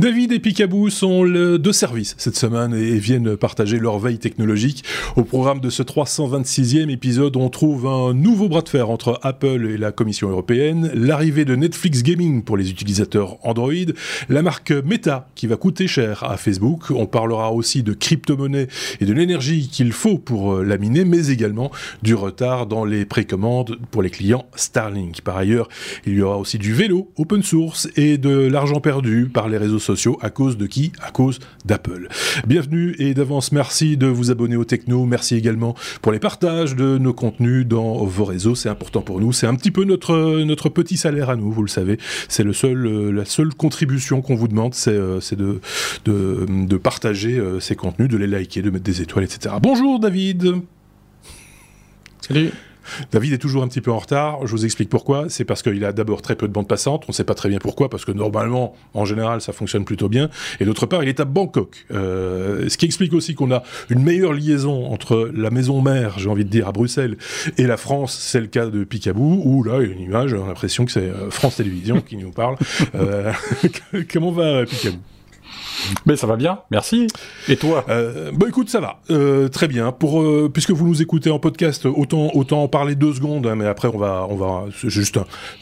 [0.00, 4.82] David et Picaboo sont de service cette semaine et viennent partager leur veille technologique.
[5.14, 9.68] Au programme de ce 326e épisode, on trouve un nouveau bras de fer entre Apple
[9.68, 13.74] et la Commission européenne, l'arrivée de Netflix Gaming pour les utilisateurs Android,
[14.30, 16.84] la marque Meta qui va coûter cher à Facebook.
[16.92, 18.68] On parlera aussi de crypto-monnaie
[19.02, 23.04] et de l'énergie qu'il faut pour euh, la miner, mais également du retard dans les
[23.04, 25.20] précommandes pour les clients Starlink.
[25.20, 25.68] Par ailleurs,
[26.06, 29.78] il y aura aussi du vélo open source et de l'argent perdu par les réseaux
[29.78, 29.89] sociaux
[30.20, 30.92] à cause de qui?
[31.02, 32.08] À cause d'Apple.
[32.46, 35.04] Bienvenue et d'avance merci de vous abonner au Techno.
[35.04, 38.54] Merci également pour les partages de nos contenus dans vos réseaux.
[38.54, 39.32] C'est important pour nous.
[39.32, 41.98] C'est un petit peu notre, notre petit salaire à nous, vous le savez.
[42.28, 45.60] C'est le seul, euh, la seule contribution qu'on vous demande, c'est euh, de,
[46.04, 49.54] de, de, partager euh, ces contenus, de les liker, de mettre des étoiles, etc.
[49.60, 50.62] Bonjour David
[52.20, 52.52] Salut
[53.12, 54.46] David est toujours un petit peu en retard.
[54.46, 55.26] Je vous explique pourquoi.
[55.28, 57.04] C'est parce qu'il a d'abord très peu de bande passante.
[57.08, 60.08] On ne sait pas très bien pourquoi, parce que normalement, en général, ça fonctionne plutôt
[60.08, 60.30] bien.
[60.60, 61.86] Et d'autre part, il est à Bangkok.
[61.92, 66.28] Euh, ce qui explique aussi qu'on a une meilleure liaison entre la maison mère, j'ai
[66.28, 67.16] envie de dire, à Bruxelles,
[67.58, 68.16] et la France.
[68.20, 70.84] C'est le cas de Picaboo, où là, il y a une image, on a l'impression
[70.84, 72.56] que c'est euh, France Télévisions qui nous parle.
[72.94, 73.32] Euh,
[74.12, 74.98] comment va Picaboo
[76.06, 77.06] mais ça va bien, merci.
[77.48, 77.84] Et toi?
[77.88, 79.92] Euh, Bah écoute, ça va, euh, très bien.
[79.92, 83.56] Pour euh, puisque vous nous écoutez en podcast, autant autant en parler deux secondes, hein,
[83.56, 85.18] mais après on va on va juste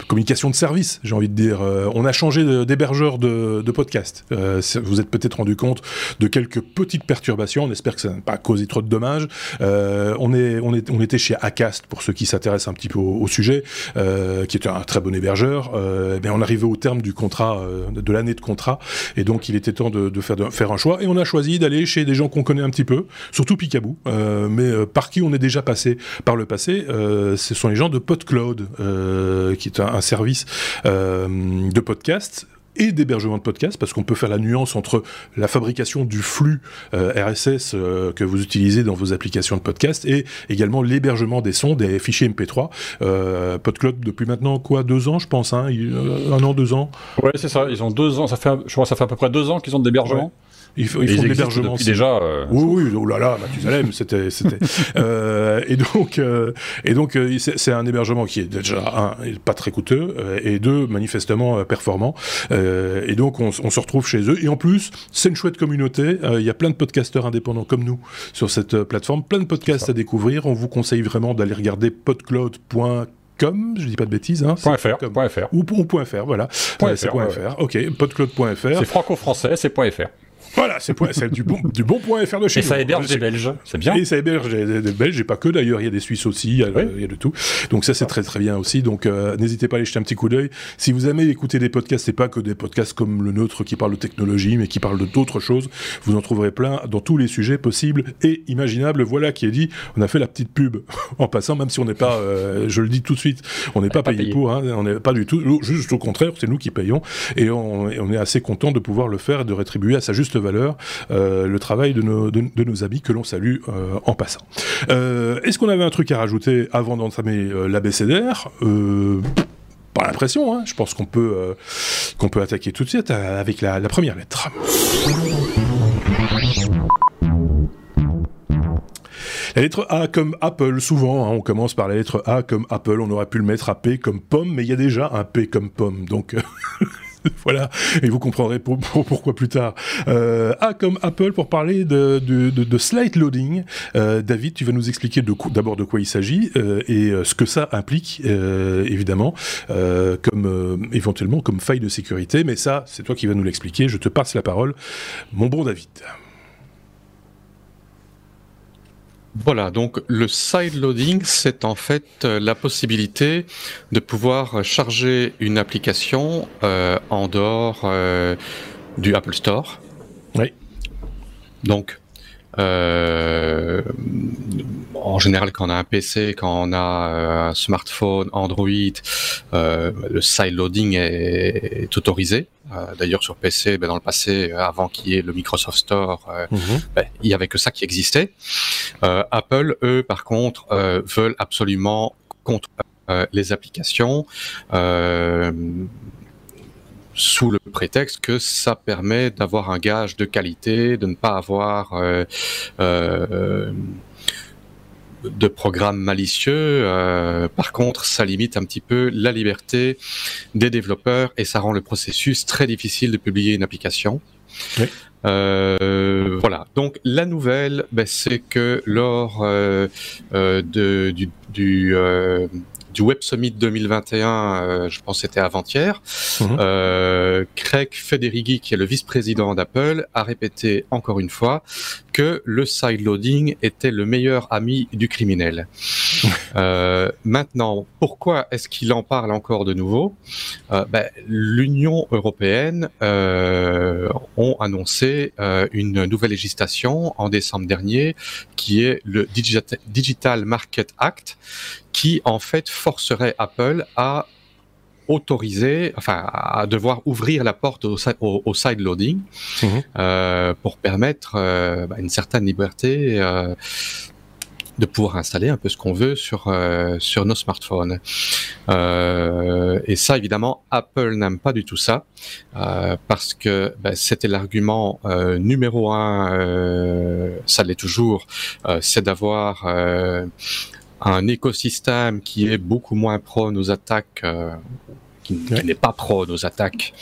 [0.07, 1.61] communication de service, j'ai envie de dire.
[1.63, 4.25] Euh, on a changé d'hébergeur de, podcast.
[4.31, 5.83] Vous êtes peut-être rendu compte
[6.21, 7.65] de quelques petites perturbations.
[7.65, 9.29] On espère que ça n'a pas causé trop de dommages.
[9.61, 12.99] on est on est on était chez Acast pour ceux qui s'intéressent un petit peu
[12.99, 13.63] au, au sujet,
[13.95, 15.73] qui est un très bon hébergeur.
[16.23, 17.61] mais on arrivait au terme du contrat
[17.93, 18.79] de l'année de contrat,
[19.17, 21.03] et donc il était temps de de, faire, faire, un choix.
[21.03, 23.97] Et on a choisi d'aller chez des gens qu'on connaît un petit peu, surtout Picaboo,
[24.07, 26.87] euh, mais euh, par qui on est déjà passé par le passé.
[26.89, 28.69] Euh, ce sont les gens de PodCloud,
[29.59, 30.47] qui est un, un service
[30.85, 32.47] de podcast
[32.79, 35.03] et d'hébergement de podcast, parce qu'on peut faire la nuance entre
[35.37, 36.61] la fabrication du flux
[36.95, 41.53] euh, RSS euh, que vous utilisez dans vos applications de podcast et également l'hébergement des
[41.53, 42.71] sons, des fichiers MP3.
[43.03, 46.91] Euh, PodCloud depuis maintenant quoi deux ans, je pense, hein, un an, deux ans?
[47.23, 47.67] Ouais, c'est ça.
[47.69, 48.27] Ils ont deux ans.
[48.27, 50.27] Ça fait, je crois, ça fait à peu près deux ans qu'ils ont de l'hébergement.
[50.27, 50.48] Ouais.
[50.79, 52.19] Ils, ils font de l'hébergement déjà.
[52.19, 52.47] Euh...
[52.51, 54.59] Oui, oui, oh là là, Mathusalem, c'était, c'était.
[54.97, 56.53] euh, et donc, euh,
[56.85, 60.87] et donc, euh, c'est un hébergement qui est déjà un, pas très coûteux et deux
[60.87, 62.15] manifestement performant.
[62.51, 64.43] et donc, on, on, se retrouve chez eux.
[64.43, 66.19] Et en plus, c'est une chouette communauté.
[66.35, 67.99] Il y a plein de podcasteurs indépendants comme nous
[68.33, 70.47] sur cette plateforme, plein de podcasts à découvrir.
[70.47, 73.07] On vous conseille vraiment d'aller regarder podcloud.com
[73.39, 75.29] com, je dis pas de bêtises, hein, .fr, com.
[75.29, 75.47] .fr.
[75.53, 76.49] Ou, ou .fr, voilà.
[76.49, 76.83] .fr,
[77.15, 77.31] ouais.
[77.31, 77.59] .fr.
[77.59, 78.79] Ok, podcloud.fr.
[78.79, 80.09] C'est franco-français, c'est .fr.
[80.55, 80.95] Voilà, c'est
[81.31, 82.69] du bon, du bon point FR de chez et nous.
[82.69, 83.95] ça héberge des Belges, c'est bien.
[83.95, 86.27] Et ça héberge des, des Belges, et pas que d'ailleurs, il y a des Suisses
[86.27, 86.83] aussi, il y a, oui.
[86.97, 87.33] il y a de tout.
[87.71, 88.83] Donc ça, c'est très très bien aussi.
[88.83, 90.51] Donc euh, n'hésitez pas à aller jeter un petit coup d'œil.
[90.77, 93.77] Si vous aimez écouter des podcasts, c'est pas que des podcasts comme le nôtre qui
[93.77, 95.69] parlent de technologie, mais qui parlent d'autres choses.
[96.03, 99.03] Vous en trouverez plein dans tous les sujets possibles et imaginables.
[99.03, 99.69] Voilà qui est dit.
[99.97, 100.79] On a fait la petite pub
[101.19, 103.43] en passant, même si on n'est pas, euh, je le dis tout de suite,
[103.75, 104.33] on n'est pas, pas, payé, payé.
[104.33, 104.53] pour.
[104.53, 105.61] Hein, on n'est pas du tout.
[105.63, 107.03] Juste au contraire, c'est nous qui payons
[107.37, 110.01] et on, et on est assez content de pouvoir le faire et de rétribuer à
[110.01, 110.77] sa juste valeur.
[111.11, 112.43] Euh, le travail de nos, de,
[113.01, 114.41] que l'on salue euh, en passant.
[114.91, 118.51] Euh, Est-ce qu'on avait un truc à rajouter avant d'entamer l'ABCDR
[119.95, 120.63] Pas l'impression, hein.
[120.67, 121.55] je pense qu'on peut,
[122.19, 124.49] qu'on peut attaquer tout de suite avec la, la première lettre.
[129.57, 133.01] La lettre A comme Apple, souvent, hein, on commence par la lettre A comme Apple,
[133.01, 135.25] on aurait pu le mettre à P comme pomme, mais il y a déjà un
[135.25, 136.37] P comme pomme, donc...
[137.45, 137.71] voilà,
[138.03, 139.75] et vous comprendrez pour, pour, pourquoi plus tard.
[140.09, 143.65] Euh, A comme Apple pour parler de, de, de, de slide loading.
[143.97, 147.47] Euh, David, tu vas nous expliquer d'abord de, quoi il s'agit euh, et ce que
[147.47, 149.35] ça implique, euh, évidemment,
[149.71, 152.45] euh, comme éventuellement comme faille de sécurité.
[152.45, 153.89] Mais ça, c'est toi qui vas nous l'expliquer.
[153.89, 154.75] Je te passe la parole,
[155.33, 155.89] mon bon David.
[159.45, 163.47] Voilà, donc le side loading, c'est en fait euh, la possibilité
[163.93, 168.35] de pouvoir charger une application euh, en dehors euh,
[168.97, 169.81] du Apple Store.
[170.35, 170.53] Oui.
[171.63, 171.99] Donc,
[172.59, 173.83] euh,
[174.95, 176.79] en général, quand on a un PC, quand on a
[177.51, 178.69] un smartphone, Android,
[179.53, 182.49] le side loading est, est autorisé.
[182.75, 186.29] Euh, D'ailleurs, sur PC, ben, dans le passé, avant qu'il y ait le Microsoft Store,
[186.31, 186.81] euh, Mhm.
[186.95, 188.33] ben, il y avait que ça qui existait.
[189.05, 192.15] Euh, Apple, eux, par contre, euh, veulent absolument
[192.45, 192.69] contre
[193.33, 194.27] les applications.
[197.19, 201.93] Sous le prétexte que ça permet d'avoir un gage de qualité, de ne pas avoir
[201.95, 202.25] euh,
[202.81, 203.73] euh,
[205.25, 206.53] de programmes malicieux.
[206.55, 209.99] Euh, par contre, ça limite un petit peu la liberté
[210.55, 214.21] des développeurs et ça rend le processus très difficile de publier une application.
[215.25, 216.69] Euh, voilà.
[216.77, 219.89] Donc la nouvelle, ben, c'est que lors euh,
[220.33, 221.97] de, du, du
[222.95, 226.03] du Web Summit 2021, euh, je pense c'était avant-hier,
[226.41, 226.57] mhm.
[226.61, 231.63] euh, Craig Federighi, qui est le vice-président d'Apple, a répété encore une fois
[232.19, 235.69] que le sideloading était le meilleur ami du criminel.
[236.57, 240.17] euh, maintenant, pourquoi est-ce qu'il en parle encore de nouveau?
[240.73, 245.33] Euh, ben, L'Union européenne euh, ont annoncé
[245.73, 248.17] une nouvelle législation en décembre dernier,
[248.57, 249.29] qui est le
[249.87, 251.39] Digital Market Act,
[251.99, 254.27] qui en fait forcerait Apple à
[255.09, 259.19] autoriser, enfin, à devoir ouvrir la porte au, au, side loading
[259.65, 259.83] mhm.
[259.99, 263.53] euh, pour permettre euh, bah, une certaine liberté euh,
[264.79, 266.55] de pouvoir installer un peu ce qu'on veut sur
[267.01, 267.99] sur nos smartphones.
[268.69, 272.05] Et ça, évidemment, Apple n'aime pas du tout ça
[273.09, 275.01] parce que bah, c'était l'argument
[275.41, 277.41] numéro un.
[277.45, 278.29] ça l'est toujours,
[278.81, 279.67] c'est d'avoir
[281.01, 284.55] un écosystème qui est beaucoup moins pro nos attaques, euh,
[285.23, 285.35] qui,
[285.65, 286.95] n'est pas pro nos attaques.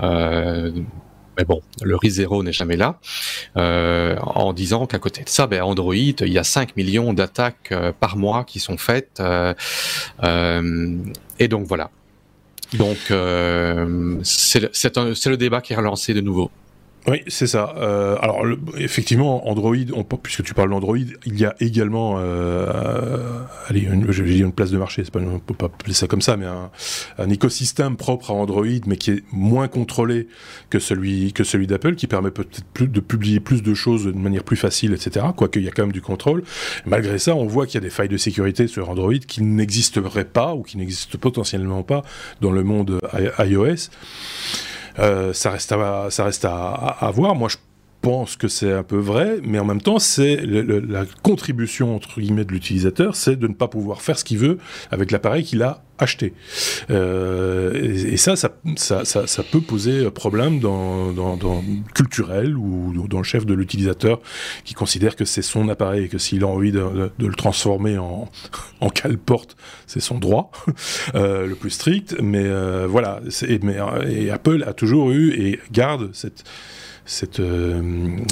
[0.00, 0.70] Euh,
[1.38, 2.98] mais bon, le risque zéro n'est jamais là.
[3.56, 7.72] Euh, en disant qu'à côté de ça, ben Android, il y a 5 millions d'attaques
[7.98, 9.22] par mois qui sont faites.
[10.22, 11.90] et donc voilà.
[12.74, 12.98] Donc
[14.22, 16.50] c'est le débat qui est relancé de nouveau.
[17.06, 17.74] Oui, c'est ça.
[17.78, 18.44] Euh, alors,
[18.76, 19.74] effectivement, Android,
[20.22, 24.78] puisque tu parles d'Android, il y a également, euh, allez, une, je une place de
[24.78, 28.96] marché, on peut pas appeler ça comme ça, mais un, écosystème propre à Android, mais
[28.96, 30.28] qui est moins contrôlé
[30.68, 34.12] que celui que celui d'Apple, qui permet peut-être plus de publier plus de choses de
[34.12, 35.26] manière plus facile, etc.
[35.36, 36.42] Quoique il y a quand même du contrôle.
[36.86, 40.24] Malgré ça, on voit qu'il y a des failles de sécurité sur Android qui n'existeraient
[40.24, 42.02] pas ou qui n'existent potentiellement pas
[42.40, 43.00] dans le monde
[43.38, 43.90] iOS.
[44.98, 47.34] Euh, ça reste à, ça reste à, voir.
[47.34, 47.56] Moi, je
[48.00, 52.44] pense que c'est un peu vrai, mais en même temps, c'est la contribution entre guillemets
[52.44, 54.58] de l'utilisateur, c'est de ne pas pouvoir faire ce qu'il veut
[54.90, 56.32] avec l'appareil qu'il a acheté.
[56.90, 61.62] Euh, et, ça, ça, ça, ça, peut poser problème dans, dans,
[61.94, 64.20] culturel ou dans le chef de l'utilisateur
[64.64, 67.98] qui considère que c'est son appareil et que s'il a envie de, de, le transformer
[67.98, 68.30] en,
[68.80, 69.56] en cale-porte,
[69.86, 70.50] c'est son droit
[71.14, 72.16] euh, le plus strict.
[72.22, 73.20] Mais euh, voilà,
[73.62, 73.76] mais,
[74.08, 76.44] et Apple a toujours eu et garde cette
[77.10, 77.82] cette, euh,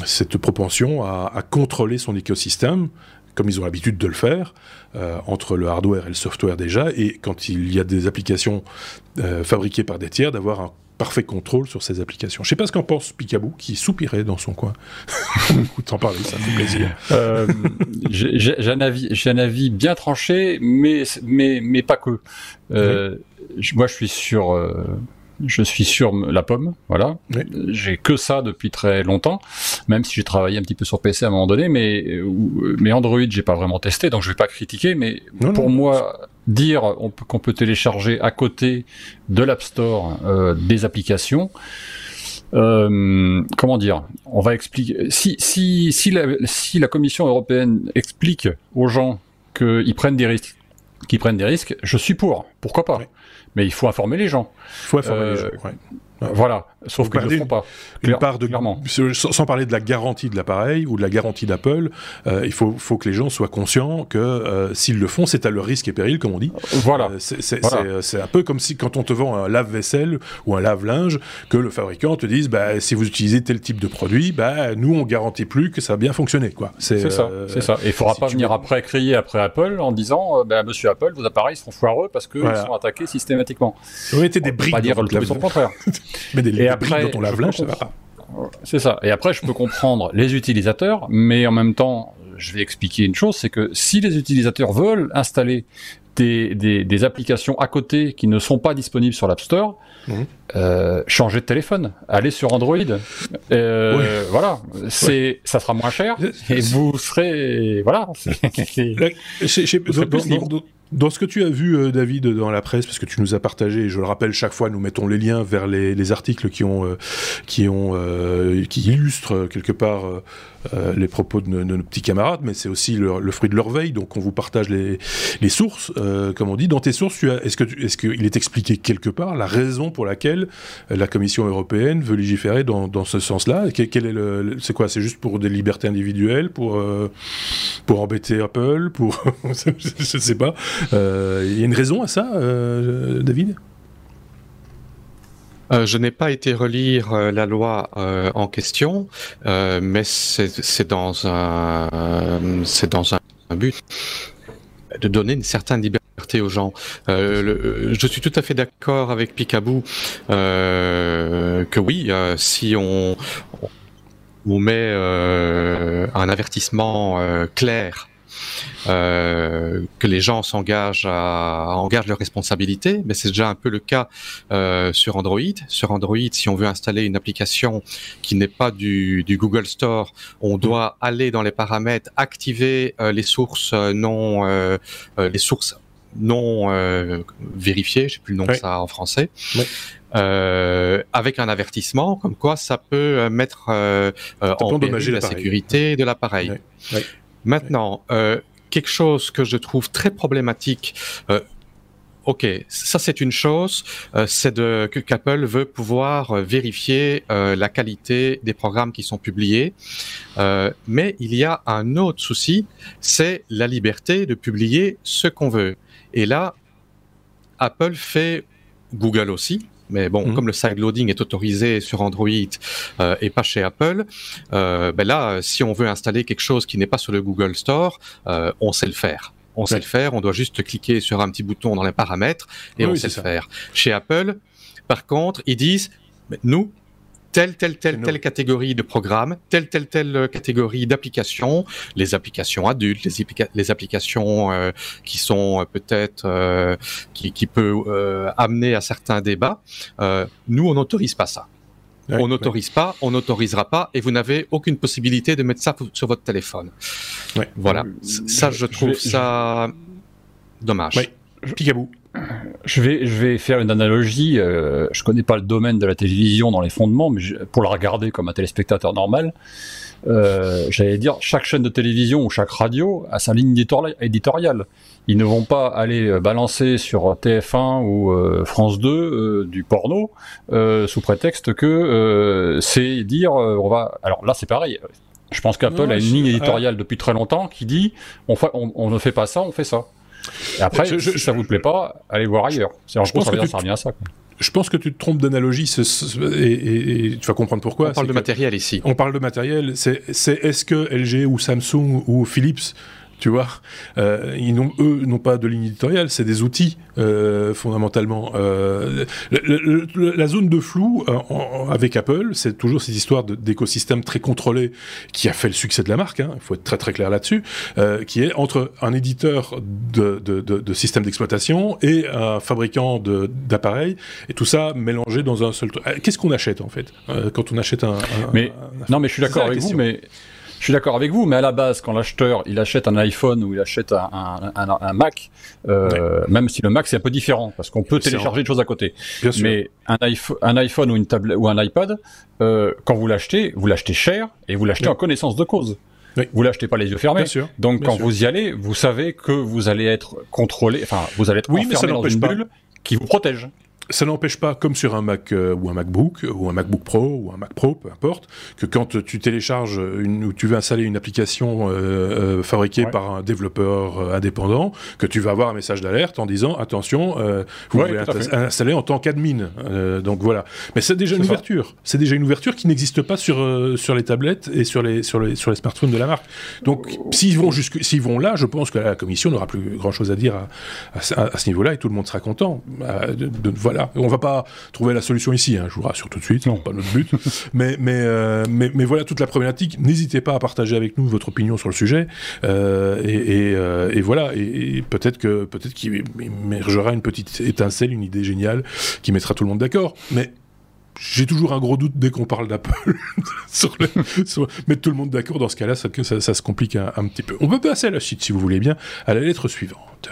[0.04, 2.88] cette propension à, à, contrôler son écosystème,
[3.34, 4.54] comme ils ont l'habitude de le faire,
[4.94, 8.62] euh, entre le hardware et le software déjà, et quand il y a des applications
[9.18, 12.44] euh, fabriquées par des tiers, d'avoir un parfait contrôle sur ces applications.
[12.44, 14.72] Je sais pas ce qu'en pense Picaboo, qui soupirait dans son coin.
[15.50, 16.96] Écoute, en parler, ça fait plaisir.
[17.10, 17.46] Euh,
[18.10, 22.20] j'ai un avis, j'ai un avis bien tranché, mais mais mais pas que.
[22.72, 23.16] Euh,
[23.74, 24.84] Moi, je suis sur euh,
[25.46, 27.16] je suis sur la pomme, voilà.
[27.68, 29.40] J'ai que ça depuis très longtemps,
[29.86, 32.76] même si j'ai travaillé un petit peu sur PC à un moment donné, mais, euh,
[32.80, 35.22] mais Android, j'ai pas vraiment testé, donc je vais pas critiquer, mais
[35.54, 36.96] pour moi, dire
[37.28, 38.84] qu'on peut, télécharger à côté
[39.28, 41.50] de l'App Store euh, des applications,
[42.54, 45.10] euh, comment dire On va expliquer.
[45.10, 49.20] Si, si, si, la, si la Commission européenne explique aux gens
[49.54, 50.56] qu'ils prennent des risques,
[51.08, 52.46] qu'ils prennent des risques, je suis pour.
[52.60, 53.00] Pourquoi pas?
[53.58, 54.52] Mais il faut informer les gens.
[54.84, 55.48] Il faut informer les gens.
[55.64, 55.72] Ouais.
[56.20, 57.64] Voilà, sauf qu'ils ne le font pas.
[58.02, 58.80] Une part de, clairement.
[58.86, 61.90] Sans, parler de la garantie de l'appareil ou de la garantie d'Apple,
[62.26, 65.46] euh, il faut, faut, que les gens soient conscients que euh, s'ils le font, c'est
[65.46, 66.52] à leur risque et péril, comme on dit.
[66.72, 67.10] Voilà.
[67.10, 71.20] Euh, c'est un peu comme si quand on te vend un lave-vaisselle ou un lave-linge,
[71.48, 74.94] que le fabricant te dise bah, si vous utilisez tel type de produit, bah, nous
[74.94, 76.52] on garantit plus que ça va bien fonctionner.
[76.78, 77.76] C'est ça, c'est ça.
[77.84, 81.24] Et il faudra pas venir après crier après Apple en disant bah, Monsieur Apple, vos
[81.24, 83.76] appareils sont foireux parce qu'ils sont attaqués systématiquement.
[84.14, 84.72] On été des briques.
[84.72, 85.70] Pas dire le contraire.
[86.34, 87.92] Mais des, et après, dans ton lave-linge, ça va pas.
[88.62, 88.98] C'est ça.
[89.02, 93.14] Et après, je peux comprendre les utilisateurs, mais en même temps, je vais expliquer une
[93.14, 95.64] chose, c'est que si les utilisateurs veulent installer
[96.16, 99.78] des, des, des, applications à côté qui ne sont pas disponibles sur l'App Store,
[100.56, 102.76] euh, changez de téléphone, allez sur Android.
[103.52, 106.16] Euh, Voilà, c'est ça sera moins cher
[106.48, 108.08] et vous serez voilà.
[110.92, 113.34] Dans ce que tu as vu, euh, David, dans la presse, parce que tu nous
[113.34, 116.48] as partagé, et je le rappelle chaque fois, nous mettons les liens vers les, articles
[116.48, 116.96] qui ont,
[117.46, 120.22] qui illustrent quelque part
[120.74, 123.92] euh, les propos de, nos petits camarades, mais c'est aussi le, fruit de leur veille.
[123.92, 124.98] Donc on vous partage les,
[125.48, 126.66] sources, euh, comme on dit.
[126.66, 130.48] Dans tes sources, est-ce qu'il est expliqué quelque part la raison pour laquelle
[130.90, 133.66] la Commission européenne veut légiférer dans, ce sens-là?
[134.58, 134.88] C'est quoi?
[134.88, 137.08] C'est juste pour des libertés individuelles, pour euh,
[137.88, 140.54] embêter Apple, pour je ne sais pas.
[140.92, 142.28] Il y a une raison à ça,
[143.20, 143.56] David?
[145.72, 149.08] Euh, je n'ai pas été relire euh, la loi euh, en question,
[149.44, 153.20] mais c'est dans un c'est dans un
[153.54, 153.82] but
[155.00, 156.72] de donner une certaine liberté aux gens.
[157.06, 159.82] je suis tout à fait d'accord avec Picaboo
[160.28, 163.16] que oui, si on,
[164.46, 167.20] on met un avertissement
[167.54, 168.07] clair
[168.86, 173.78] euh, que les gens s'engagent à, engagent leurs responsabilités, mais c'est déjà un peu le
[173.78, 174.08] cas
[174.52, 175.40] euh, sur Android.
[175.68, 177.82] Sur Android, si on veut installer une application
[178.22, 180.60] qui n'est pas du, du, Google Store, on mm.
[180.60, 184.44] doit aller dans les paramètres, activer euh, les sources non,
[185.18, 185.76] les sources
[186.16, 186.68] non
[187.56, 189.30] vérifiées, je sais plus le nom de ça en français.
[190.16, 196.04] Euh, avec un avertissement comme quoi ça peut mettre euh, en péril la sécurité de
[196.04, 196.52] l'appareil.
[197.48, 200.94] Maintenant, euh, quelque chose que je trouve très problématique.
[201.30, 201.40] Euh,
[202.26, 208.52] ok, ça c'est une chose, euh, c'est de qu'Apple veut pouvoir vérifier la qualité des
[208.52, 209.72] programmes qui sont publiés,
[210.86, 212.66] mais il y a un autre souci,
[213.00, 215.76] c'est la liberté de publier ce qu'on veut.
[216.12, 216.54] Et là,
[217.58, 218.44] Apple fait
[218.92, 220.34] Google aussi, mais bon, mhm.
[220.34, 222.28] comme le side loading est autorisé sur Android
[223.00, 224.04] euh, et pas chez Apple,
[224.52, 227.54] euh, ben là, si on veut installer quelque chose qui n'est pas sur le Google
[227.54, 229.32] Store, euh, on sait le faire.
[229.56, 232.46] On sait le faire, on doit juste cliquer sur un petit bouton dans les paramètres
[232.78, 233.48] et on sait le faire.
[233.74, 234.36] Chez Apple,
[234.86, 235.90] par contre, ils disent,
[236.44, 236.70] nous,
[237.32, 241.64] telle, telle, telle, telle catégorie de programmes, telle, telle, telle euh, catégorie d'applications,
[241.96, 244.72] les applications adultes, les, les applications euh,
[245.04, 246.78] qui sont euh, peut-être,
[247.14, 249.60] qui, qui peut amener à certains débats.
[250.48, 251.46] nous, on n'autorise pas ça.
[252.08, 256.06] on n'autorise pas, on n'autorisera pas, et vous n'avez aucune possibilité de mettre ça sur
[256.06, 256.70] votre téléphone.
[257.56, 257.84] Voilà.
[258.02, 259.68] Ça, je trouve ça
[260.62, 260.98] dommage.
[261.54, 261.90] Picabou.
[262.64, 264.38] Je vais, je vais faire une analogie.
[264.38, 267.22] Euh, je connais pas le domaine de la télévision dans les fondements, mais
[267.52, 269.32] pour la regarder comme un téléspectateur normal,
[270.06, 273.56] euh, j'allais dire chaque chaîne de télévision ou chaque radio a sa ligne
[274.00, 274.66] éditoriale.
[275.08, 280.10] Ils ne vont pas aller euh, balancer sur TF1 ou euh, France 2 du porno
[280.50, 283.98] sous prétexte que c'est dire on va.
[284.02, 284.78] Alors là, c'est pareil.
[285.30, 287.92] Je pense qu'Apple a une ligne éditoriale depuis très longtemps qui dit
[288.28, 289.84] on, on, on ne fait pas ça, on fait ça.
[290.58, 292.70] Et après, si ça vous plaît pas, allez voir ailleurs.
[292.86, 293.92] C'est en je pense ça, que ça revient à ça.
[294.38, 297.90] Je pense que tu te trompes d'analogie et, tu vas comprendre pourquoi.
[297.90, 298.80] On parle de matériel ici.
[298.84, 299.72] On parle de matériel.
[299.76, 302.74] C'est est-ce que LG ou Samsung ou Philips
[303.18, 303.48] tu vois.
[303.96, 308.32] Euh, ils n'ont, eux, n'ont pas de ligne éditoriale, c'est des outils, euh, fondamentalement.
[308.34, 309.04] Euh,
[309.94, 311.04] la zone de flou
[311.70, 314.72] avec Apple, c'est toujours cette histoire d'écosystème très contrôlé
[315.12, 317.10] qui a fait le succès de la marque, hein, il faut être très très clair
[317.10, 317.42] là-dessus,
[318.06, 319.60] qui est entre un éditeur
[319.92, 323.02] de, de, de, système d'exploitation et un fabricant
[323.48, 323.96] d'appareils,
[324.28, 326.02] et tout ça mélangé dans un seul truc.
[326.02, 326.92] Qu'est-ce qu'on achète, en fait,
[327.32, 327.96] quand on achète un...
[328.32, 328.52] mais,
[328.88, 330.00] non, mais je suis d'accord avec vous, mais
[330.58, 333.44] je suis d'accord avec vous, mais à la base, quand l'acheteur il achète un iPhone
[333.44, 334.08] ou il achète un,
[334.54, 335.30] un, un, Mac,
[335.68, 338.60] euh, même si le Mac c'est un peu différent parce qu'on peut télécharger des choses
[338.60, 338.94] à côté.
[339.22, 339.44] Bien sûr.
[339.44, 341.98] Mais un, iPhone, un iPhone ou une tablette ou un iPad,
[342.40, 345.76] euh, quand vous l'achetez, vous l'achetez cher et vous l'achetez en connaissance de cause.
[346.16, 346.24] Oui.
[346.32, 347.22] Vous l'achetez pas les yeux fermés.
[347.22, 347.48] Bien sûr.
[347.58, 351.38] Donc quand vous y allez, vous savez que vous allez être contrôlé, enfin vous allez
[351.38, 352.46] être oui, enfermé dans une bulle
[352.82, 353.48] qui vous protège
[353.90, 357.22] ça n'empêche pas, comme sur un Mac euh, ou un MacBook, ou un MacBook Pro,
[357.24, 360.82] ou un Mac Pro, peu importe, que quand tu télécharges une, ou tu veux installer
[360.82, 365.80] une application euh, euh fabriquée par un développeur indépendant, que tu vas avoir un message
[365.80, 367.16] d'alerte en disant attention,
[367.70, 367.98] vous pouvez
[368.32, 369.50] installer en tant qu'admin.
[370.02, 370.44] donc voilà.
[370.74, 371.74] Mais c'est déjà une ouverture.
[371.84, 373.36] C'est déjà une ouverture qui n'existe pas sur
[373.76, 376.24] sur les tablettes et sur les sur les sur les smartphones de la marque.
[376.62, 380.10] Donc s'ils vont s'ils vont là, je pense que la commission n'aura plus grand chose
[380.10, 380.34] à dire
[380.94, 382.62] à, à, ce niveau-là et tout le monde sera content.
[383.08, 386.08] De, de, voilà on On va pas trouver la solution ici, hein, je vous rassure
[386.08, 387.10] tout de suite, non, pas notre but.
[387.88, 389.78] Euh, mais, mais, voilà toute la problématique.
[389.78, 392.06] N'hésitez pas à partager avec nous votre opinion sur le sujet.
[392.44, 398.24] Euh, euh, et, voilà, et, peut-être que peut-être qu'il émergera une petite étincelle, une idée
[398.24, 398.62] géniale
[399.02, 399.94] qui mettra tout le monde d'accord.
[400.10, 400.32] Mais
[400.98, 402.72] j'ai toujours un gros doute dès qu'on parle d'Apple.
[403.52, 403.76] sur
[404.66, 407.22] mettre tout le monde d'accord dans ce cas-là, ça, ça, se complique un, un, petit
[407.22, 407.36] peu.
[407.40, 410.10] On peut passer à la suite, si vous voulez bien, à la lettre suivante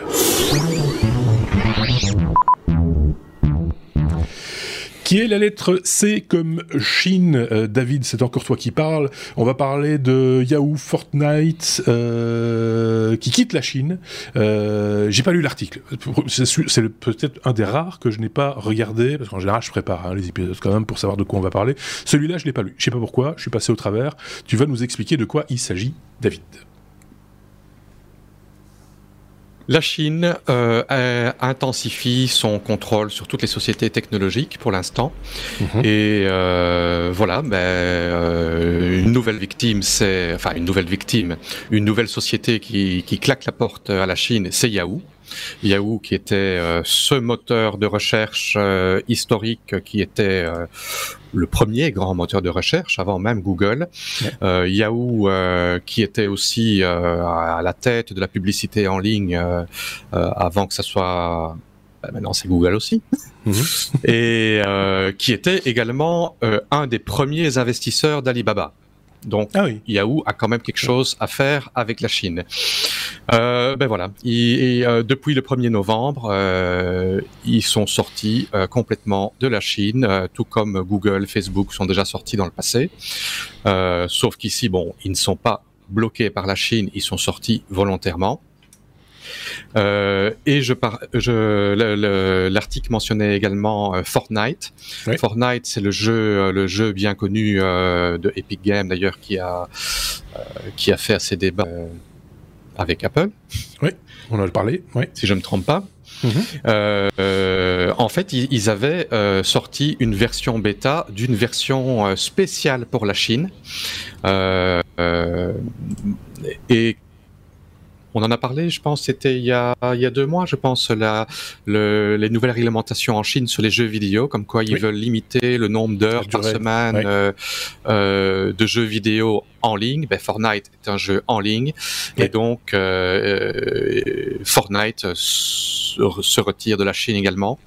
[5.06, 7.36] qui est la lettre C comme Chine.
[7.52, 9.08] Euh, David, c'est encore toi qui parles.
[9.36, 14.00] On va parler de Yahoo, Fortnite, euh, qui quitte la Chine.
[14.34, 15.80] Euh, j'ai pas lu l'article.
[16.26, 20.08] C'est peut-être un des rares que je n'ai pas regardé, parce qu'en général, je prépare
[20.08, 21.76] hein, les épisodes quand même pour savoir de quoi on va parler.
[22.04, 22.74] Celui-là, je l'ai pas lu.
[22.76, 23.34] Je sais pas pourquoi.
[23.36, 24.16] Je suis passé au travers.
[24.44, 26.42] Tu vas nous expliquer de quoi il s'agit, David.
[29.68, 35.12] La Chine euh, intensifie son contrôle sur toutes les sociétés technologiques pour l'instant.
[35.60, 35.80] Mhm.
[35.84, 41.36] Et euh, voilà, ben, euh, une nouvelle victime, c'est enfin une nouvelle victime,
[41.70, 45.02] une nouvelle société qui, qui claque la porte à la Chine, c'est Yahoo.
[45.62, 50.66] Yahoo qui était euh, ce moteur de recherche euh, historique qui était euh,
[51.32, 53.88] le premier grand moteur de recherche avant même Google.
[54.42, 55.28] Yahoo
[55.84, 59.38] qui était aussi à la tête de la publicité en ligne
[60.12, 61.56] avant que ça soit
[62.02, 63.02] bah, maintenant c'est Google aussi,
[63.44, 63.54] mhm.
[64.04, 64.62] et
[65.18, 66.36] qui était également
[66.70, 68.72] un des premiers investisseurs d'Alibaba.
[69.24, 72.44] Donc ah Yahoo a quand même quelque chose à faire avec la Chine.
[73.32, 74.10] Euh, ben voilà.
[74.24, 80.44] Et, euh, depuis le 1er novembre, euh, ils sont sortis complètement de la Chine, tout
[80.44, 82.90] comme Google, Facebook sont déjà sortis dans le passé.
[84.08, 88.40] sauf qu'ici, bon, ils ne sont pas bloqués par la Chine, ils sont sortis volontairement.
[89.76, 90.74] Euh, et je,
[91.14, 94.72] je l'article mentionnait également euh, Fortnite.
[95.18, 99.68] Fortnite, c'est le jeu, euh, le jeu bien connu de Epic Games d'ailleurs qui a
[100.76, 101.66] qui a fait assez débat
[102.76, 103.30] avec Apple.
[103.80, 103.90] Oui,
[104.30, 104.84] on a parlé.
[104.94, 105.04] Oui.
[105.14, 105.84] Si je me trompe pas.
[106.22, 106.42] Mhm.
[107.98, 109.08] en fait, ils, avaient
[109.42, 113.50] sorti une version bêta d'une version spéciale pour la Chine.
[116.68, 116.96] et
[118.16, 119.74] on en a parlé, je pense, c'était il, y a,
[120.10, 121.26] deux mois, je pense, la,
[121.66, 125.68] les nouvelles réglementations en Chine sur les jeux vidéo, comme quoi ils veulent limiter le
[125.68, 127.32] nombre d'heures par semaine euh,
[127.86, 130.06] euh, de jeux vidéo en ligne.
[130.08, 131.72] Ben, Fortnite est un jeu en ligne,
[132.16, 137.58] et donc euh, Fortnite se retire de la Chine également.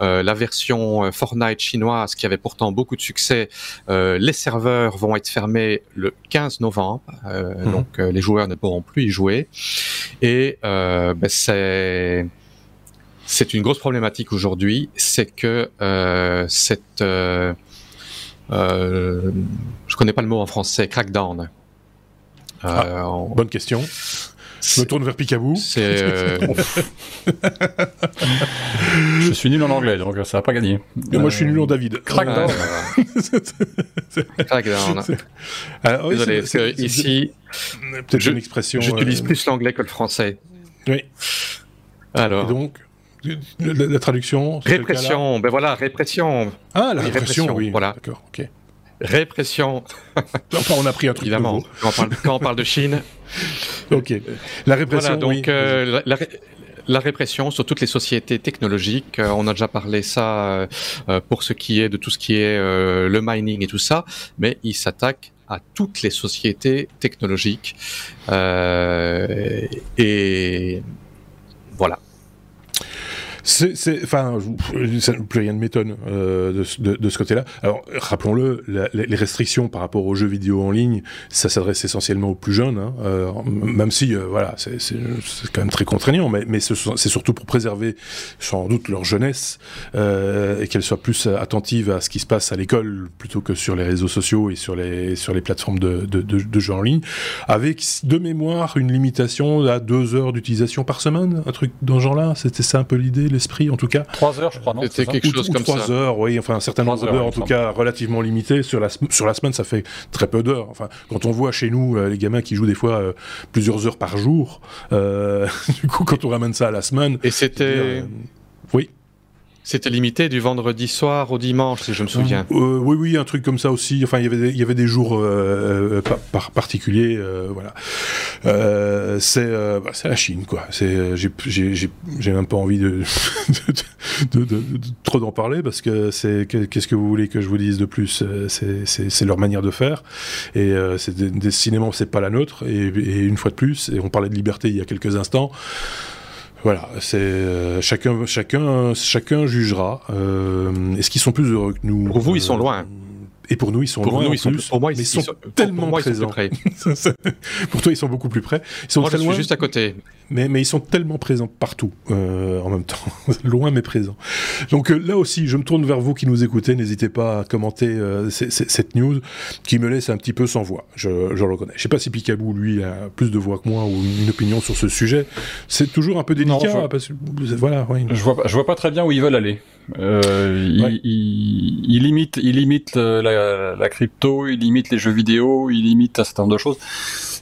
[0.00, 3.48] la version Fortnite chinoise, qui avait pourtant beaucoup de succès,
[3.88, 7.72] les serveurs vont être fermés le 15 novembre, mhm.
[7.72, 9.48] donc les joueurs ne pourront plus y jouer.
[10.20, 12.26] Et euh, ben c'est
[13.24, 17.02] c'est une grosse problématique aujourd'hui, c'est que euh, cette
[18.50, 19.32] euh, euh,
[19.86, 21.50] je connais pas le mot en français, crackdown.
[22.62, 23.82] Ah, bonne question.
[24.62, 25.54] Je me tourne vers Picaboo.
[25.76, 26.38] Euh,
[29.20, 30.78] je suis nul en anglais, donc ça va pas gagner.
[31.12, 32.02] Et moi, je suis nul en David.
[32.04, 32.50] Crackdown.
[34.46, 35.02] Crackdown.
[35.82, 36.44] Ah, Désolé,
[36.78, 37.32] ici,
[38.08, 38.80] peut-être une expression.
[38.80, 40.38] J'utilise euh, plus l'anglais que le français.
[40.86, 41.04] Oui.
[42.14, 42.48] Alors.
[42.48, 42.78] Et donc,
[43.60, 46.52] la, traduction Répression, ben voilà, répression.
[46.74, 47.70] Ah, la répression, oui.
[47.70, 47.92] Voilà.
[47.92, 48.48] D'accord, ok.
[49.00, 49.82] Répression.
[50.54, 53.02] enfin, on a pris un truc Évidemment, quand on, parle, quand on, parle, de Chine.
[53.90, 54.14] ok.
[54.66, 55.16] La répression.
[55.16, 56.00] donc euh,
[56.86, 59.18] la, répression sur toutes les sociétés technologiques.
[59.18, 60.68] Euh, on a déjà parlé ça
[61.08, 64.04] euh, pour ce qui est de tout ce qui est le mining et tout ça,
[64.38, 67.74] mais il s'attaque à toutes les sociétés technologiques.
[69.98, 70.82] et
[71.76, 71.98] voilà.
[73.44, 74.38] C'est, enfin,
[75.28, 77.44] plus rien ne m'étonne euh, de, de, ce côté-là.
[77.62, 82.34] Alors, rappelons-le, les restrictions par rapport aux jeux vidéo en ligne, ça s'adresse essentiellement aux
[82.34, 84.78] plus jeunes, hein, euh, même si, euh, voilà, c'est,
[85.52, 87.96] quand même très contraignant, mais, mais c'est surtout pour préserver
[88.38, 89.58] sans doute leur jeunesse
[89.94, 93.76] et qu'elle soit plus attentive à ce qui se passe à l'école plutôt que sur
[93.76, 97.00] les réseaux sociaux et sur les sur les plateformes de, de, de jeux en ligne,
[97.48, 102.04] avec de mémoire une limitation à deux heures d'utilisation par semaine, un truc dans ce
[102.04, 102.34] genre-là.
[102.36, 104.00] C'était ça un peu l'idée l'esprit, en tout cas.
[104.00, 106.84] Trois heures, je crois, non C'était quelque chose comme 3 heures, oui, enfin un certain
[106.84, 108.62] nombre d'heures, en tout cas relativement limité.
[108.62, 110.68] Sur la, sur la semaine, ça fait très peu d'heures.
[110.70, 113.12] Enfin, quand on voit chez nous euh, les gamins qui jouent des fois euh,
[113.52, 114.60] plusieurs heures par jour,
[114.92, 115.46] euh,
[115.82, 117.18] du coup, quand on ramène ça à la semaine.
[117.22, 118.04] Et c'était.
[118.72, 118.90] oui.
[119.64, 122.44] C'était limité du vendredi soir au dimanche, si je me souviens.
[122.50, 124.00] Euh, oui, oui, un truc comme ça aussi.
[124.02, 127.48] Enfin, il y avait des, il y avait des jours euh, euh par, particuliers, euh,
[127.48, 127.72] voilà.
[128.44, 129.48] Euh, c'est
[129.80, 130.66] bah, c'est la Chine, quoi.
[130.70, 133.02] C'est j'ai même pas envie de,
[134.32, 134.60] de, de, de
[135.04, 137.84] trop d'en parler parce que c'est qu'est-ce que vous voulez que je vous dise de
[137.84, 140.02] plus C'est leur manière de faire
[140.56, 144.28] et c'est décidément c'est pas la nôtre et, une fois de plus et on parlait
[144.28, 145.52] de liberté il y a quelques instants
[146.64, 150.00] Voilà, c'est chacun, chacun, chacun jugera.
[150.96, 152.86] Est-ce qu'ils sont plus heureux que nous Pour vous, ils sont loin.
[153.52, 154.24] Et pour nous, ils sont pour loin.
[154.24, 155.22] Nous, ils sont, plus, pour moi, ils, sont,
[155.54, 156.30] tellement présents.
[157.70, 158.62] pour toi, ils sont beaucoup plus près.
[158.84, 159.94] Ils sont moi, je suis juste à côté
[160.32, 162.96] mais, mais ils sont tellement présents partout euh, en même temps,
[163.44, 164.16] loin mais présents.
[164.70, 167.44] Donc euh, là aussi, je me tourne vers vous qui nous écoutez, n'hésitez pas à
[167.44, 169.20] commenter euh, cette news
[169.62, 171.74] qui me laisse un petit peu sans voix, je, je le reconnais.
[171.76, 174.60] Je sais pas si Picabou, lui, a plus de voix que moi ou une opinion
[174.60, 175.26] sur ce sujet.
[175.68, 177.14] C'est toujours un peu délicat, non, parce que,
[177.56, 178.06] voilà, ouais.
[178.10, 179.60] je, vois pas, je vois pas très bien où ils veulent aller.
[179.98, 181.00] Euh, ouais.
[181.02, 185.82] il, il, il, limite, il limite la, la, crypto, il limite les jeux vidéo, il
[185.82, 186.78] limite un certain nombre de choses.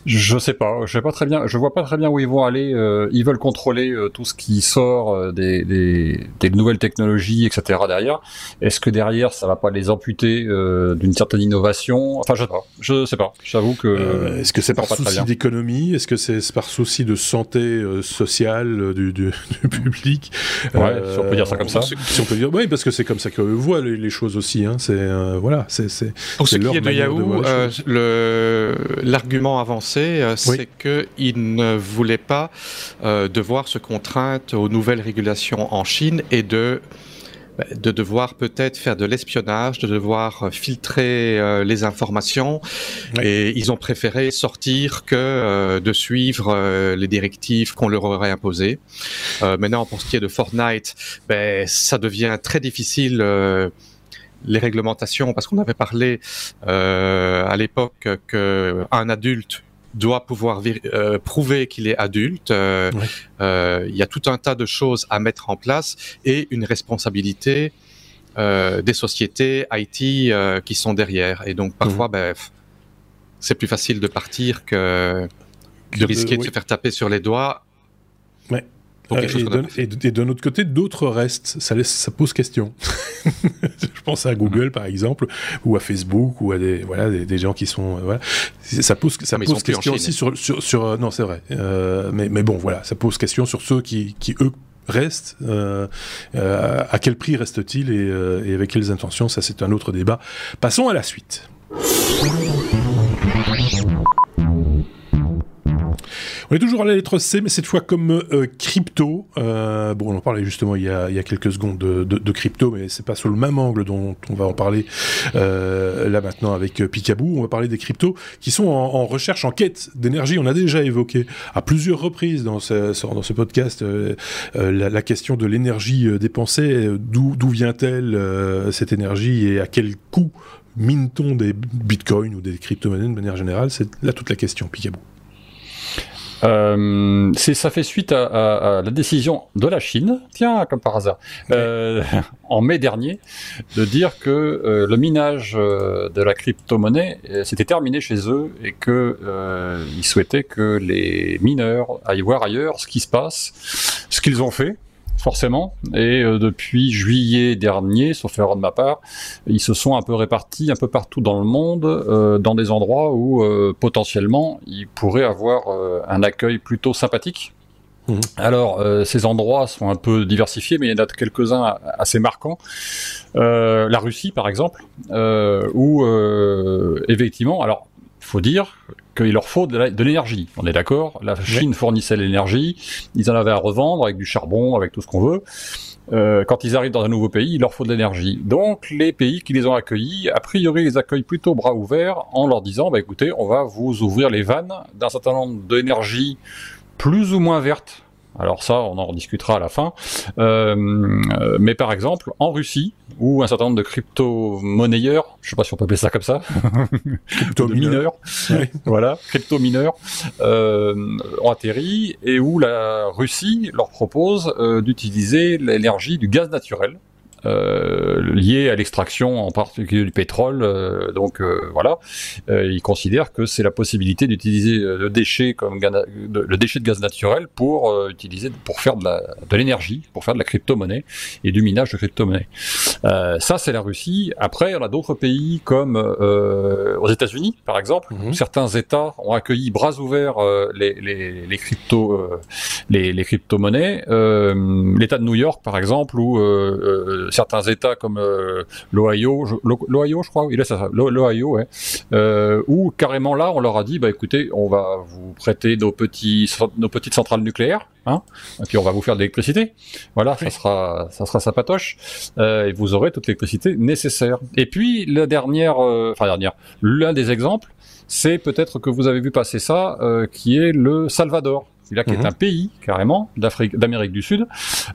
[0.07, 2.27] Je sais pas, je sais pas très bien, je vois pas très bien où ils
[2.27, 2.73] vont aller.
[2.73, 7.45] Euh, ils veulent contrôler euh, tout ce qui sort euh, des, des, des, nouvelles technologies,
[7.45, 7.81] etc.
[7.87, 8.21] Derrière.
[8.63, 12.19] Est-ce que derrière ça va pas les amputer euh, d'une certaine innovation?
[12.19, 12.65] Enfin, je sais pas.
[12.81, 13.35] Je sais pas.
[13.45, 13.89] J'avoue que.
[13.89, 15.95] Euh, Est-ce que c'est par souci d'économie?
[15.95, 20.33] Est-ce que c'est par souci de santé sociale du, du, du, public?
[20.75, 21.83] Ouais, si on peut dire ça comme ça.
[21.83, 24.37] Si on peut dire, oui, parce que c'est comme ça qu'eux voient les, les, choses
[24.37, 24.65] aussi.
[24.65, 24.77] Hein.
[24.79, 25.09] C'est
[25.41, 26.13] voilà, c'est c'est.
[26.37, 27.43] Pour ce qui est de Yahoo,
[27.87, 31.03] le l'argument avancé c'est oui.
[31.19, 32.51] qu'il ne voulait pas
[33.05, 36.81] euh, devoir se contraindre aux nouvelles régulations en Chine et de
[37.75, 42.61] de devoir peut-être faire de l'espionnage, de devoir filtrer euh, les informations,
[43.17, 43.25] oui.
[43.27, 48.31] et ils ont préféré sortir que euh, de suivre euh, les directives qu'on leur aurait
[48.31, 48.79] imposées.
[49.43, 50.95] maintenant, pour ce qui est de Fortnite,
[51.29, 53.23] ben, ça devient très difficile
[54.45, 56.21] les réglementations, parce qu'on avait parlé
[56.67, 59.63] euh, à l'époque qu'un adulte
[59.95, 62.51] doit pouvoir euh, prouver qu'il est adulte.
[62.51, 62.91] Euh,
[63.41, 66.65] euh, il y a tout un tas de choses à mettre en place et une
[66.65, 67.73] responsabilité
[68.39, 71.47] euh, des sociétés IT euh, qui sont derrière.
[71.47, 72.13] Et donc parfois, mmh.
[72.13, 72.35] ben,
[73.41, 75.29] c'est plus facile de partir que
[75.97, 76.47] de risquer de, oui.
[76.47, 77.65] de se faire taper sur les doigts.
[78.51, 78.65] Ouais.
[79.13, 81.57] Euh, et, et d'un autre côté, d'autres restent.
[81.61, 82.73] Ça, laisse, ça pose question.
[83.25, 84.71] je pense à Google, mmh.
[84.71, 85.27] par exemple,
[85.65, 87.99] ou à Facebook, ou à des, voilà, des, des gens qui sont.
[87.99, 88.21] Euh, voilà.
[88.63, 90.37] Ça pose, ça mais pose question aussi sur.
[90.37, 91.43] sur, sur euh, non, c'est vrai.
[91.51, 94.53] Euh, mais, mais bon, voilà, ça pose question sur ceux qui, qui eux,
[94.89, 95.37] restent.
[95.43, 95.87] Euh,
[96.35, 100.21] euh, à quel prix restent-ils et, et avec quelles intentions Ça, c'est un autre débat.
[100.61, 101.49] Passons à la suite.
[106.51, 109.27] On est toujours à la lettre C, mais cette fois comme euh, crypto.
[109.39, 113.05] Euh, bon, on en parlait justement il y a, quelques secondes de, crypto, mais c'est
[113.05, 114.87] pas sur le même angle dont on va en parler
[115.35, 117.37] euh, là maintenant avec Picaboo.
[117.37, 120.39] On va parler des cryptos qui sont en, recherche, en quête d'énergie.
[120.39, 123.85] On a déjà évoqué à plusieurs reprises dans ce, podcast
[124.55, 126.89] la, la, question de l'énergie dépensée.
[126.99, 128.19] D'où vient-elle
[128.73, 130.33] cette énergie et à quel coût
[130.77, 133.71] mine-t-on des bitcoins ou des crypto-monnaies de manière générale?
[133.71, 135.01] C'est là toute la question, Picaboo.
[136.45, 140.97] Euh, ça fait suite à, à, à, la décision de la Chine, tiens, comme par
[140.97, 141.19] hasard,
[141.51, 142.03] euh,
[142.49, 143.19] en mai dernier,
[143.77, 148.51] de dire que euh, le minage euh, de la crypto-monnaie euh, s'était terminé chez eux
[148.63, 153.53] et que euh, ils souhaitaient que les mineurs aillent voir ailleurs ce qui se passe,
[154.09, 154.77] ce qu'ils ont fait
[155.21, 155.75] forcément.
[155.95, 159.01] Et euh, depuis juillet dernier, sauf erreur de ma part,
[159.47, 162.71] ils se sont un peu répartis un peu partout dans le monde, euh, dans des
[162.71, 165.63] endroits où euh, potentiellement ils pourraient avoir
[166.09, 167.53] un accueil plutôt sympathique.
[168.09, 168.21] Mmh.
[168.37, 172.59] Alors, ces endroits sont un peu diversifiés, mais il y en a quelques-uns assez marquants.
[173.35, 174.83] la Russie, par exemple,
[175.75, 176.05] où
[177.09, 177.87] effectivement, alors
[178.21, 178.77] faut dire
[179.17, 180.49] qu'il leur faut de l'énergie.
[180.57, 181.75] On est d'accord La Chine ouais.
[181.75, 182.77] fournissait l'énergie,
[183.15, 185.43] ils en avaient à revendre avec du charbon, avec tout ce qu'on veut.
[186.13, 188.41] Euh, quand ils arrivent dans un nouveau pays, il leur faut de l'énergie.
[188.43, 192.47] Donc les pays qui les ont accueillis, a priori, les accueillent plutôt bras ouverts en
[192.47, 196.37] leur disant, bah, écoutez, on va vous ouvrir les vannes d'un certain nombre d'énergies
[196.99, 198.03] plus ou moins vertes
[198.39, 199.93] alors ça, on en discutera à la fin.
[200.39, 200.77] Euh,
[201.59, 205.75] mais par exemple, en Russie, où un certain nombre de crypto-monnayeurs, je sais pas si
[205.75, 206.41] on peut appeler ça comme ça,
[207.27, 208.15] crypto-mineurs,
[208.51, 208.71] ouais.
[208.85, 209.95] voilà, crypto-mineurs,
[210.41, 216.99] euh, ont atterri, et où la Russie leur propose euh, d'utiliser l'énergie du gaz naturel,
[217.47, 220.63] euh, lié à l'extraction en particulier du pétrole.
[220.63, 221.99] Euh, donc euh, voilà,
[222.49, 227.49] ils considèrent que c'est la possibilité d'utiliser le déchet comme le déchet de gaz naturel
[227.49, 231.05] pour utiliser pour faire de l'énergie, pour faire de la crypto-monnaie
[231.45, 232.49] et du minage de crypto-monnaie.
[233.03, 234.33] ça c'est la Russie.
[234.37, 239.71] Après, on a d'autres pays comme aux États-Unis, par exemple, où certains États ont accueilli
[239.71, 240.37] bras ouverts
[240.75, 242.29] les, les, les, crypto
[242.89, 244.05] les, les crypto-monnaies.
[244.99, 246.39] L'État de New York, par exemple, où
[247.31, 248.21] certains États comme
[248.93, 251.67] l'Ohio, l'Ohio, je crois, il est ça, l'Ohio, ouais,
[252.67, 256.53] où carrément là, on leur a dit, bah écoutez, on va vous prêter nos petits,
[256.79, 258.23] nos petites centrales nucléaires, hein,
[258.61, 259.73] et puis on va vous faire de l'électricité.
[260.15, 261.97] Voilà, ça sera, ça sera sa patoche,
[262.39, 264.39] et vous aurez toute l'électricité nécessaire.
[264.57, 267.73] Et puis la dernière, enfin dernière, l'un des exemples,
[268.09, 269.99] c'est peut-être que vous avez vu passer ça,
[270.33, 272.27] qui est le Salvador là qui est mhm.
[272.27, 274.47] un pays carrément d'Afrique, d'Amérique du Sud,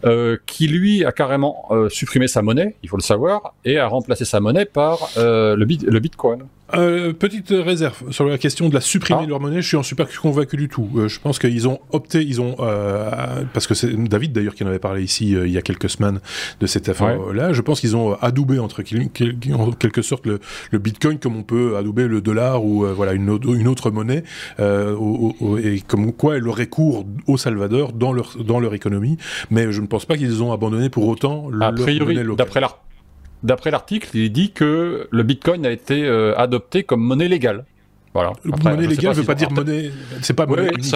[0.05, 3.87] euh, qui lui a carrément euh, supprimé sa monnaie, il faut le savoir, et a
[3.87, 6.45] remplacé sa monnaie par euh, le, le Bitcoin.
[6.73, 9.25] Euh, petite réserve sur la question de la supprimer ah.
[9.25, 10.89] de leur monnaie, je suis en super convaincu du tout.
[10.95, 14.63] Euh, je pense qu'ils ont opté, ils ont euh, parce que c'est David d'ailleurs qui
[14.63, 16.19] en avait parlé ici il y a quelques semaines
[16.59, 17.53] de cette affaire-là.
[17.53, 20.39] Je pense qu'ils ont adoubé entre en quelque sorte le,
[20.79, 24.23] Bitcoin comme on peut adouber le dollar ou voilà une, une, autre monnaie
[24.59, 29.17] et comme quoi elle aurait cours au Salvador dans leur dans leur économie.
[29.51, 32.84] Mais je ne pense pas qu'ils ont abandonné pour autant a priori, d'après l'art
[33.45, 37.65] d'après l'article, il dit que le Bitcoin a été euh, adopté comme monnaie légale.
[38.13, 38.31] Voilà.
[38.45, 39.91] monnaie légale ne veut pas dire monnaie.
[40.21, 40.91] C'est pas monnaie oui,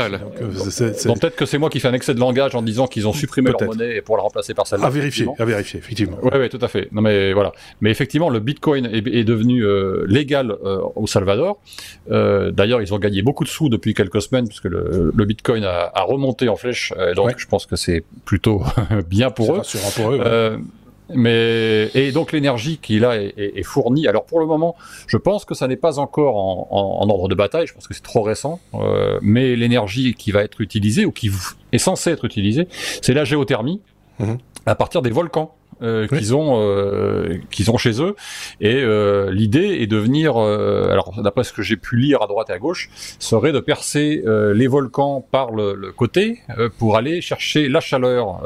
[1.06, 3.14] Donc, peut-être que c'est moi qui fais un excès de langage en disant qu'ils ont
[3.14, 4.88] supprimé leur monnaie pour la remplacer par celle-là.
[4.88, 6.18] À vérifier, à vérifier, effectivement.
[6.24, 6.88] Oui, oui, tout à fait.
[6.94, 7.52] Non, mais voilà.
[7.82, 11.60] Mais effectivement, le Bitcoin est, devenu euh, légal euh, au Salvador.
[12.10, 16.48] D'ailleurs, ils ont gagné beaucoup de sous depuis quelques semaines puisque le, Bitcoin a, remonté
[16.48, 16.94] en flèche.
[17.18, 18.64] donc, je pense que c'est plutôt
[19.10, 19.62] bien pour eux.
[19.98, 20.62] Pour eux
[21.14, 24.08] mais et donc l'énergie qui là est, est, fournie.
[24.08, 24.76] Alors pour le moment,
[25.08, 26.68] je pense que ça n'est pas encore en,
[27.02, 27.68] en, ordre de bataille.
[27.68, 28.60] Je pense que c'est trop récent.
[28.74, 31.32] Euh, mais l'énergie qui va être utilisée ou qui
[31.72, 32.68] est censée être utilisée,
[33.02, 33.82] c'est la géothermie
[34.20, 34.36] mmh.
[34.66, 35.56] à partir des volcans.
[35.82, 38.16] Euh, qu'ils ont euh, qu'ils ont chez eux.
[38.60, 42.50] Et euh, l'idée est de venir alors d'après ce que j'ai pu lire à droite
[42.50, 42.90] et à gauche
[43.20, 46.40] serait de percer les volcans par le, le côté
[46.78, 48.42] pour aller chercher la chaleur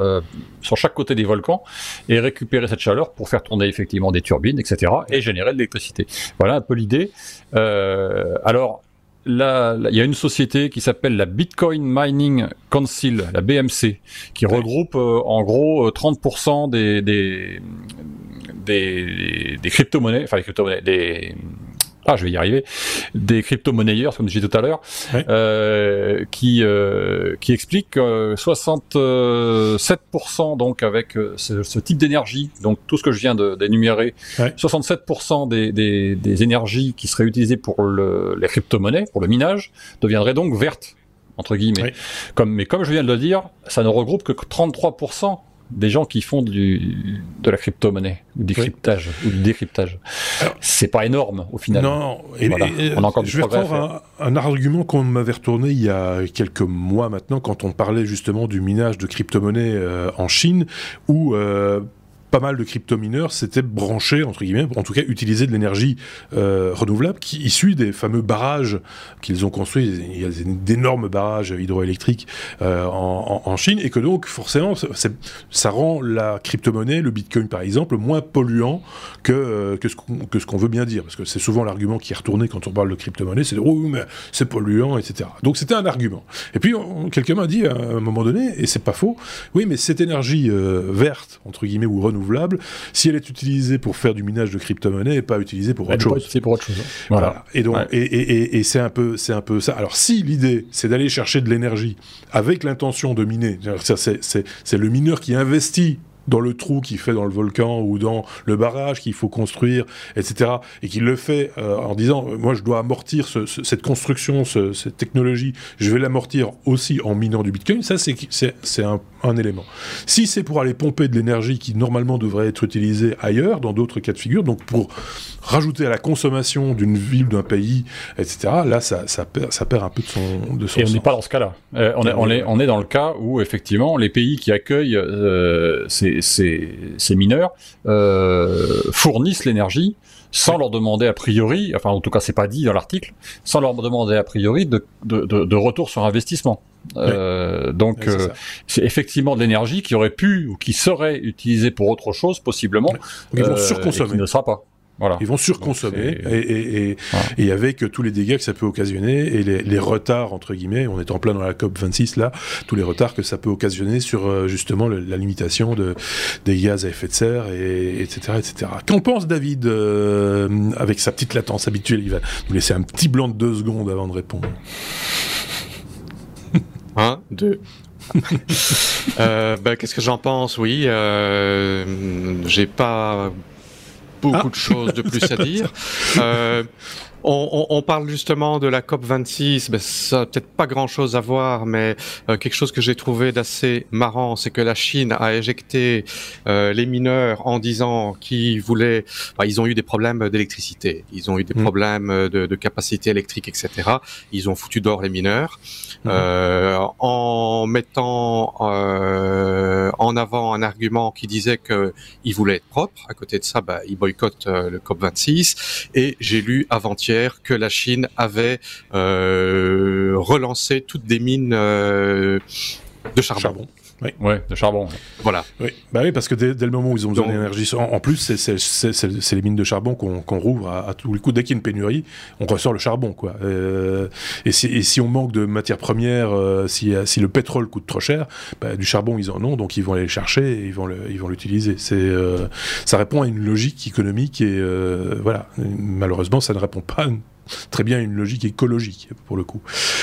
[0.62, 1.64] sur chaque côté des volcans
[2.08, 6.06] et récupérer cette chaleur pour faire tourner effectivement des turbines etc et générer de l'électricité.
[6.40, 7.12] Voilà un peu l'idée.
[7.54, 8.83] Alors
[9.26, 14.00] Là, il y a une société qui s'appelle la Bitcoin Mining Council, la BMC,
[14.34, 17.60] qui regroupe euh, en gros 30% euh, des, des,
[18.54, 21.36] des, des crypto-monnaies, enfin les crypto-monnaies, des,
[22.06, 22.64] ah je vais y arriver,
[23.16, 24.82] des crypto-monnayeurs, comme je disais tout à l'heure,
[25.30, 32.98] euh, qui, euh, qui expliquent que 67% donc avec euh, ce, type d'énergie, donc tout
[32.98, 38.36] ce que je viens d'énumérer, 67% des, des, des, énergies qui seraient utilisées pour le,
[38.40, 40.96] les crypto-monnaies, pour le minage, deviendraient donc vertes
[41.38, 41.94] entre guillemets.
[42.36, 45.40] Comme, mais comme je viens de le dire, ça ne regroupe que 33%
[45.76, 50.00] des gens qui font du, de la crypto-monnaie, ou du cryptage, ou du décryptage.
[50.60, 51.84] C'est pas énorme au final.
[51.84, 52.50] Non, et,
[52.96, 56.62] on a encore je vais reprendre un, argument qu'on m'avait retourné il y a quelques
[56.62, 60.66] mois maintenant, quand on parlait justement du minage de crypto-monnaie euh, en Chine,
[61.08, 61.82] où euh,
[62.34, 65.98] pas mal de crypto-mineurs s'étaient branchés, entre guillemets, en tout cas utiliser de l'énergie
[66.36, 68.80] euh, renouvelable qui issue des fameux barrages
[69.22, 70.02] qu'ils ont construits.
[70.16, 72.26] Il y a d'énormes barrages hydroélectriques
[72.64, 74.74] euh, en, Chine et que donc forcément
[75.52, 78.82] ça rend la crypto-monnaie, le bitcoin par exemple, moins polluant
[79.22, 81.04] que, euh, que ce qu'on veut bien dire.
[81.04, 83.76] Parce que c'est souvent l'argument qui est retourné quand on parle de crypto-monnaie, c'est oh,
[83.88, 85.30] mais c'est polluant, etc.
[85.44, 86.26] Donc c'était un argument.
[86.56, 86.74] Et puis
[87.12, 89.18] quelqu'un m'a dit à un moment donné, et c'est pas faux,
[89.54, 92.23] oui mais cette énergie verte, entre guillemets, ou renouvelable,
[92.94, 96.02] si elle est utilisée pour faire du minage de crypto-monnaie et pas utilisée pour autre
[96.02, 96.28] chose.
[96.42, 96.76] Pour autre chose.
[96.80, 97.06] Hein.
[97.10, 97.46] Voilà.
[97.54, 99.74] Et donc, et, et, c'est un peu, c'est un peu ça.
[99.74, 101.98] Alors, si l'idée, c'est d'aller chercher de l'énergie
[102.32, 107.26] avec l'intention de miner, c'est le mineur qui investit dans le trou qu'il fait dans
[107.26, 110.52] le volcan ou dans le barrage qu'il faut construire, etc.
[110.82, 114.98] Et qu'il le fait euh, en disant, euh, moi je dois amortir cette construction, cette
[114.98, 119.66] technologie, je vais l'amortir aussi en minant du Bitcoin, ça c'est un, un, élément.
[120.06, 124.00] Si c'est pour aller pomper de l'énergie qui normalement devrait être utilisée ailleurs, dans d'autres
[124.00, 124.88] cas de figure, donc pour
[125.42, 127.86] rajouter à la consommation d'une ville, d'un pays,
[128.18, 130.92] etc., là ça, ça, perd, ça perd un peu de son, de son Et on
[130.92, 131.54] n'est pas dans ce cas-là.
[131.76, 134.52] Euh, on, est, on, est, on est dans le cas où effectivement les pays qui
[134.52, 135.00] accueillent
[135.88, 136.22] ces
[136.98, 137.52] ces, mineurs
[137.86, 139.96] euh, fournissent l'énergie
[140.32, 143.60] sans leur demander a priori, enfin en tout cas c'est pas dit dans l'article, sans
[143.60, 146.60] leur demander a priori de, de, retour sur investissement.
[146.98, 148.28] Euh, donc euh,
[148.68, 152.94] c'est effectivement de l'énergie qui aurait pu ou qui serait utilisée pour autre chose possiblement,
[153.34, 154.12] mais vont surconsommer.
[154.12, 154.66] qui ne sera pas.
[155.20, 156.96] Ils vont surconsommer et,
[157.38, 161.00] et, avec tous les dégâts que ça peut occasionner et les, retards, entre guillemets, on
[161.00, 162.32] est en plein dans la COP 26 là,
[162.68, 165.96] tous les retards que ça peut occasionner sur euh, justement la limitation de,
[166.46, 168.38] des gaz à effet de serre, et, etc.
[168.38, 168.72] etc.
[168.88, 172.02] Qu'en pense David euh, avec sa petite latence habituelle?
[172.04, 174.48] Il va nous laisser un petit blanc de deux secondes avant de répondre.
[176.96, 177.60] Un, deux.
[179.18, 180.58] ben, Qu'est-ce que j'en pense?
[180.58, 180.88] Oui,
[182.46, 183.32] j'ai pas
[184.22, 184.50] beaucoup ah.
[184.50, 185.72] de choses de plus à dire.
[187.24, 191.66] On, parle justement de la COP 26, ben, ça n'a peut-être pas grand-chose à voir,
[191.66, 191.96] mais
[192.30, 196.06] euh, quelque chose que j'ai trouvé d'assez marrant, c'est que la Chine a éjecté
[196.48, 199.06] euh, les mineurs en disant qu'ils voulaient,
[199.44, 201.64] ils ont eu des problèmes d'électricité, ils ont eu des mmh.
[201.64, 203.70] problèmes de, de, capacité électrique, etc.
[204.32, 205.60] Ils ont foutu dehors les mineurs.
[206.06, 206.12] Mhm.
[206.12, 213.06] euh, en mettant en avant un argument qui disait qu'il voulait être propre.
[213.10, 215.90] À côté de ça, bah, il boycotte euh, le COP 26.
[215.96, 217.13] Et j'ai lu avant-hier
[217.44, 218.60] que la Chine avait
[218.94, 222.40] euh, relancé toutes des mines de
[223.22, 223.68] charbon.
[224.04, 224.12] Oui.
[224.20, 224.88] Ouais, de charbon.
[225.22, 225.46] Voilà.
[225.60, 225.70] Oui.
[225.92, 229.36] Bah oui, parce que dès, le moment où ils ont besoin d'énergie, en, plus, c'est
[229.36, 231.36] les mines de charbon qu'on rouvre à, tous les coups.
[231.36, 232.04] Dès qu'il y a une pénurie,
[232.40, 233.36] on ressort le charbon, quoi.
[233.44, 234.08] Euh,
[234.46, 238.28] et, si, on manque de matières premières, euh, si, si, le pétrole coûte trop cher,
[238.62, 241.28] bah, du charbon ils en ont, donc ils vont aller le chercher et ils vont
[241.28, 241.76] l'utiliser.
[241.92, 242.48] Euh,
[242.86, 244.62] ça répond à une logique économique et
[245.22, 245.48] voilà.
[245.58, 247.08] Malheureusement, ça ne répond pas
[247.72, 249.62] très bien une logique écologique pour le coup.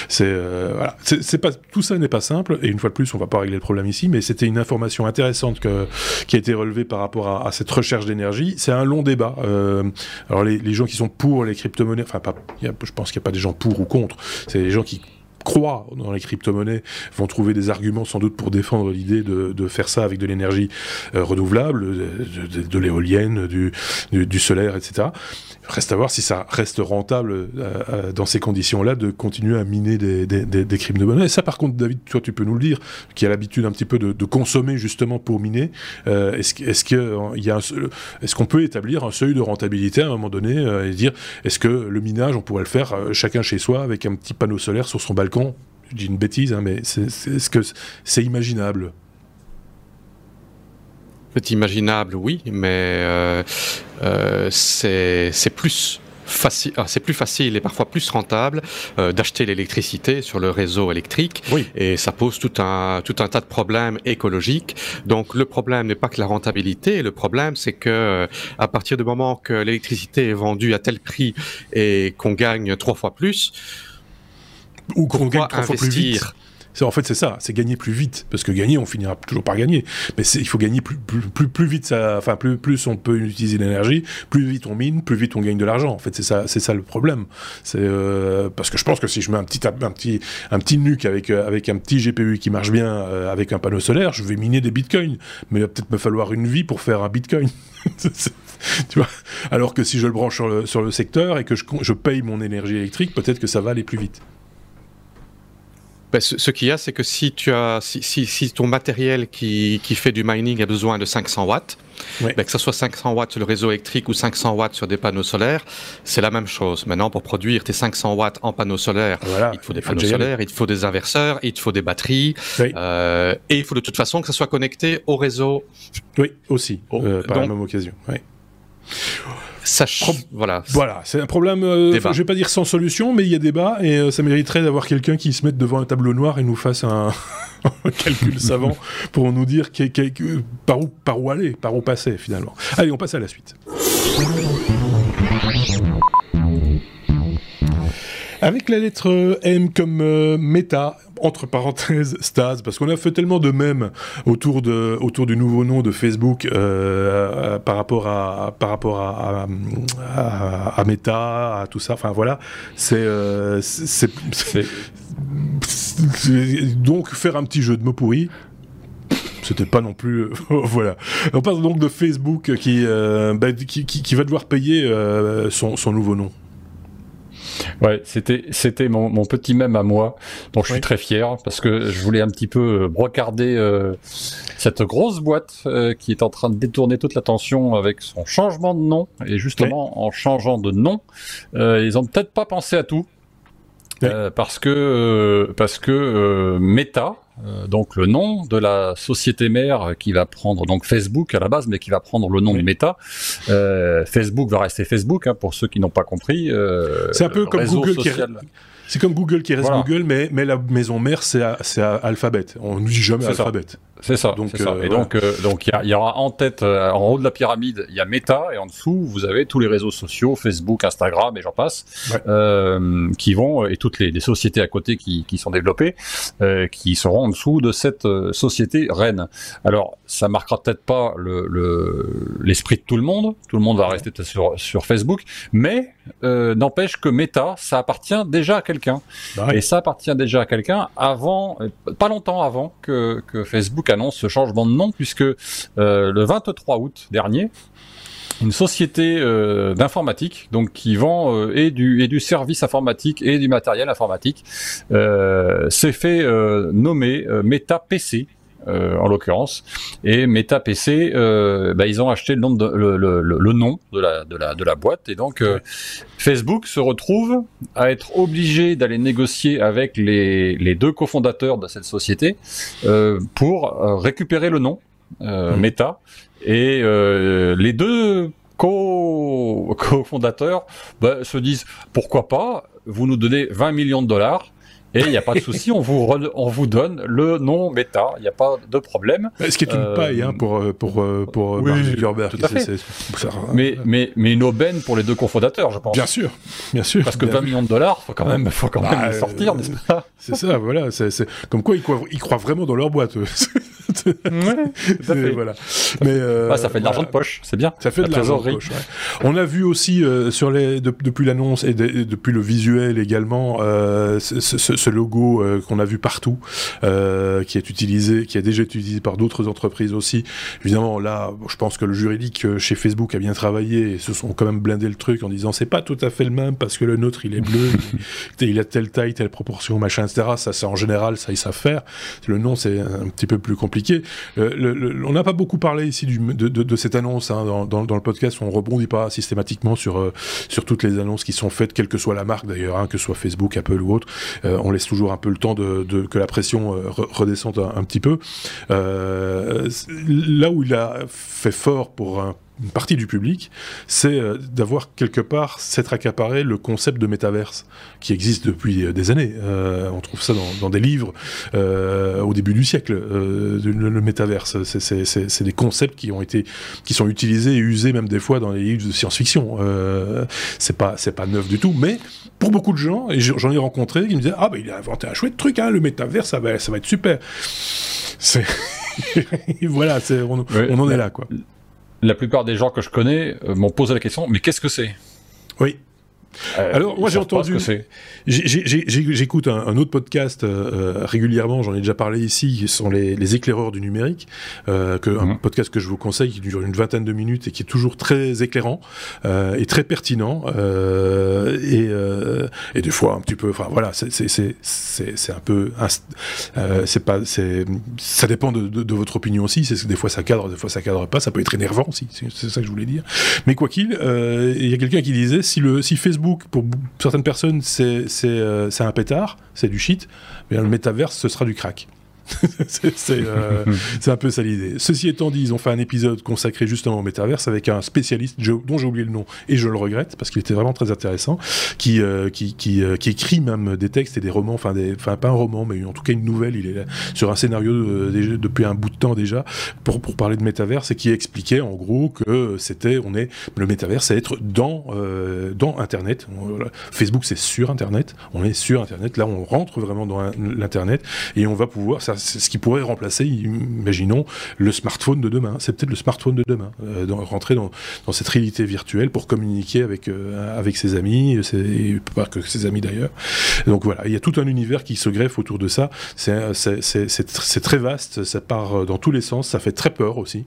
[0.08, 3.12] C'est euh, voilà, c'est pas tout ça n'est pas simple et une fois de plus
[3.14, 6.54] on va pas régler le problème ici, mais c'était une information intéressante qui a été
[6.54, 8.54] relevée par rapport à, cette recherche d'énergie.
[8.56, 9.34] C'est un long débat.
[9.42, 9.84] Euh,
[10.28, 13.24] alors les, les, gens qui sont pour les crypto-monnaies, enfin pas, je pense qu'il n'y
[13.24, 14.16] a pas des gens pour ou contre.
[14.46, 15.00] C'est les gens qui
[15.44, 16.82] croient dans les crypto-monnaies
[17.16, 20.26] vont trouver des arguments sans doute pour défendre l'idée de, de, faire ça avec de
[20.26, 20.68] l'énergie
[21.14, 23.72] euh, renouvelable, de, de, l'éolienne, du,
[24.12, 25.08] du, solaire, etc.
[25.68, 29.64] Reste à voir si ça reste rentable euh, euh, dans ces conditions-là de continuer à
[29.64, 31.26] miner des, des, crypto-monnaies.
[31.26, 32.78] Et ça, par contre, David, toi, tu peux nous le dire,
[33.14, 35.70] qui a l'habitude un petit peu de, consommer justement pour miner.
[36.06, 36.92] Euh, est-ce est
[38.20, 41.12] est qu'on peut établir un seuil de rentabilité à un moment donné et dire
[41.44, 44.58] est-ce que le minage, on pourrait le faire chacun chez soi avec un petit panneau
[44.58, 45.29] solaire sur son balcon?
[45.90, 47.60] Je dis une bêtise, hein, mais est-ce que
[48.04, 48.92] c'est imaginable?
[51.34, 53.42] C'est imaginable, oui, mais euh,
[54.02, 58.62] euh, c'est plus facile, ah, c'est plus facile et parfois plus rentable
[58.98, 61.42] euh, d'acheter l'électricité sur le réseau électrique.
[61.52, 61.66] Oui.
[61.74, 64.76] Et ça pose tout un tout un tas de problèmes écologiques.
[65.06, 67.02] Donc le problème n'est pas que la rentabilité.
[67.02, 71.34] Le problème, c'est que à partir du moment que l'électricité est vendue à tel prix
[71.72, 73.52] et qu'on gagne trois fois plus,
[74.96, 76.22] ou qu'on gagne trois fois plus vite
[76.82, 79.56] en fait, c'est ça, c'est gagner plus vite, parce que gagner, on finira toujours par
[79.56, 79.84] gagner.
[80.16, 83.58] Mais il faut gagner plus, plus, plus, vite, ça, enfin, plus, plus on peut utiliser
[83.58, 85.90] l'énergie, plus vite on mine, plus vite on gagne de l'argent.
[85.90, 87.26] En fait, c'est ça, c'est ça le problème.
[87.64, 90.58] C'est euh, parce que je pense que si je mets un petit, un petit, un
[90.58, 93.80] petit nuque avec, euh, avec un petit GPU qui marche bien, euh, avec un panneau
[93.80, 95.18] solaire, je vais miner des bitcoins.
[95.50, 97.48] Mais il va peut-être me falloir une vie pour faire un bitcoin.
[98.88, 99.08] tu vois?
[99.50, 101.92] Alors que si je le branche sur le, sur le secteur et que je, je
[101.92, 104.20] paye mon énergie électrique, peut-être que ça va aller plus vite.
[106.12, 109.80] Ben, ce, qu'il y a, c'est que si tu as, si, si, ton matériel qui,
[109.82, 111.78] qui, fait du mining a besoin de 500 watts,
[112.20, 114.96] ben, que ce soit 500 watts sur le réseau électrique ou 500 watts sur des
[114.96, 115.64] panneaux solaires,
[116.02, 116.84] c'est la même chose.
[116.86, 119.18] Maintenant, pour produire tes 500 watts en panneaux solaires,
[119.52, 121.82] il te faut des panneaux solaires, il te faut des inverseurs, il te faut des
[121.82, 125.64] batteries, euh, et il faut de toute façon que ça soit connecté au réseau.
[126.18, 127.92] Oui, aussi, euh, par la même occasion.
[128.08, 128.16] Oui.
[130.32, 130.62] Voilà.
[130.68, 133.38] Voilà, c'est un problème, euh, je vais pas dire sans solution, mais il y a
[133.38, 136.42] débat et euh, ça mériterait d'avoir quelqu'un qui se mette devant un tableau noir et
[136.42, 137.12] nous fasse un,
[137.98, 138.76] calcul savant
[139.12, 139.70] pour nous dire
[140.66, 142.54] par, où, par où aller, par où passer finalement.
[142.76, 143.54] Allez, on passe à la suite.
[148.42, 153.38] Avec la lettre M comme euh, méta, entre parenthèses Stase, parce qu'on a fait tellement
[153.38, 153.90] de mèmes
[154.24, 159.46] autour, de, autour du nouveau nom de Facebook euh, par rapport à par rapport à,
[160.86, 161.92] Meta, à tout ça.
[161.94, 162.38] Enfin voilà,
[162.76, 163.60] c'est euh,
[166.76, 168.30] donc faire un petit jeu de mots pourris
[169.42, 170.96] c'était pas non plus voilà
[171.32, 174.88] on parle donc de Facebook qui, bah, qui, va devoir payer
[175.50, 176.30] son, son nouveau nom
[177.80, 180.16] Ouais, c'était c'était mon, mon, petit mème à moi,
[180.52, 183.94] dont je suis très fier parce que je voulais un petit peu euh, brocarder euh,
[184.02, 188.74] cette grosse boîte euh, qui est en train de détourner toute l'attention avec son changement
[188.74, 189.08] de nom.
[189.26, 191.00] Et justement en changeant de nom,
[191.54, 193.06] ils ont peut-être pas pensé à tout.
[194.34, 200.26] parce que parce que Meta, euh, donc le nom de la société mère qui va
[200.26, 202.96] prendre donc Facebook à la base, mais qui va prendre le nom de Meta.
[203.48, 206.50] Euh, Facebook va rester Facebook hein, pour ceux qui n'ont pas compris.
[206.50, 208.10] Euh, c'est un peu comme Google qui
[208.90, 211.42] c'est comme Google qui reste Google, mais, mais la maison mère, c'est
[211.80, 212.46] Alphabet.
[212.60, 213.66] On ne dit jamais Alphabet.
[214.02, 214.32] C'est ça.
[214.32, 217.94] Donc, et donc, donc il y, aura en tête, en haut de la pyramide, il
[217.94, 221.42] y a Meta, et en dessous, vous avez tous les réseaux sociaux, Facebook, Instagram, et
[221.42, 221.84] j'en passe,
[223.18, 225.96] qui vont et toutes les, sociétés à côté qui, qui sont développées,
[226.70, 229.28] qui seront en dessous de cette société reine.
[229.64, 231.14] Alors, ça marquera peut-être pas
[232.42, 233.34] l'esprit le, de tout le monde.
[233.48, 235.22] Tout le monde va rester sur, sur Facebook,
[235.52, 235.94] mais
[236.24, 239.00] euh, n'empêche que Meta, ça appartient déjà à quelqu'un.
[239.36, 243.89] Bah Et ça appartient déjà à quelqu'un avant, euh, pas longtemps avant que, que, Facebook
[243.90, 245.36] annonce ce changement de nom, puisque euh,
[245.76, 247.50] le 23 août dernier,
[248.40, 253.38] une société euh, d'informatique, donc qui vend euh, et du et du service informatique et
[253.38, 256.24] du matériel informatique, s'est fait
[256.72, 258.28] nommer Meta PC.
[258.66, 259.64] En l'occurrence.
[260.04, 261.12] Et Meta PC
[261.74, 264.54] bah, ils ont acheté le nom de, le, le, le, nom de la, de la
[264.54, 265.08] de la boîte.
[265.08, 265.42] Et donc
[266.18, 267.44] Facebook se retrouve
[267.74, 272.36] à être obligé d'aller négocier avec les, les deux cofondateurs de cette société
[273.34, 274.78] pour récupérer le nom
[275.22, 275.60] euh, mmh.
[275.60, 276.00] Meta.
[276.42, 280.66] Et euh, les deux co-fondateurs
[281.00, 284.52] bah, se disent pourquoi pas, vous nous donnez 20 millions de dollars
[284.94, 288.10] et il n'y a pas de souci, on vous, on vous donne le nom Meta,
[288.18, 289.30] il n'y a pas de problème.
[289.38, 292.32] Ce qui est une paille hein, pour, euh, pour, euh, pour, euh, oui, Zuckerberg.
[293.52, 295.94] mais, mais, mais une aubaine pour les deux cofondateurs, je pense.
[295.94, 296.30] Bien sûr,
[296.72, 297.04] bien sûr.
[297.04, 299.70] Parce que 20 millions de dollars, faut quand même, faut quand même bah, sortir, n'est-ce
[299.86, 300.06] pas?
[300.18, 300.90] C'est ça, voilà.
[300.90, 303.14] C'est, comme quoi ils croient, ils croient, vraiment dans leur boîte.
[304.06, 305.54] ouais, Voilà.
[306.04, 306.18] Mais
[306.50, 307.72] ah, ça fait de l'argent de poche, c'est bien.
[307.80, 308.70] Ça fait de l'argent de poche.
[309.22, 313.58] On a vu aussi sur les, depuis l'annonce et, depuis le visuel également
[314.18, 316.38] ce ce logo euh, qu'on a vu partout,
[316.84, 320.24] euh, qui est utilisé, qui a déjà été utilisé par d'autres entreprises aussi.
[320.64, 324.12] Évidemment, là, je pense que le juridique euh, chez Facebook a bien travaillé et se
[324.12, 326.56] sont quand même blindé le truc en disant c'est pas tout à fait le même
[326.56, 327.70] parce que le nôtre il est bleu,
[328.40, 330.28] il, a telle taille, telle proportion, machin, etc.
[330.36, 331.82] Ça, c'est en général, ça ils savent faire.
[332.26, 333.79] Le nom, c'est un petit peu plus compliqué.
[334.36, 338.38] On n'a pas beaucoup parlé ici de, cette annonce hein, dans, le podcast.
[338.40, 340.12] On rebondit pas systématiquement sur
[340.48, 342.98] sur toutes les annonces qui sont faites, quelle que soit la marque d'ailleurs, hein, que
[342.98, 344.06] ce soit Facebook, Apple ou autre.
[344.44, 348.18] on laisse toujours un peu le temps que la pression euh, redescende un, petit peu.
[348.70, 349.68] Euh,
[350.06, 353.50] là où il a fait fort pour un une partie du public,
[353.86, 357.66] c'est euh, d'avoir quelque part s'être accaparé le concept de métaverse
[358.00, 359.32] qui existe depuis euh, des années.
[359.42, 361.12] Euh, on trouve ça dans, des livres
[361.54, 362.92] au début du siècle.
[362.92, 366.44] le, métaverse, c'est des concepts qui ont été,
[366.84, 369.58] qui sont utilisés et usés même des fois dans les livres de science-fiction.
[370.58, 371.98] c'est pas, c'est pas neuf du tout, mais
[372.38, 374.78] pour beaucoup de gens, et j'en ai rencontré, qui me disaient ah ben il a
[374.78, 377.18] inventé un chouette truc, hein, le métaverse, ça va, ça va être super.
[378.18, 378.44] C'est
[379.62, 379.98] voilà,
[380.28, 381.26] on, on en est là quoi
[382.02, 384.68] la plupart des gens que je connais euh, m'ont posé la question, mais qu'est-ce que
[384.68, 384.94] c'est?
[385.58, 385.78] Oui.
[386.58, 387.56] Euh, Alors moi j'ai entendu,
[388.26, 392.88] j'écoute un, un, autre podcast euh, euh, régulièrement, j'en ai déjà parlé ici, qui sont
[392.88, 394.28] les, les éclaireurs du numérique,
[394.68, 395.38] euh, que, un mhm.
[395.38, 397.96] podcast que je vous conseille qui dure une vingtaine de minutes et qui est toujours
[397.96, 398.80] très éclairant
[399.24, 401.88] et très pertinent et,
[402.74, 405.72] et des fois un petit peu, enfin voilà, c'est un peu,
[406.84, 410.56] c'est pas, ça dépend de, de, de, votre opinion aussi, des fois ça cadre, des
[410.56, 413.02] fois ça cadre pas, ça peut être énervant aussi, c'est ça que je voulais dire.
[413.46, 416.64] Mais quoi qu'il, il y a quelqu'un qui disait si le si Facebook pour
[416.98, 420.08] certaines personnes, euh, c'est un pétard, c'est du shit,
[420.50, 421.88] mais le métaverse, ce sera du crack.
[423.10, 423.64] Euh,
[424.00, 424.74] c'est un peu ça l'idée.
[424.78, 428.38] Ceci étant dit, ils ont fait un épisode consacré justement au métaverse avec un spécialiste
[428.40, 431.38] dont j'ai oublié le nom et je le regrette parce qu'il était vraiment très intéressant,
[431.78, 434.74] qui, euh, qui, qui, euh, qui, écrit même des textes et des romans, enfin,
[435.16, 436.56] pas un roman, mais en tout cas une nouvelle.
[436.56, 437.72] Il est là, sur un scénario
[438.10, 439.44] depuis un bout de temps déjà
[439.84, 443.66] pour, pour parler de métaverse et qui expliquait en gros que c'était, on est, le
[443.66, 444.86] métaverse, c'est être dans,
[445.56, 446.26] dans Internet.
[446.92, 448.14] Facebook, c'est sur Internet.
[448.34, 449.16] On est sur Internet.
[449.16, 451.02] Là, on rentre vraiment dans l'Internet
[451.36, 454.24] et on va pouvoir, ça, c'est ce qui pourrait remplacer, imaginons,
[454.58, 455.56] le smartphone de demain.
[455.58, 456.72] C'est peut-être le smartphone de demain.
[456.84, 457.70] Euh, rentrer dans,
[458.12, 462.80] cette réalité virtuelle pour communiquer avec, euh, avec ses amis, et pas que ses amis
[462.80, 463.10] d'ailleurs.
[463.66, 465.90] Donc voilà, il y a tout un univers qui se greffe autour de ça.
[466.16, 470.44] C'est très vaste, ça part dans tous les sens, ça fait très peur aussi.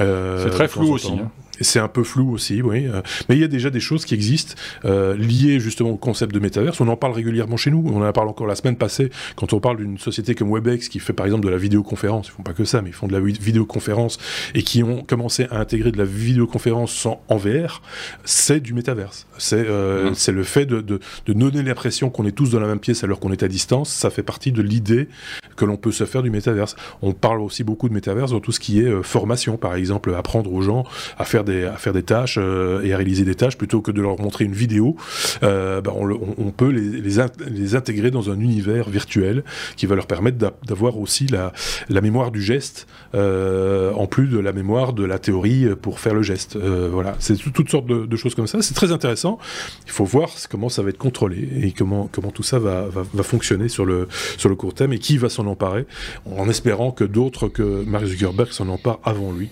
[0.00, 1.12] Euh, c'est très flou aussi.
[1.12, 1.30] Hein
[1.60, 2.86] c'est un peu flou aussi, oui.
[2.86, 4.54] Euh, mais il y a déjà des choses qui existent
[4.84, 6.80] euh, liées justement au concept de métaverse.
[6.80, 7.84] On en parle régulièrement chez nous.
[7.92, 10.98] On en parle encore la semaine passée quand on parle d'une société comme Webex qui
[10.98, 12.28] fait par exemple de la vidéoconférence.
[12.28, 14.18] Ils font pas que ça, mais ils font de la vidéoconférence
[14.54, 17.82] et qui ont commencé à intégrer de la vidéoconférence en, VR.
[18.24, 19.26] C'est du métaverse.
[19.38, 20.30] C'est euh, mmh.
[20.32, 23.20] le fait de, de, de donner l'impression qu'on est tous dans la même pièce alors
[23.20, 23.90] qu'on est à distance.
[23.90, 25.08] Ça fait partie de l'idée
[25.56, 26.76] que l'on peut se faire du métaverse.
[27.02, 30.14] On parle aussi beaucoup de métaverse dans tout ce qui est euh, formation, par exemple,
[30.14, 30.84] apprendre aux gens
[31.18, 33.90] à faire des des, à faire des tâches et à réaliser des tâches plutôt que
[33.90, 34.96] de leur montrer une vidéo.
[35.42, 39.44] Bah, on, peut les, les, intégrer dans un univers virtuel
[39.76, 41.52] qui va leur permettre d'avoir aussi la,
[41.88, 46.22] la, mémoire du geste en plus de la mémoire de la théorie pour faire le
[46.22, 46.56] geste.
[46.56, 48.60] voilà, c'est toutes sortes de, choses comme ça.
[48.62, 49.38] C'est très intéressant.
[49.86, 53.02] Il faut voir comment ça va être contrôlé et comment, comment tout ça va, va,
[53.12, 55.86] va fonctionner sur le, sur le court terme et qui va s'en emparer,
[56.26, 59.48] en espérant que d'autres que Mark Zuckerberg s'en emparent avant lui.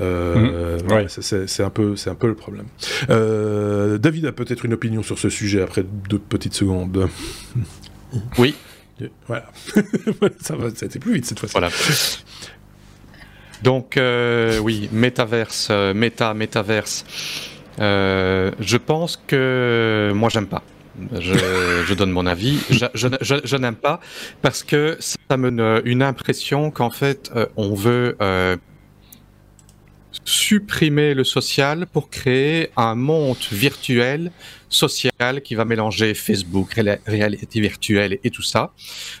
[0.00, 1.41] Euh, mmh.
[1.46, 2.66] C'est un, peu, un peu le problème.
[3.10, 7.08] Euh, David a peut-être une opinion sur ce sujet après deux petites secondes.
[8.36, 8.54] Oui.
[9.26, 9.50] Voilà.
[10.38, 11.54] ça, va, ça a été plus vite cette fois-ci.
[11.54, 11.70] Voilà.
[13.62, 17.06] Donc, euh, oui, métaverse, méta, métaverse.
[17.78, 20.62] je pense que moi, j'aime pas.
[21.18, 22.58] Je, donne mon avis.
[22.70, 24.00] Je, n'aime pas
[24.42, 28.56] parce que ça me donne une impression qu'en fait, euh, on veut euh,
[30.24, 34.30] supprimer le social pour créer un monde virtuel
[34.68, 38.72] social qui va mélanger Facebook, réalité virtuelle et tout ça.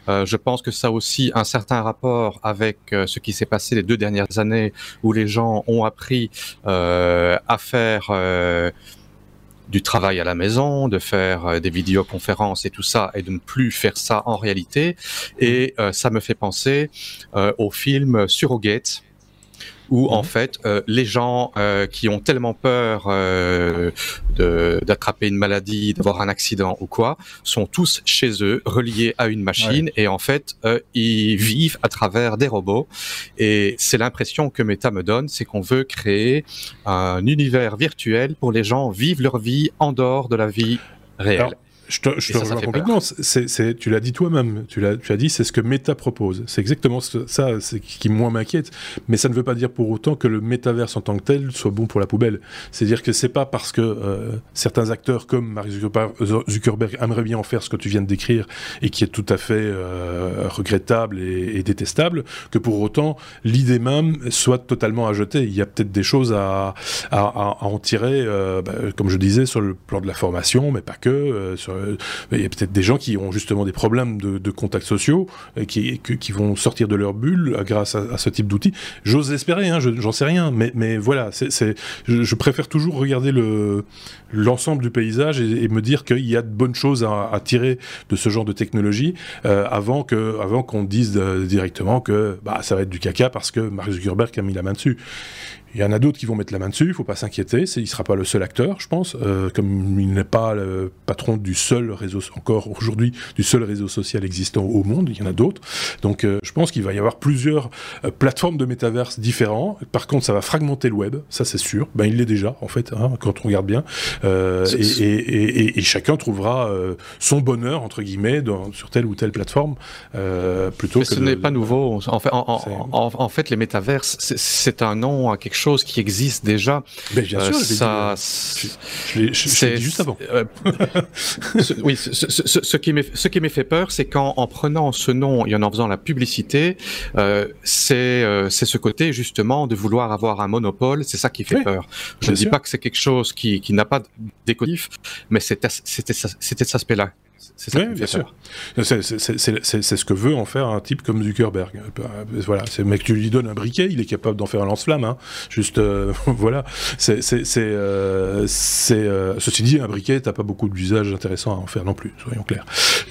[0.08, 3.74] Euh, je pense que ça a aussi un certain rapport avec ce qui s'est passé
[3.74, 4.72] les deux dernières années
[5.02, 6.30] où les gens ont appris
[6.64, 8.10] à faire
[9.72, 13.30] du travail à la maison, de faire euh, des vidéoconférences et tout ça, et de
[13.30, 14.96] ne plus faire ça en réalité.
[15.40, 16.90] Et euh, ça me fait penser
[17.34, 19.02] euh, au film Surrogate
[19.90, 20.24] où en mhm.
[20.24, 23.90] fait euh, les gens euh, qui ont tellement peur euh,
[24.36, 29.42] d'attraper une maladie, d'avoir un accident ou quoi, sont tous chez eux, reliés à une
[29.42, 30.56] machine et en fait
[30.94, 32.88] ils vivent à travers des robots.
[33.38, 36.44] Et c'est l'impression que Meta me donne, c'est qu'on veut créer
[36.86, 40.78] un univers virtuel pour les gens vivre leur vie en dehors de la vie
[41.18, 41.56] réelle.
[41.92, 43.00] Je te, je te rejoins complètement.
[43.00, 44.64] C'est, tu l'as dit toi-même.
[44.66, 46.42] Tu l'as, tu as dit, c'est ce que Meta propose.
[46.46, 48.70] C'est exactement ça, c'est qui moi m'inquiète.
[49.08, 51.52] Mais ça ne veut pas dire pour autant que le métaverse en tant que tel
[51.52, 52.40] soit bon pour la poubelle.
[52.70, 57.42] C'est-à-dire que c'est pas parce que euh, certains acteurs comme Mark Zuckerberg aimeraient bien en
[57.42, 58.46] faire ce que tu viens de décrire
[58.80, 64.30] et qui est tout à fait euh, regrettable et, détestable que pour autant l'idée même
[64.30, 65.42] soit totalement à jeter.
[65.42, 66.74] Il y a peut-être des choses à,
[67.10, 70.80] à, en tirer, euh, bah, comme je disais, sur le plan de la formation, mais
[70.80, 71.54] pas que.
[71.56, 71.81] sur euh,
[72.32, 75.26] il y a peut-être des gens qui ont justement des problèmes de, contacts sociaux
[75.56, 78.72] et qui, vont sortir de leur bulle grâce à, ce type d'outils.
[79.04, 83.84] J'ose espérer, hein, j'en sais rien, mais, voilà, je, préfère toujours regarder le,
[84.32, 87.78] l'ensemble du paysage et, me dire qu'il y a de bonnes choses à, tirer
[88.08, 89.14] de ce genre de technologie
[89.44, 93.60] euh, avant qu'on dise euh, directement que bah, ça va être du caca parce que
[93.60, 94.98] Mark Zuckerberg a mis la main dessus.
[95.74, 97.16] Il y en a d'autres qui vont mettre la main dessus, il ne faut pas
[97.16, 100.54] s'inquiéter, il ne sera pas le seul acteur, je pense, euh, comme il n'est pas
[100.54, 105.18] le patron du seul réseau, encore aujourd'hui, du seul réseau social existant au monde, il
[105.18, 105.62] y en a d'autres.
[106.02, 107.70] Donc euh, je pense qu'il va y avoir plusieurs
[108.04, 109.78] euh, plateformes de métaverse différents.
[109.92, 111.88] Par contre, ça va fragmenter le web, ça c'est sûr.
[111.94, 113.84] Ben, il l'est déjà, en fait, hein, quand on regarde bien.
[114.24, 116.70] Et, et, et, chacun trouvera
[117.18, 119.74] son bonheur, entre guillemets, dans, sur telle ou telle plateforme,
[120.12, 121.14] plutôt Mais que...
[121.14, 122.00] Ce n'est pas nouveau.
[122.06, 122.60] En fait, en,
[122.92, 126.82] en, fait les métaverses, c'est un nom à quelque chose chose qui existe déjà.
[127.14, 130.16] Mais bien sûr, ça, je, je, juste avant.
[130.30, 130.44] Euh,
[131.84, 132.92] oui, ce, qui
[133.40, 136.76] m'est fait peur, c'est qu'en en prenant ce nom et en en faisant la publicité,
[137.16, 137.46] euh,
[137.92, 141.04] euh, c'est ce côté justement de vouloir avoir un monopole.
[141.04, 141.86] C'est ça qui fait peur.
[142.20, 144.02] Je ne dis pas que c'est quelque chose qui, qui n'a pas
[144.46, 144.88] d'écotif,
[145.30, 147.12] mais c'était cet aspect-là
[147.56, 148.34] c'est ça bien sûr.
[148.82, 151.70] C'est ce que veut en faire un type comme Zuckerberg.
[151.76, 154.66] Euh, voilà, c'est mec, tu lui donnes un briquet, il est capable d'en faire un
[154.66, 155.04] lance-flamme.
[155.04, 155.16] Hein.
[155.48, 156.64] Juste, euh, voilà.
[156.98, 157.20] C'est,
[157.56, 158.46] euh,
[158.90, 162.12] euh, ceci dit, un briquet, t'as pas beaucoup d'usages intéressants à en faire non plus,
[162.22, 162.66] soyons clairs.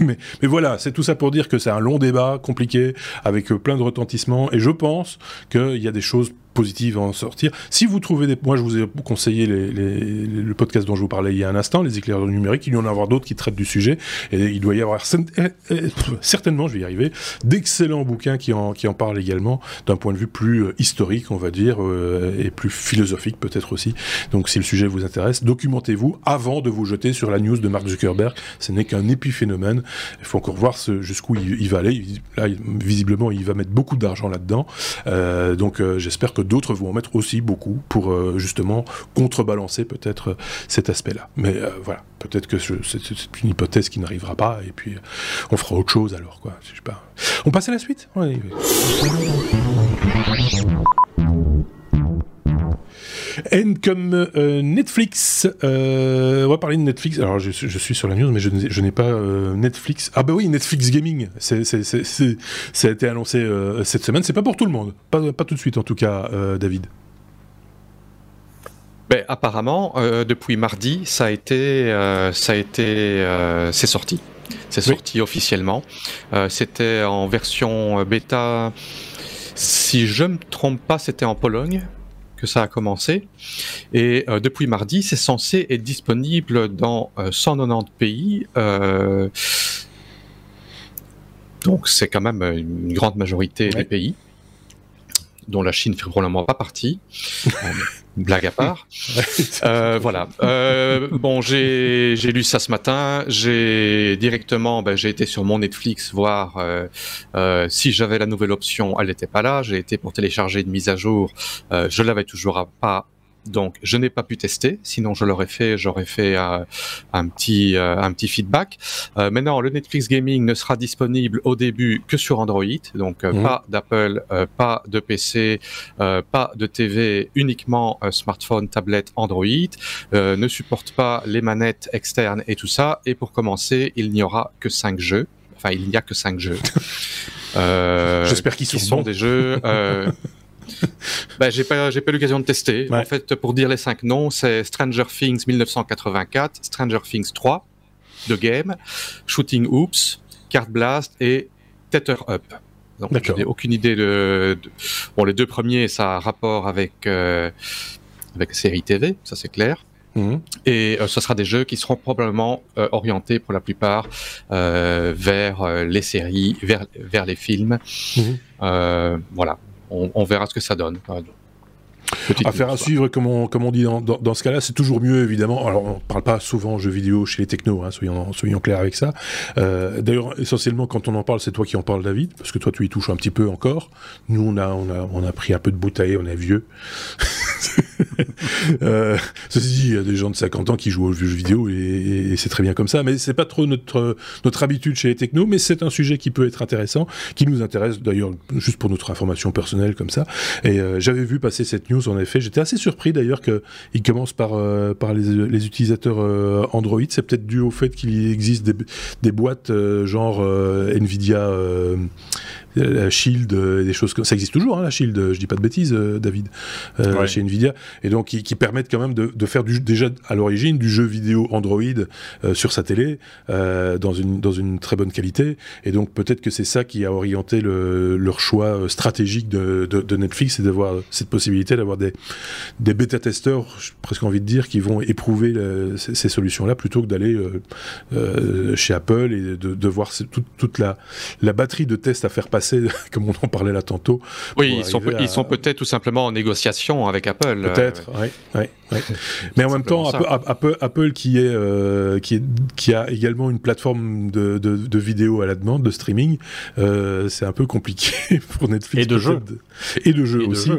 [0.00, 3.48] mais, mais voilà, c'est tout ça pour dire que c'est un long débat, compliqué, avec
[3.48, 5.18] plein de retentissements, et je pense
[5.50, 7.50] qu'il y a des choses positive à en sortir.
[7.70, 8.36] Si vous trouvez des...
[8.42, 11.56] Moi, je vous ai conseillé le podcast dont je vous parlais il y a un
[11.56, 12.66] instant, les éclaireurs numériques.
[12.66, 13.98] Il y en a d'autres qui traitent du sujet.
[14.30, 15.02] Et il doit y avoir
[15.38, 15.82] eh, eh,
[16.20, 17.12] certainement, je vais y arriver,
[17.44, 21.30] d'excellents bouquins qui en, qui en parlent également d'un point de vue plus euh, historique,
[21.30, 23.94] on va dire, euh, et plus philosophique peut-être aussi.
[24.30, 27.68] Donc, si le sujet vous intéresse, documentez-vous avant de vous jeter sur la news de
[27.68, 28.34] Mark Zuckerberg.
[28.58, 29.82] Ce n'est qu'un épiphénomène.
[30.20, 32.04] Il faut encore voir jusqu'où il, va aller.
[32.36, 32.46] Là,
[32.78, 34.66] visiblement, il va mettre beaucoup d'argent là-dedans.
[35.06, 38.84] Euh, donc, j'espère que d'autres vont en mettre aussi beaucoup pour euh, justement
[39.14, 40.36] contrebalancer peut-être euh,
[40.68, 41.28] cet aspect-là.
[41.36, 44.96] Mais euh, voilà, peut-être que c'est une hypothèse qui n'arrivera pas et puis
[45.50, 46.40] on fera autre chose alors.
[47.44, 48.08] On passe à la suite?
[53.50, 55.48] N comme euh, Netflix.
[55.64, 57.18] Euh, on va parler de Netflix.
[57.18, 60.10] Alors, je, suis sur la news, mais je n'ai pas euh, Netflix.
[60.14, 61.28] Ah bah oui, Netflix Gaming.
[61.38, 63.46] ça a été annoncé
[63.84, 64.22] cette semaine.
[64.22, 64.92] C'est pas pour tout le monde.
[65.10, 66.86] Pas, pas tout de suite, en tout cas, David.
[69.08, 69.94] ben, apparemment,
[70.26, 71.86] depuis mardi, ça a été,
[72.32, 73.26] ça a été,
[73.72, 74.20] c'est sorti.
[74.68, 75.82] C'est sorti officiellement.
[76.48, 78.72] c'était en version bêta.
[79.54, 81.82] Si je me trompe pas, c'était en Pologne
[82.42, 83.28] que ça a commencé.
[83.94, 88.46] Et euh, depuis mardi, c'est censé être disponible dans 190 euh, pays.
[88.56, 89.28] Euh,
[91.64, 94.16] donc c'est quand même une grande majorité des pays
[95.46, 96.98] dont la Chine fait probablement pas partie.
[98.16, 98.86] blague à part.
[99.64, 100.28] euh, voilà.
[100.42, 103.24] Euh, bon, j'ai lu ça ce matin.
[103.28, 106.56] J'ai directement, ben, j'ai été sur mon Netflix voir
[107.34, 108.98] euh, si j'avais la nouvelle option.
[109.00, 109.62] Elle n'était pas là.
[109.62, 111.32] J'ai été pour télécharger une mise à jour.
[111.72, 113.06] Euh, je l'avais toujours pas
[113.46, 114.78] donc, je n'ai pas pu tester.
[114.82, 115.76] Sinon, je l'aurais fait.
[115.76, 116.64] J'aurais fait euh,
[117.12, 118.78] un petit euh, un petit feedback.
[119.18, 122.64] Euh, maintenant, le Netflix Gaming ne sera disponible au début que sur Android.
[122.94, 123.42] Donc, mhm.
[123.42, 124.24] pas d'Apple,
[124.56, 125.60] pas de PC,
[125.98, 129.44] pas de TV, uniquement smartphone, tablette, Android.
[130.12, 133.00] ne supporte pas les manettes externes et tout ça.
[133.06, 135.26] Et pour commencer, il n'y aura que 5 jeux.
[135.56, 136.58] Enfin, il n'y a que 5 jeux.
[137.54, 139.60] J'espère qu'ils sont, des jeux.
[141.38, 142.88] bah, j'ai pas, j'ai pas l'occasion de tester.
[142.90, 147.66] En fait, pour dire les cinq noms, c'est Stranger Things 1984, Stranger Things 3,
[148.28, 148.76] The Game,
[149.26, 151.48] Shooting Oops, Card Blast et
[151.90, 152.44] Tether Up.
[152.98, 154.56] Donc, je n'ai aucune idée de,
[155.16, 157.50] Bon, les deux premiers, ça a rapport avec euh,
[158.36, 159.84] avec la série TV, ça c'est clair.
[160.14, 160.40] Mhm.
[160.66, 164.08] Et euh, ce sera des jeux qui seront probablement euh, orientés pour la plupart
[164.50, 167.78] euh, vers les séries, vers, vers les films.
[168.16, 169.22] Mhm.
[169.32, 169.58] voilà
[169.92, 170.98] on, verra ce que ça donne.
[172.44, 175.22] Affaire à suivre, comme on, comme on dit dans, dans, ce cas-là, c'est toujours mieux
[175.22, 175.66] évidemment.
[175.66, 178.94] Alors on parle pas souvent jeux vidéo chez les technos, hein, soyons, soyons clairs avec
[178.94, 179.12] ça.
[179.58, 182.58] Euh, D'ailleurs, essentiellement quand on en parle, c'est toi qui en parles, David, parce que
[182.58, 183.90] toi tu y touches un petit peu encore.
[184.28, 186.64] Nous on a, on a, on a pris un peu de bouteille, on est vieux.
[188.82, 189.16] euh,
[189.48, 191.68] ceci dit, il y a des gens de 50 ans qui jouent aux jeux vidéo
[191.68, 193.02] et, c'est très bien comme ça.
[193.02, 196.30] Mais c'est pas trop notre notre habitude chez les technos, mais c'est un sujet qui
[196.30, 200.26] peut être intéressant, qui nous intéresse d'ailleurs juste pour notre information personnelle comme ça.
[200.64, 202.40] Et euh, j'avais vu passer cette news en effet.
[202.40, 207.00] J'étais assez surpris d'ailleurs qu'il commence par, euh, les, utilisateurs euh, Android.
[207.08, 208.74] C'est peut-être dû au fait qu'il existe des,
[209.22, 211.50] des boîtes euh, genre Nvidia
[212.76, 215.56] la Shield, euh, des choses comme ça existe toujours, hein, la Shield, je dis pas
[215.56, 216.48] de bêtises, euh, David,
[217.00, 220.10] euh, chez Nvidia, et donc qui, qui permettent quand même de, de, faire du, déjà
[220.26, 221.82] à l'origine du jeu vidéo Android
[222.54, 223.18] sur sa télé
[223.48, 227.12] dans une dans une très bonne qualité, et donc peut-être que c'est ça qui a
[227.12, 232.12] orienté le, leur choix stratégique de, de, de Netflix, c'est d'avoir cette possibilité d'avoir des
[232.80, 235.54] des bêta testeurs, j'ai presque envie de dire, qui vont éprouver
[235.96, 237.36] ces, ces solutions-là plutôt que d'aller
[238.76, 240.98] chez Apple et de, de voir toute, toute la
[241.40, 242.61] la batterie de tests à faire passer
[243.12, 244.20] comme on en parlait là tantôt.
[244.56, 247.60] Oui, ils sont, ils sont peut-être tout simplement en négociation avec Apple.
[247.62, 248.28] Peut-être, oui.
[248.54, 248.70] Ouais,
[249.56, 252.42] Mais en même temps, Apple, Apple, qui, est, euh, qui, est,
[252.76, 256.38] qui a également une plateforme de, de, de vidéo à la demande, de streaming,
[256.78, 259.04] euh, c'est un peu compliqué pour Netflix.
[259.04, 259.40] Et de jeux.
[260.04, 260.70] Et de jeux aussi.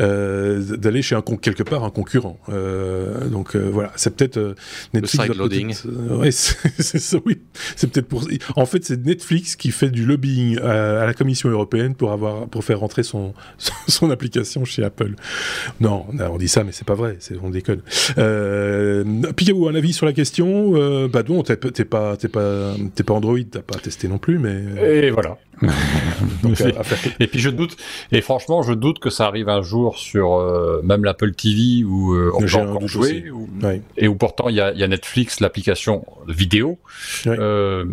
[0.00, 2.38] Euh, d'aller chez un quelque part un concurrent.
[2.48, 4.54] Euh, donc euh, voilà, c'est peut-être
[4.94, 5.28] Netflix.
[5.28, 5.74] Le loading.
[6.10, 7.38] ouais, c'est ça, oui.
[7.76, 8.26] C'est peut-être pour.
[8.56, 12.62] En fait, c'est Netflix qui fait du lobbying à, la Commission européenne pour avoir pour
[12.62, 13.32] faire rentrer son
[13.88, 15.14] son, application chez Apple.
[15.80, 17.16] Non, on dit ça, mais c'est pas vrai.
[17.20, 17.80] C'est on déconne.
[18.18, 19.04] Euh,
[19.34, 20.74] Picaboo, un avis sur la question?
[20.74, 24.38] Euh, Bah non, t'es pas t'es pas t'es pas Android, t'as pas testé non plus,
[24.38, 24.62] mais.
[24.82, 25.38] Et voilà.
[27.20, 27.76] et puis je doute,
[28.10, 32.14] et franchement, je doute que ça arrive un jour sur euh, même l'Apple TV où
[32.14, 33.24] euh, on peut encore jouer,
[33.96, 36.78] et où pourtant il y a, y a, Netflix, l'application vidéo.
[37.26, 37.84] Euh,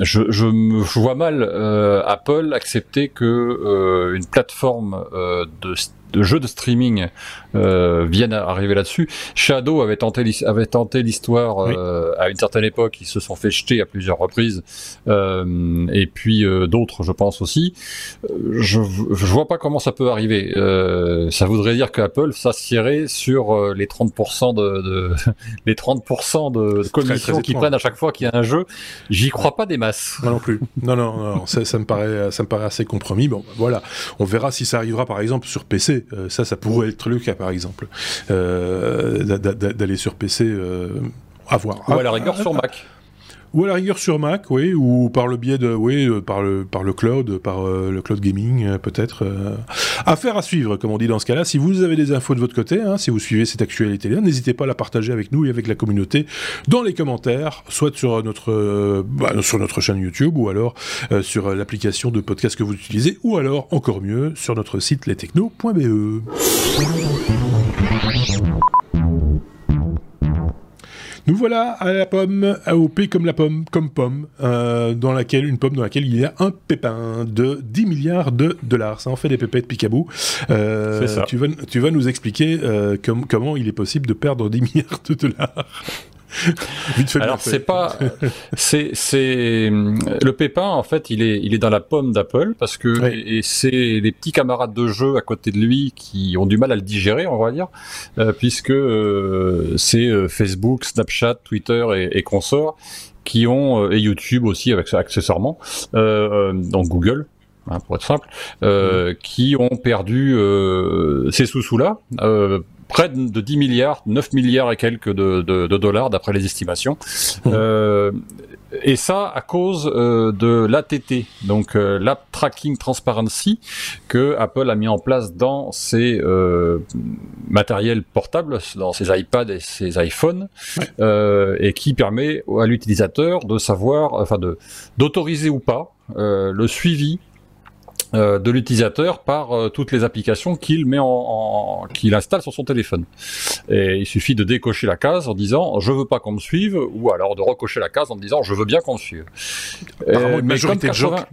[0.00, 5.04] je, je, me vois mal euh, Apple accepter que une plateforme
[5.60, 5.74] de
[6.12, 7.08] de jeux de streaming
[7.56, 9.08] euh, viennent arriver là-dessus.
[9.34, 13.50] Shadow avait tenté avait tenté l'histoire euh, à une certaine époque, ils se sont fait
[13.50, 14.62] jeter à plusieurs reprises,
[15.08, 17.74] euh, et puis d'autres, je pense aussi.
[18.50, 20.52] Je, je vois pas comment ça peut arriver.
[21.30, 25.14] ça voudrait dire qu'Apple s'assierait sur les 30% de, de
[25.66, 28.64] les 30% de commissions qu'ils prennent à chaque fois qu'il y a un jeu.
[29.10, 30.18] J'y crois pas des masses.
[30.22, 30.60] Moi non plus.
[30.82, 33.28] non, non, non, ça, ça, me paraît, ça me paraît assez compromis.
[33.28, 33.82] Bon, voilà,
[34.18, 36.06] on verra si ça arrivera par exemple sur PC.
[36.28, 37.86] Ça, ça pourrait être le cas, par exemple,
[38.32, 40.42] euh, d'aller sur PC.
[40.44, 41.00] Euh,
[41.48, 41.88] à voir.
[41.88, 42.84] Ou à la rigueur sur Mac.
[43.56, 46.42] Ou à la rigueur sur Mac, oui, ou par le biais de, oui, euh, par
[46.42, 49.24] le, par le cloud, par euh, le cloud gaming, euh, peut-être.
[50.04, 51.46] Affaire à suivre, comme on dit dans ce cas-là.
[51.46, 54.52] Si vous avez des infos de votre côté, hein, si vous suivez cette actualité-là, n'hésitez
[54.52, 56.26] pas à la partager avec nous et avec la communauté
[56.68, 60.74] dans les commentaires, soit sur notre, bah, sur notre chaîne YouTube, ou alors
[61.22, 66.20] sur l'application de podcast que vous utilisez, ou alors, encore mieux, sur notre site lestechno.be.
[71.26, 75.58] Nous voilà à la pomme, AOP comme la pomme, comme pomme, euh, dans laquelle, une
[75.58, 79.00] pomme dans laquelle il y a un pépin de 10 milliards de dollars.
[79.00, 80.08] Ça en fait des pépettes picabou.
[80.50, 81.22] Euh, ça.
[81.22, 82.96] Tu, vas, tu vas nous expliquer euh,
[83.28, 85.66] comment il est possible de perdre 10 milliards de dollars.
[87.20, 87.96] Alors c'est pas,
[88.56, 92.76] c'est c'est le pépin en fait il est il est dans la pomme d'Apple parce
[92.76, 96.58] que et c'est les petits camarades de jeu à côté de lui qui ont du
[96.58, 97.68] mal à le digérer on va dire
[98.18, 102.76] euh, puisque euh, c'est euh, Facebook, Snapchat, Twitter et, et consorts
[103.24, 105.58] qui ont et YouTube aussi avec accessoirement
[105.92, 107.26] donc Google
[107.68, 108.28] Hein, pour être simple,
[108.62, 114.76] euh, qui ont perdu euh, ces sous-sous-là, euh, près de 10 milliards, 9 milliards et
[114.76, 116.96] quelques de, de, de dollars d'après les estimations.
[117.44, 117.50] Mmh.
[117.52, 118.12] Euh,
[118.82, 123.60] et ça à cause euh, de l'ATT, donc euh, l'App Tracking Transparency,
[124.08, 126.78] que Apple a mis en place dans ses euh,
[127.48, 131.56] matériels portables, dans ses iPads et ses iPhones, ouais.
[131.60, 134.58] et qui permet à l'utilisateur de savoir, enfin de
[134.98, 137.18] d'autoriser ou pas le suivi
[138.16, 142.52] euh, de l'utilisateur par euh, toutes les applications qu'il met en, en qu'il installe sur
[142.52, 143.04] son téléphone.
[143.68, 146.78] Et il suffit de décocher la case en disant je veux pas qu'on me suive
[146.94, 149.24] ou alors de recocher la case en disant je veux bien qu'on me suive.
[150.06, 150.90] Une majorité 80...
[150.90, 151.26] de gens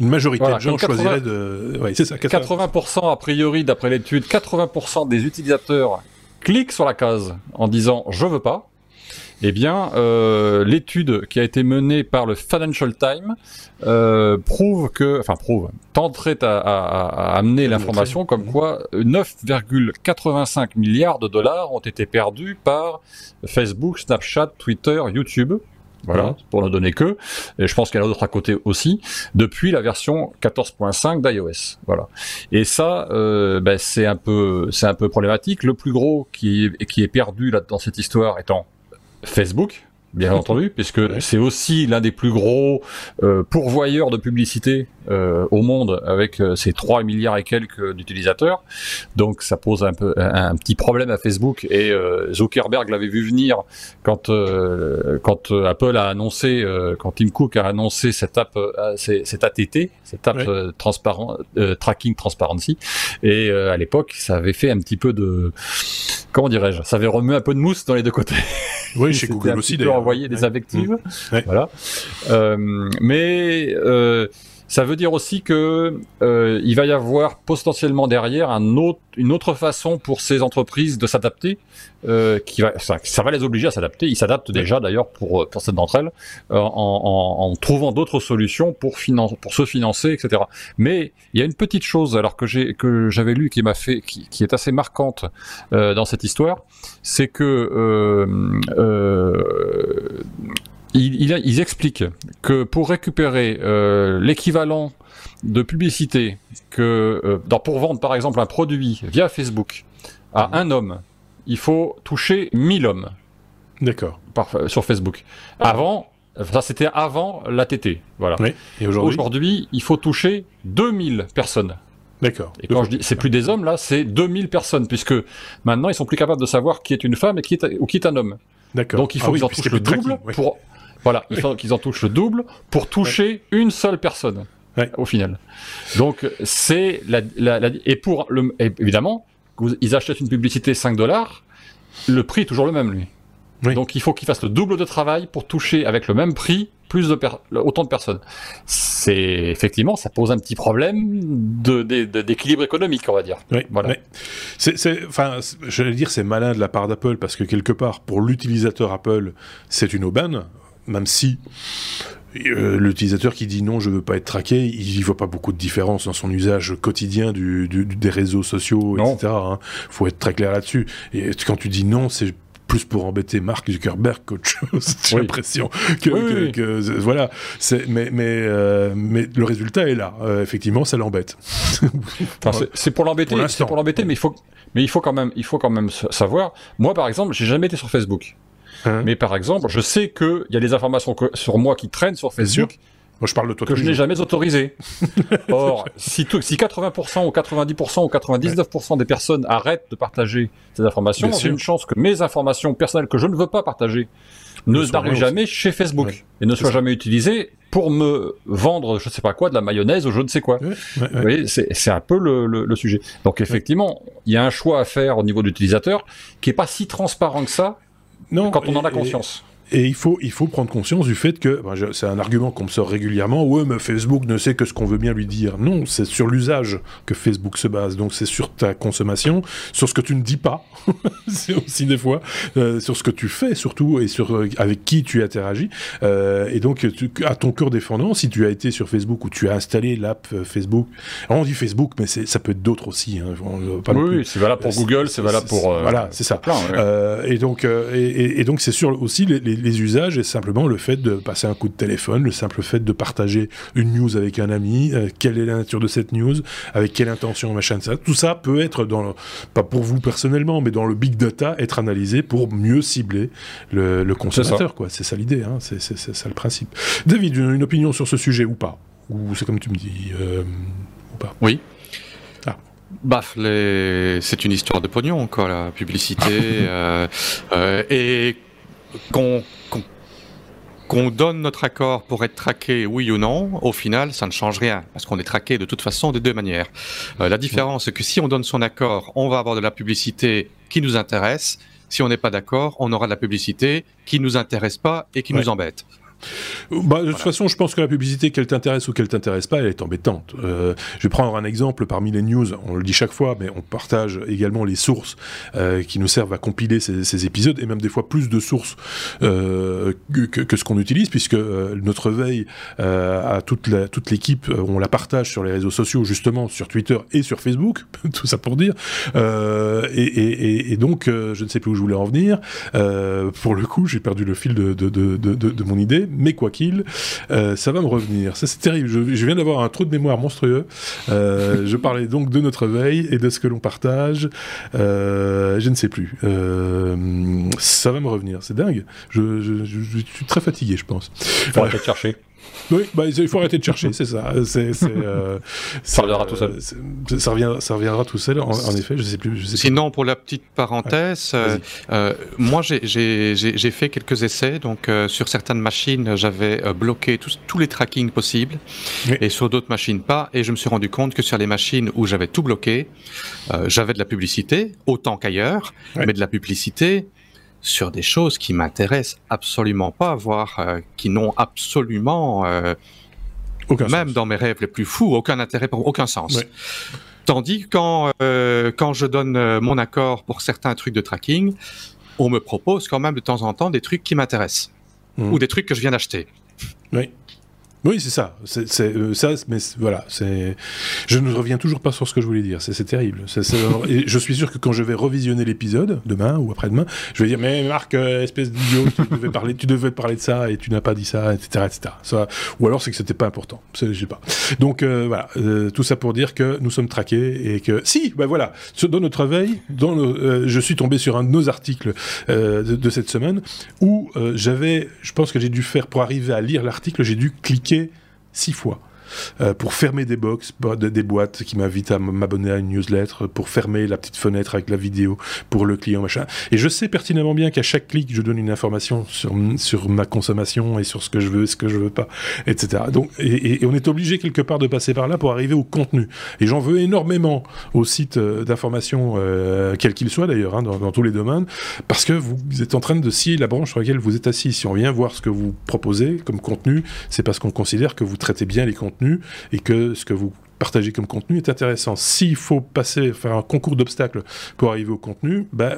[0.00, 0.94] une majorité voilà, de gens 80...
[0.94, 6.02] choisiraient de ouais, c'est ça 80%, 80% a priori d'après l'étude 80% des utilisateurs
[6.40, 8.68] cliquent sur la case en disant je veux pas
[9.46, 13.36] eh bien, euh, l'étude qui a été menée par le Financial Times
[13.82, 21.18] euh, prouve que, enfin prouve, tenterait à, à, à amener l'information comme quoi 9,85 milliards
[21.18, 23.02] de dollars ont été perdus par
[23.46, 25.52] Facebook, Snapchat, Twitter, YouTube.
[26.06, 27.16] Voilà, pour ne donner que.
[27.58, 29.00] Et je pense qu'il y en a d'autres à côté aussi,
[29.34, 31.78] depuis la version 14.5 d'iOS.
[31.86, 32.08] Voilà.
[32.52, 35.62] Et ça, euh, ben, c'est un peu, c'est un peu problématique.
[35.62, 38.66] Le plus gros qui, qui est perdu là dans cette histoire étant
[39.24, 41.20] Facebook, bien entendu, puisque ouais.
[41.20, 42.82] c'est aussi l'un des plus gros
[43.22, 48.62] euh, pourvoyeurs de publicité euh, au monde avec euh, ses 3 milliards et quelques d'utilisateurs.
[49.16, 53.08] Donc ça pose un peu un, un, petit problème à Facebook et euh, Zuckerberg l'avait
[53.08, 53.62] vu venir
[54.02, 56.64] quand euh, quand Apple a annoncé
[56.98, 58.58] quand Tim Cook a annoncé cette app
[58.96, 60.46] cette ATT, cette app ouais.
[60.78, 61.38] transparent
[61.80, 62.78] tracking transparency
[63.22, 65.52] et à l'époque ça avait fait un petit peu de
[66.32, 68.34] comment dirais-je, ça avait remué un peu de mousse dans les deux côtés.
[68.96, 70.98] Oui, chez Google aussi d'ailleurs envoyer des invectives.
[71.32, 71.38] Mmh.
[71.46, 71.68] Voilà.
[72.30, 74.28] Euh, mais euh,
[74.68, 79.32] ça veut dire aussi que euh, il va y avoir potentiellement derrière un autre, une
[79.32, 81.58] autre façon pour ces entreprises de s'adapter,
[82.06, 84.06] euh, qui va, ça, ça, va les obliger à s'adapter.
[84.06, 86.10] Ils s'adaptent déjà d'ailleurs pour pour certaines d'entre elles
[86.50, 90.42] euh, en, en, en, trouvant d'autres solutions pour finan pour se financer, etc.
[90.78, 93.74] Mais il y a une petite chose alors que j'ai que j'avais lu qui m'a
[93.74, 95.24] fait qui, qui, est assez marquante
[95.72, 96.62] euh, dans cette histoire,
[97.02, 98.26] c'est que euh,
[98.76, 100.22] euh,
[100.94, 102.04] ils, ils, ils, expliquent
[102.42, 104.92] que pour récupérer euh, l'équivalent
[105.42, 106.38] de publicité
[106.70, 109.84] que euh, dans, pour vendre par exemple un produit via Facebook
[110.32, 110.54] à mmh.
[110.54, 111.00] un homme,
[111.46, 113.10] il faut toucher 1000 hommes.
[113.80, 114.20] D'accord.
[114.66, 115.24] Sur Facebook.
[115.60, 115.70] Ah.
[115.70, 116.08] Avant,
[116.50, 117.98] ça c'était avant l'ATT.
[118.18, 118.36] Voilà.
[118.40, 118.54] Oui.
[118.80, 121.76] Et aujourd'hui, aujourd'hui, il faut toucher 2000 personnes.
[122.22, 122.52] D'accord.
[122.62, 125.14] Et quand je dis c'est plus des hommes là, c'est 2000 personnes puisque
[125.64, 127.86] maintenant ils sont plus capables de savoir qui est une femme et qui est ou
[127.86, 128.38] qui est un homme.
[128.74, 128.98] D'accord.
[128.98, 130.58] Donc il faut ah qu'ils oui, en touchent le double pour
[131.04, 133.42] voilà, il faut qu'ils en touchent le double pour toucher ouais.
[133.52, 134.46] une seule personne
[134.76, 134.90] ouais.
[134.96, 135.38] au final.
[135.96, 139.26] Donc c'est la, la, la, et pour le évidemment
[139.80, 141.44] ils achètent une publicité 5 dollars,
[142.08, 143.06] le prix est toujours le même lui.
[143.64, 143.74] Oui.
[143.74, 146.70] Donc il faut qu'ils fassent le double de travail pour toucher avec le même prix
[146.88, 147.18] plus de
[147.56, 148.20] autant de personnes.
[148.66, 151.20] C'est effectivement, ça pose un petit problème
[151.62, 153.38] d'équilibre économique, on va dire.
[153.50, 153.96] Oui, voilà.
[154.58, 158.20] C'est, enfin, j'allais dire, c'est malin de la part d'Apple parce que quelque part, pour
[158.20, 159.32] l'utilisateur Apple,
[159.68, 160.44] c'est une aubaine
[160.86, 161.38] même si
[162.46, 165.58] euh, l'utilisateur qui dit non, je veux pas être traqué, il voit pas beaucoup de
[165.58, 169.14] différence dans son usage quotidien du, du, des réseaux sociaux, non.
[169.14, 169.32] etc.
[169.34, 169.58] Hein.
[169.90, 170.86] Faut être très clair là-dessus.
[171.12, 172.34] Et quand tu dis non, c'est
[172.66, 174.96] plus pour embêter Mark Zuckerberg qu'autre chose.
[175.04, 175.22] J'ai oui.
[175.22, 175.68] l'impression
[176.02, 176.52] que, oui, que, oui.
[176.52, 177.30] que, que, voilà.
[177.88, 180.14] Mais mais euh, mais le résultat est là.
[180.22, 181.36] Euh, effectivement, ça l'embête.
[182.44, 183.36] enfin, c'est pour l'embêter.
[183.48, 184.34] C'est pour l'embêter, mais il faut
[184.74, 186.54] mais il faut quand même il faut quand même savoir.
[186.78, 188.36] Moi, par exemple, j'ai jamais été sur Facebook.
[188.84, 191.88] Hein mais par exemple, je sais qu'il y a des informations que, sur moi qui
[191.88, 192.78] traînent sur Facebook.
[193.20, 194.74] Moi, je parle de toi que je n'ai jamais autorisé.
[195.50, 198.98] Or, si, tout, si 80% ou 90% ou 99% ouais.
[198.98, 203.18] des personnes arrêtent de partager ces informations, j'ai une chance que mes informations personnelles que
[203.18, 204.08] je ne veux pas partager
[204.66, 206.24] ne n'arrivent jamais chez Facebook ouais.
[206.40, 209.60] et ne soient jamais utilisées pour me vendre, je ne sais pas quoi, de la
[209.60, 210.60] mayonnaise ou je ne sais quoi.
[210.62, 213.00] Ouais, Vous voyez, c'est un peu le, le, le, sujet.
[213.24, 216.04] Donc effectivement, il y a un choix à faire au niveau de l'utilisateur
[216.40, 217.78] qui est pas si transparent que ça
[218.30, 219.44] Non, quand on en a conscience.
[219.72, 222.64] Et il faut, il faut prendre conscience du fait que, ben, c'est un argument qu'on
[222.64, 225.58] me sort régulièrement, ouais, mais Facebook ne sait que ce qu'on veut bien lui dire.
[225.58, 227.96] Non, c'est sur l'usage que Facebook se base.
[227.96, 229.42] Donc c'est sur ta consommation,
[229.72, 230.64] sur ce que tu ne dis pas,
[231.28, 232.20] c'est aussi des fois,
[232.56, 235.70] euh, sur ce que tu fais surtout, et sur euh, avec qui tu interagis.
[236.02, 236.86] Euh, et donc,
[237.24, 240.28] à ton cœur défendant, si tu as été sur Facebook ou tu as installé l'app
[240.44, 240.88] Facebook,
[241.28, 243.18] alors on dit Facebook, mais ça peut être d'autres aussi.
[243.18, 243.34] Hein,
[243.94, 245.72] oui, c'est valable pour Google, c'est valable pour...
[245.80, 246.40] voilà, c'est ça.
[247.24, 250.96] et donc, et, et, donc c'est sur aussi les les, usages et simplement le fait
[250.96, 254.50] de passer un coup de téléphone, le simple fait de partager une news avec un
[254.50, 256.36] ami, euh, quelle est la nature de cette news,
[256.72, 257.96] avec quelle intention, machin, ça.
[257.96, 259.14] Tout ça peut être dans,
[259.52, 263.30] pas pour vous personnellement, mais dans le big data, être analysé pour mieux cibler
[263.72, 264.88] le, consommateur, quoi.
[264.88, 265.58] C'est ça l'idée, hein.
[265.60, 266.74] c'est ça le principe.
[267.06, 268.78] David, une, opinion sur ce sujet ou pas?
[269.10, 270.42] Ou c'est comme tu me dis, euh,
[271.12, 271.34] ou pas?
[271.40, 271.60] Oui.
[272.46, 272.56] Ah.
[273.02, 274.18] Baf, les...
[274.20, 276.24] c'est une histoire de pognon, quoi, la publicité.
[276.30, 277.06] euh,
[277.52, 278.36] euh, et
[279.12, 279.42] qu'on
[280.88, 284.58] qu'on donne notre accord pour être traqué, oui ou non, au final, ça ne change
[284.58, 286.66] rien, parce qu'on est traqué de toute façon des deux manières.
[287.20, 289.70] Euh, la différence, c'est que si on donne son accord, on va avoir de la
[289.70, 291.58] publicité qui nous intéresse.
[291.88, 295.22] Si on n'est pas d'accord, on aura de la publicité qui nous intéresse pas et
[295.22, 295.86] qui nous embête.
[296.70, 299.58] Bah, de toute façon, je pense que la publicité, qu'elle t'intéresse ou qu'elle t'intéresse pas,
[299.58, 300.34] elle est embêtante.
[300.42, 302.46] Euh, je vais prendre un exemple parmi les news.
[302.66, 305.16] On le dit chaque fois, mais on partage également les sources
[305.54, 308.76] euh, qui nous servent à compiler ces, épisodes et même des fois plus de sources
[309.22, 309.92] euh,
[310.32, 312.46] que, ce qu'on utilise, puisque notre veille
[312.78, 317.22] à toute toute l'équipe, on la partage sur les réseaux sociaux, justement sur Twitter et
[317.22, 318.74] sur Facebook, tout ça pour dire.
[319.14, 322.40] Et, donc, je ne sais plus où je voulais en venir.
[322.72, 326.84] pour le coup, j'ai perdu le fil de, de, de mon idée mais quoi qu'il,
[327.30, 328.36] euh, ça va me revenir.
[328.36, 328.88] Ça, c'est terrible.
[328.88, 330.66] Je, viens d'avoir un trou de mémoire monstrueux.
[331.08, 334.28] Euh, je parlais donc de notre veille et de ce que l'on partage.
[334.74, 336.14] Euh, je ne sais plus.
[337.58, 338.42] ça va me revenir.
[338.42, 338.84] C'est dingue.
[339.10, 339.64] Je,
[340.14, 341.10] suis très fatigué, je pense.
[341.46, 342.16] Il faudrait peut-être chercher.
[342.70, 344.32] Oui, bah, il faut arrêter de chercher, c'est ça.
[344.34, 345.38] Euh,
[345.82, 346.58] ça reviendra tout seul.
[347.18, 349.36] Ça reviendra, ça reviendra tout seul, en, effet, je sais plus.
[349.36, 351.58] Je sais Sinon, pour la petite parenthèse, euh,
[351.92, 354.58] euh, moi j'ai fait quelques essais.
[354.58, 358.58] Donc, sur certaines machines, j'avais bloqué tous, les trackings possibles,
[359.20, 360.30] et sur d'autres machines pas.
[360.32, 362.88] Et je me suis rendu compte que sur les machines où j'avais tout bloqué,
[363.66, 367.06] j'avais de la publicité, autant qu'ailleurs, mais de la publicité
[367.64, 372.74] sur des choses qui m'intéressent absolument pas, voire euh, qui n'ont absolument, euh,
[373.68, 376.44] aucun même dans mes rêves les plus fous, aucun intérêt pour aucun sens.
[377.24, 381.54] Tandis quand euh, quand je donne mon accord pour certains trucs de tracking,
[382.18, 384.70] on me propose quand même de temps en temps des trucs qui m'intéressent
[385.16, 385.32] mmh.
[385.32, 386.26] ou des trucs que je viens d'acheter.
[386.92, 387.10] Oui.
[387.84, 388.34] Oui, c'est ça.
[388.80, 390.06] Euh, ça, mais voilà.
[390.08, 390.56] C'est.
[391.06, 392.62] Je ne reviens toujours pas sur ce que je voulais dire.
[392.62, 393.24] C'est terrible.
[393.26, 397.38] je suis sûr que quand je vais revisionner l'épisode demain ou après-demain, je vais dire
[397.38, 400.70] mais Marc, euh, espèce d'idiot, tu devais parler, tu devais parler de ça et tu
[400.70, 401.94] n'as pas dit ça, etc., etc.
[402.58, 403.60] Ou alors c'est que c'était pas important.
[403.78, 404.20] Je sais pas.
[404.60, 405.28] Donc euh, voilà,
[405.74, 408.54] tout ça pour dire que nous sommes traqués et que si, ben voilà,
[408.88, 409.94] dans notre veille, dans
[410.46, 411.92] je suis tombé sur un de nos articles
[412.28, 413.42] de, cette semaine
[413.82, 417.30] où j'avais, je pense que j'ai dû faire pour arriver à lire l'article, j'ai dû
[417.42, 417.73] cliquer
[418.32, 418.80] six fois.
[419.40, 423.96] Euh, pour fermer des boîtes qui m'invitent à m'abonner à une newsletter, pour fermer la
[423.96, 425.18] petite fenêtre avec la vidéo
[425.50, 426.26] pour le client, machin.
[426.50, 430.04] Et je sais pertinemment bien qu'à chaque clic, je donne une information sur, sur ma
[430.04, 432.08] consommation et sur ce que je veux, ce que je veux pas,
[432.46, 432.84] etc.
[432.92, 436.08] Donc, et, on est obligé quelque part de passer par là pour arriver au contenu.
[436.40, 437.42] Et j'en veux énormément
[437.72, 441.46] au site euh, d'information, euh, quel qu'il soit d'ailleurs, hein, dans, dans, tous les domaines,
[441.88, 444.52] parce que vous êtes en train de scier la branche sur laquelle vous êtes assis.
[444.52, 448.04] Si on vient voir ce que vous proposez comme contenu, c'est parce qu'on considère que
[448.04, 449.03] vous traitez bien les contenus
[449.52, 451.96] et que ce que vous partagez comme contenu est intéressant.
[451.96, 454.22] S'il faut passer, faire un concours d'obstacles
[454.56, 455.76] pour arriver au contenu, bah,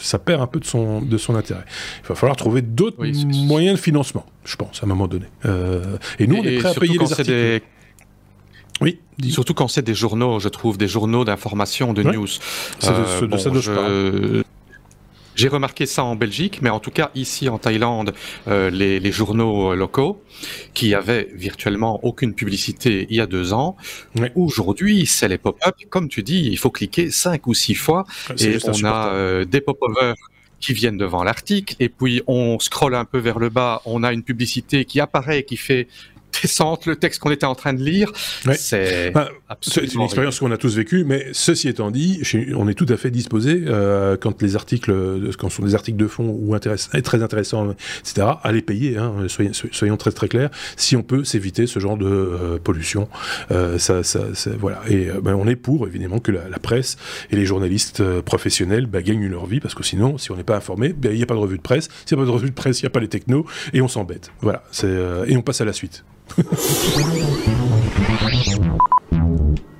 [0.00, 1.64] ça perd un peu de son, de son intérêt.
[2.02, 2.98] Il va falloir trouver d'autres
[3.46, 5.26] moyens de financement, je pense, à un moment donné.
[5.46, 7.62] Euh, et nous, on est prêt à payer les articles.
[8.82, 9.00] Oui.
[9.30, 12.26] Surtout quand c'est des journaux, je trouve, des journaux d'information, de news.
[12.84, 14.42] Euh, ça je...
[15.36, 18.14] J'ai remarqué ça en Belgique, mais en tout cas ici en Thaïlande,
[18.48, 20.22] euh, les, les, journaux locaux
[20.74, 23.76] qui avaient virtuellement aucune publicité il y a deux ans,
[24.34, 25.74] aujourd'hui c'est les pop-up.
[25.90, 28.04] Comme tu dis, il faut cliquer cinq ou six fois
[28.40, 30.16] et on a euh, des pop-overs
[30.60, 31.76] qui viennent devant l'article.
[31.80, 35.42] Et puis on scrolle un peu vers le bas, on a une publicité qui apparaît
[35.42, 35.88] qui fait
[36.86, 38.12] le texte qu'on était en train de lire.
[38.54, 39.12] C'est
[39.94, 42.22] une expérience qu'on a tous vécue, mais ceci étant dit,
[42.54, 44.92] on est tout à fait disposé euh, quand les articles,
[45.38, 48.96] quand ce sont des articles de fond ou très intéressants, etc., à les payer.
[48.98, 50.50] Hein, soyons, très très clairs.
[50.76, 53.08] Si on peut s'éviter ce genre de euh, pollution,
[53.50, 54.20] euh, ça, ça,
[54.58, 54.82] voilà.
[54.88, 56.96] Et ben, on est pour évidemment que la, presse
[57.30, 60.56] et les journalistes professionnels ben, gagnent leur vie, parce que sinon, si on n'est pas
[60.56, 61.88] informé, ben, il n'y a pas de revue de presse.
[62.04, 63.80] S'il n'y a pas de revue de presse, il n'y a pas les technos, et
[63.80, 64.30] on s'embête.
[64.40, 64.62] Voilà.
[64.82, 66.04] et on passe à la suite.
[66.34, 69.75] なるほど。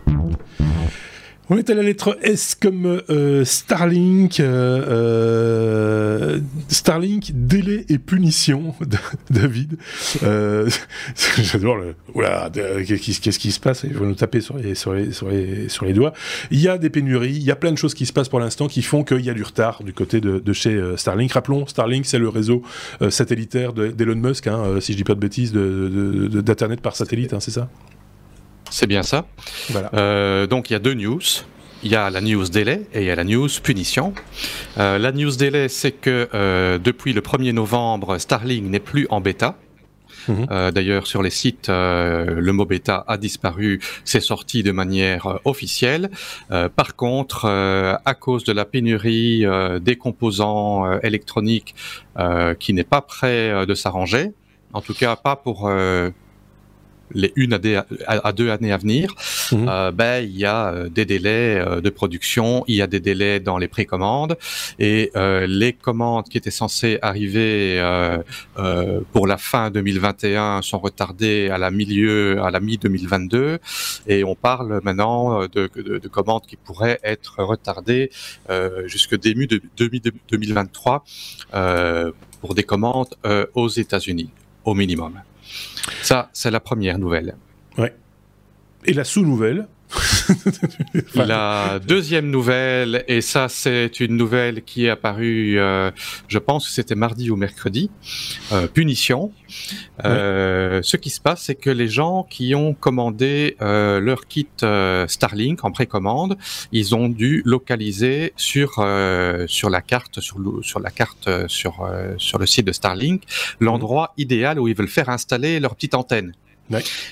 [1.48, 4.40] On est à la lettre S comme euh, Starlink.
[4.40, 8.74] Euh, euh, Starlink, délai et punition,
[9.30, 9.76] David.
[11.38, 11.94] J'adore le.
[12.84, 13.84] Qu'est-ce qui se passe?
[13.84, 16.12] Il faut nous taper sur les, doigts.
[16.50, 18.40] Il y a des pénuries, il y a plein de choses qui se passent pour
[18.40, 21.30] l'instant qui font qu'il y a du retard du côté de, de chez Starlink.
[21.32, 22.62] Rappelons, Starlink, c'est le réseau
[23.08, 27.52] satellitaire d'Elon Musk, hein, si je dis pas de bêtises, d'Internet par satellite, hein, c'est
[27.52, 27.68] ça?
[28.70, 29.26] C'est bien ça.
[29.94, 31.20] Euh, donc il y a deux news.
[31.82, 34.14] Il y a la news délai et il y a la news punition.
[34.78, 39.20] Euh, la news délai, c'est que euh, depuis le 1er novembre, Starlink n'est plus en
[39.20, 39.56] bêta.
[40.28, 40.72] Mhm.
[40.72, 46.10] D'ailleurs, sur les sites, le mot bêta a disparu, c'est sorti de manière officielle.
[46.48, 49.44] par contre, à cause de la pénurie
[49.80, 51.76] des composants électroniques
[52.58, 54.32] qui n'est pas prêt de s'arranger,
[54.72, 55.70] en tout cas pas pour
[57.12, 57.58] les une
[58.06, 59.14] à, deux années à venir,
[59.52, 59.66] mhm.
[59.68, 63.00] euh, ben il y a euh, des délais euh, de production, il y a des
[63.00, 64.36] délais dans les précommandes
[64.78, 67.80] et les commandes qui étaient censées arriver
[69.12, 73.58] pour la fin 2021 sont retardées à la milieu, à la mi 2022
[74.06, 78.10] et on parle maintenant de, de, commandes qui pourraient être retardées
[78.86, 81.04] jusque début de, 2023
[82.40, 83.14] pour des commandes
[83.54, 84.30] aux États-Unis
[84.64, 85.22] au minimum.
[86.02, 87.36] Ça, c'est la première nouvelle.
[87.78, 87.94] Ouais.
[88.84, 89.66] Et la sous-nouvelle
[91.14, 95.90] la deuxième nouvelle, et ça c'est une nouvelle qui est apparue, euh,
[96.28, 97.90] je pense que c'était mardi ou mercredi,
[98.52, 99.32] euh, punition.
[100.04, 104.48] Euh, ce qui se passe, c'est que les gens qui ont commandé leur kit
[105.06, 106.36] Starlink en précommande,
[106.72, 108.86] ils ont dû localiser sur
[109.46, 111.88] sur la carte sur, sur la carte sur
[112.18, 113.22] sur le site de Starlink
[113.60, 116.32] l'endroit idéal où ils veulent faire installer leur petite antenne.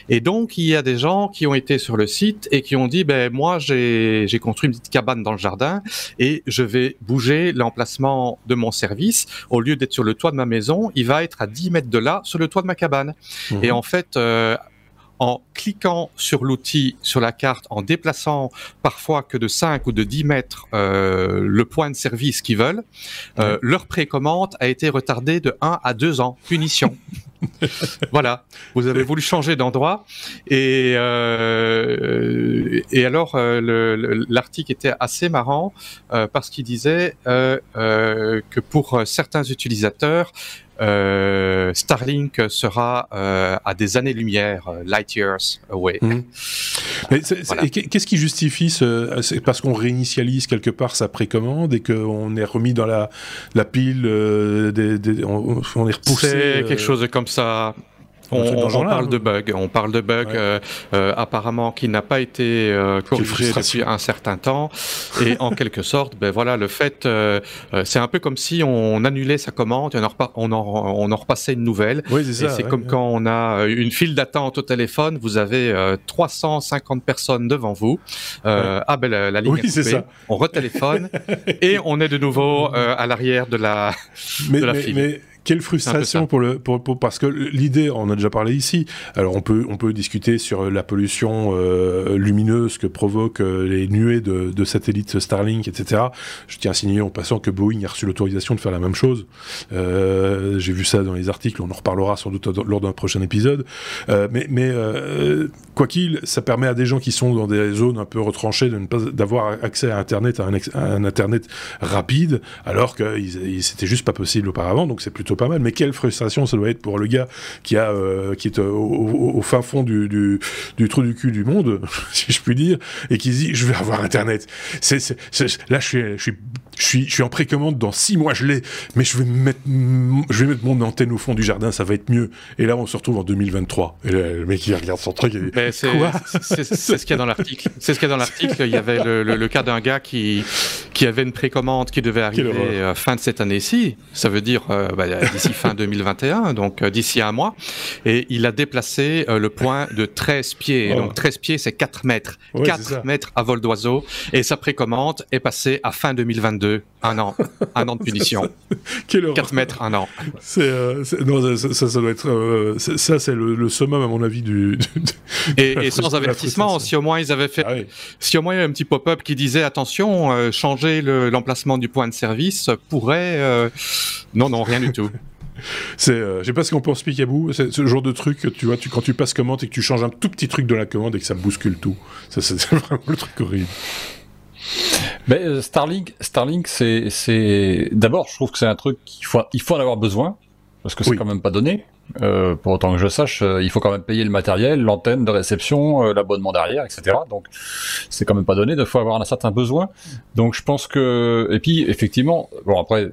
[0.09, 2.77] Et donc, il y a des gens qui ont été sur le site et qui
[2.77, 5.83] ont dit, ben moi, j'ai construit une petite cabane dans le jardin
[6.19, 9.27] et je vais bouger l'emplacement de mon service.
[9.51, 11.91] Au lieu d'être sur le toit de ma maison, il va être à 10 mètres
[11.91, 13.15] de là, sur le toit de ma cabane.
[13.51, 13.65] Mhm.
[13.65, 14.57] Et en fait, euh,
[15.19, 18.51] en cliquant sur l'outil, sur la carte, en déplaçant
[18.83, 22.83] parfois que de 5 ou de 10 mètres euh, le point de service qu'ils veulent,
[23.39, 26.37] euh, leur précommande a été retardée de 1 à 2 ans.
[26.47, 26.97] Punition.
[28.13, 30.05] voilà, vous avez voulu changer d'endroit
[30.47, 35.73] et euh, alors euh, l'article était assez marrant
[36.13, 40.33] euh, parce qu'il disait que pour certains utilisateurs
[40.79, 43.09] Starlink sera
[43.65, 45.99] à des années-lumière, light years away.
[46.03, 46.25] Mhm.
[47.11, 52.45] Qu'est-ce qui justifie ce C'est parce qu'on réinitialise quelque part sa précommande et qu'on est
[52.45, 53.11] remis dans la,
[53.55, 56.29] la pile, des, on, on, est repoussé.
[56.29, 57.75] C'est quelque chose comme ça.
[58.35, 60.59] On, parle de bug, on parle de bug euh,
[60.93, 64.71] euh, apparemment qui n'a pas été euh, corrigé depuis un certain temps.
[65.25, 67.09] Et en quelque sorte, ben voilà, le fait,
[67.85, 71.17] c'est un peu comme si on annulait sa commande et on en, on on en
[71.17, 72.03] repassait une nouvelle.
[72.11, 75.75] Oui, c'est c'est comme quand on a une file d'attente au téléphone, vous avez
[76.07, 77.99] 350 personnes devant vous.
[78.45, 81.09] Ah ben la, ligne est coupée, on retéléphone
[81.61, 83.93] et on est de nouveau à l'arrière de la,
[84.51, 85.21] de la file.
[85.45, 88.87] Quelle frustration pour le pour, parce que l'idée, on a déjà parlé ici.
[89.15, 93.89] Alors on peut on peut discuter sur la pollution euh, lumineuse que provoquent euh, les
[93.89, 96.03] nuées de, de, satellites Starlink, etc.
[96.49, 98.95] Je tiens à signaler en passant que Boeing a reçu l'autorisation de faire la même
[98.95, 99.27] chose.
[99.73, 101.61] Euh, J'ai vu ça dans les articles.
[101.63, 103.65] On en reparlera sans doute lors d'un prochain épisode.
[104.09, 107.73] Euh, mais mais euh, quoi qu'il, ça permet à des gens qui sont dans des
[107.73, 111.05] zones un peu retranchées de ne pas d'avoir accès à Internet, à un, à un
[111.05, 111.47] Internet
[111.81, 113.19] rapide, alors que
[113.61, 114.87] c'était juste pas possible auparavant.
[114.87, 115.61] Donc c'est plutôt pas mal.
[115.61, 117.29] Mais quelle frustration ça doit être pour le gars
[117.63, 121.81] qui a euh, qui est au, fin fond du, du, trou du cul du monde,
[122.13, 122.79] si je puis dire,
[123.11, 124.47] et qui dit je vais avoir internet.
[124.81, 125.17] C'est,
[125.69, 126.35] là je suis
[126.79, 128.63] je suis, je suis en précommande, dans six mois je l'ai,
[128.97, 129.61] mais je vais mettre,
[130.31, 132.31] je vais mettre mon antenne au fond du jardin, ça va être mieux.
[132.59, 133.99] Et là, on se retrouve en 2023.
[134.05, 135.89] Et le mec, il regarde son truc et c'est,
[136.43, 137.69] c'est, ce qu'il y a dans l'article.
[137.79, 138.57] C'est ce qu'il y a dans l'article.
[138.61, 140.45] Il y avait le, le, cas d'un gars qui,
[140.93, 143.97] qui avait une précommande qui devait arriver fin de cette année-ci.
[144.13, 147.55] Ça veut dire bah, d'ici fin 2021, donc d'ici un mois.
[148.05, 150.93] Et il a déplacé le point de 13 pieds.
[150.95, 151.01] Oh.
[151.01, 152.39] Donc 13 pieds, c'est 4 mètres.
[152.65, 154.05] 4 mètres à vol d'oiseau.
[154.33, 156.64] Et sa précommande est passée à fin 2022.
[157.03, 157.37] Un an.
[157.75, 158.49] un an de punition.
[159.09, 160.09] 4 mètres, un an.
[161.27, 162.77] Non, ça, ça, doit être.
[162.79, 164.79] ça, c'est le, summum, à mon avis, du.
[165.57, 167.65] et, sans avertissement, si au moins ils avaient fait.
[167.67, 167.75] Ah
[168.19, 171.79] si au moins il y avait un petit pop-up qui disait attention, euh, changer l'emplacement
[171.79, 173.37] du point de service pourrait.
[173.39, 173.69] Euh,
[174.35, 175.11] non, non, rien du tout.
[175.97, 178.67] C'est, euh, je sais pas ce qu'on pense Picaboo, c'est ce genre de truc, tu
[178.67, 180.75] vois, tu, quand tu passes commande et que tu changes un tout petit truc de
[180.75, 181.97] la commande et que ça bouscule tout.
[182.29, 183.69] Ça, c'est vraiment le truc horrible.
[185.29, 189.63] Mais Starlink, Starlink, c'est, c'est, d'abord, je trouve que c'est un truc qu'il faut, il
[189.63, 190.37] faut en avoir besoin
[190.83, 191.85] parce que c'est quand même pas donné.
[192.23, 195.25] Euh, pour autant que je sache, euh, il faut quand même payer le matériel, l'antenne
[195.25, 197.17] de réception, euh, l'abonnement derrière, etc.
[197.29, 197.47] Donc
[198.11, 198.75] c'est quand même pas donné.
[198.79, 199.89] Il faut avoir un certain besoin.
[200.35, 203.11] Donc je pense que et puis effectivement, bon après,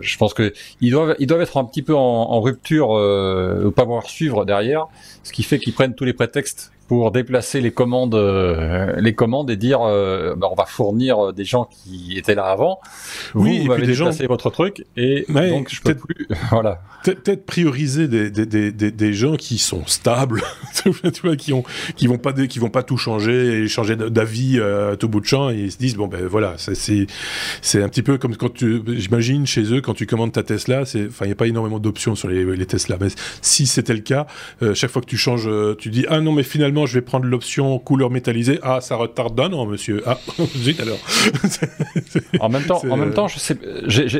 [0.00, 3.70] je pense que ils doivent ils doivent être un petit peu en, en rupture, ou
[3.70, 4.86] pas voir suivre derrière,
[5.22, 9.50] ce qui fait qu'ils prennent tous les prétextes pour déplacer les commandes, euh, les commandes
[9.50, 12.80] et dire euh, bah, on va fournir des gens qui étaient là avant.
[13.34, 16.28] Oui, vous, m'avez déplacé votre truc et donc je peux plus.
[16.50, 16.80] voilà.
[17.02, 20.42] Peut-être prioriser des, des, des, des, gens qui sont stables,
[20.84, 20.90] tu
[21.22, 21.64] vois, qui ont
[21.96, 25.20] qui vont pas qui vont pas tout changer et changer d'avis euh, à tout bout
[25.20, 27.06] de champ et ils se disent bon ben voilà c'est
[27.62, 30.84] c'est un petit peu comme quand tu j'imagine chez eux quand tu commandes ta Tesla
[30.84, 33.08] c'est enfin il y a pas énormément d'options sur les, les Tesla mais
[33.42, 34.26] si c'était le cas
[34.74, 37.78] chaque fois que tu changes tu dis ah non mais finalement je vais prendre l'option
[37.78, 38.58] couleur métallisée.
[38.62, 40.02] Ah, ça retarde d'un an, monsieur.
[40.06, 40.18] Ah,
[40.56, 40.98] zut alors.
[42.40, 43.56] en même temps, en même temps, je sais,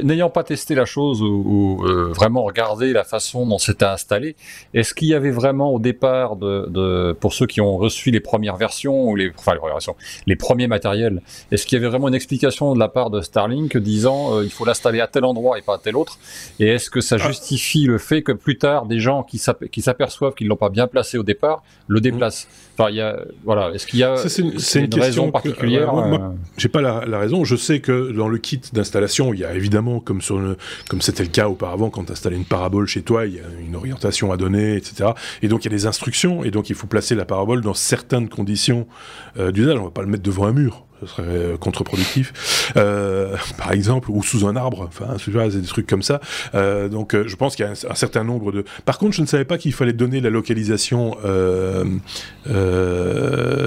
[0.02, 4.36] n'ayant pas testé la chose ou, euh, vraiment regardé la façon dont c'était installé,
[4.72, 8.56] est-ce qu'il y avait vraiment au départ de, pour ceux qui ont reçu les premières
[8.56, 9.96] versions ou les, enfin les premières versions,
[10.26, 13.76] les premiers matériels, est-ce qu'il y avait vraiment une explication de la part de Starlink
[13.76, 16.18] disant euh, il faut l'installer à tel endroit et pas à tel autre?
[16.60, 17.26] Et est-ce que ça ah.
[17.28, 21.18] justifie le fait que plus tard des gens qui s'aperçoivent qu'ils l'ont pas bien placé
[21.18, 22.43] au départ le déplacent?
[22.76, 26.14] Enfin, il y a, voilà, est-ce qu'il y a c'est une, une, raison particulière que,
[26.14, 26.18] euh,
[26.58, 27.44] J'ai pas la, la, raison.
[27.44, 30.56] Je sais que dans le kit d'installation, il y a évidemment, comme sur le,
[30.88, 33.44] comme c'était le cas auparavant, quand tu installais une parabole chez toi, il y a
[33.64, 35.10] une orientation à donner, etc.
[35.42, 37.74] Et donc il y a des instructions, et donc il faut placer la parabole dans
[37.74, 38.88] certaines conditions
[39.38, 39.78] euh, d'usage.
[39.78, 44.10] On va pas le mettre devant un mur ce serait euh, contre-productif, euh, par exemple,
[44.10, 46.20] ou sous un arbre, enfin, c'est des trucs comme ça.
[46.54, 48.64] Euh, donc, je pense qu'il y a un, certain nombre de.
[48.84, 51.16] Par contre, je ne savais pas qu'il fallait donner la localisation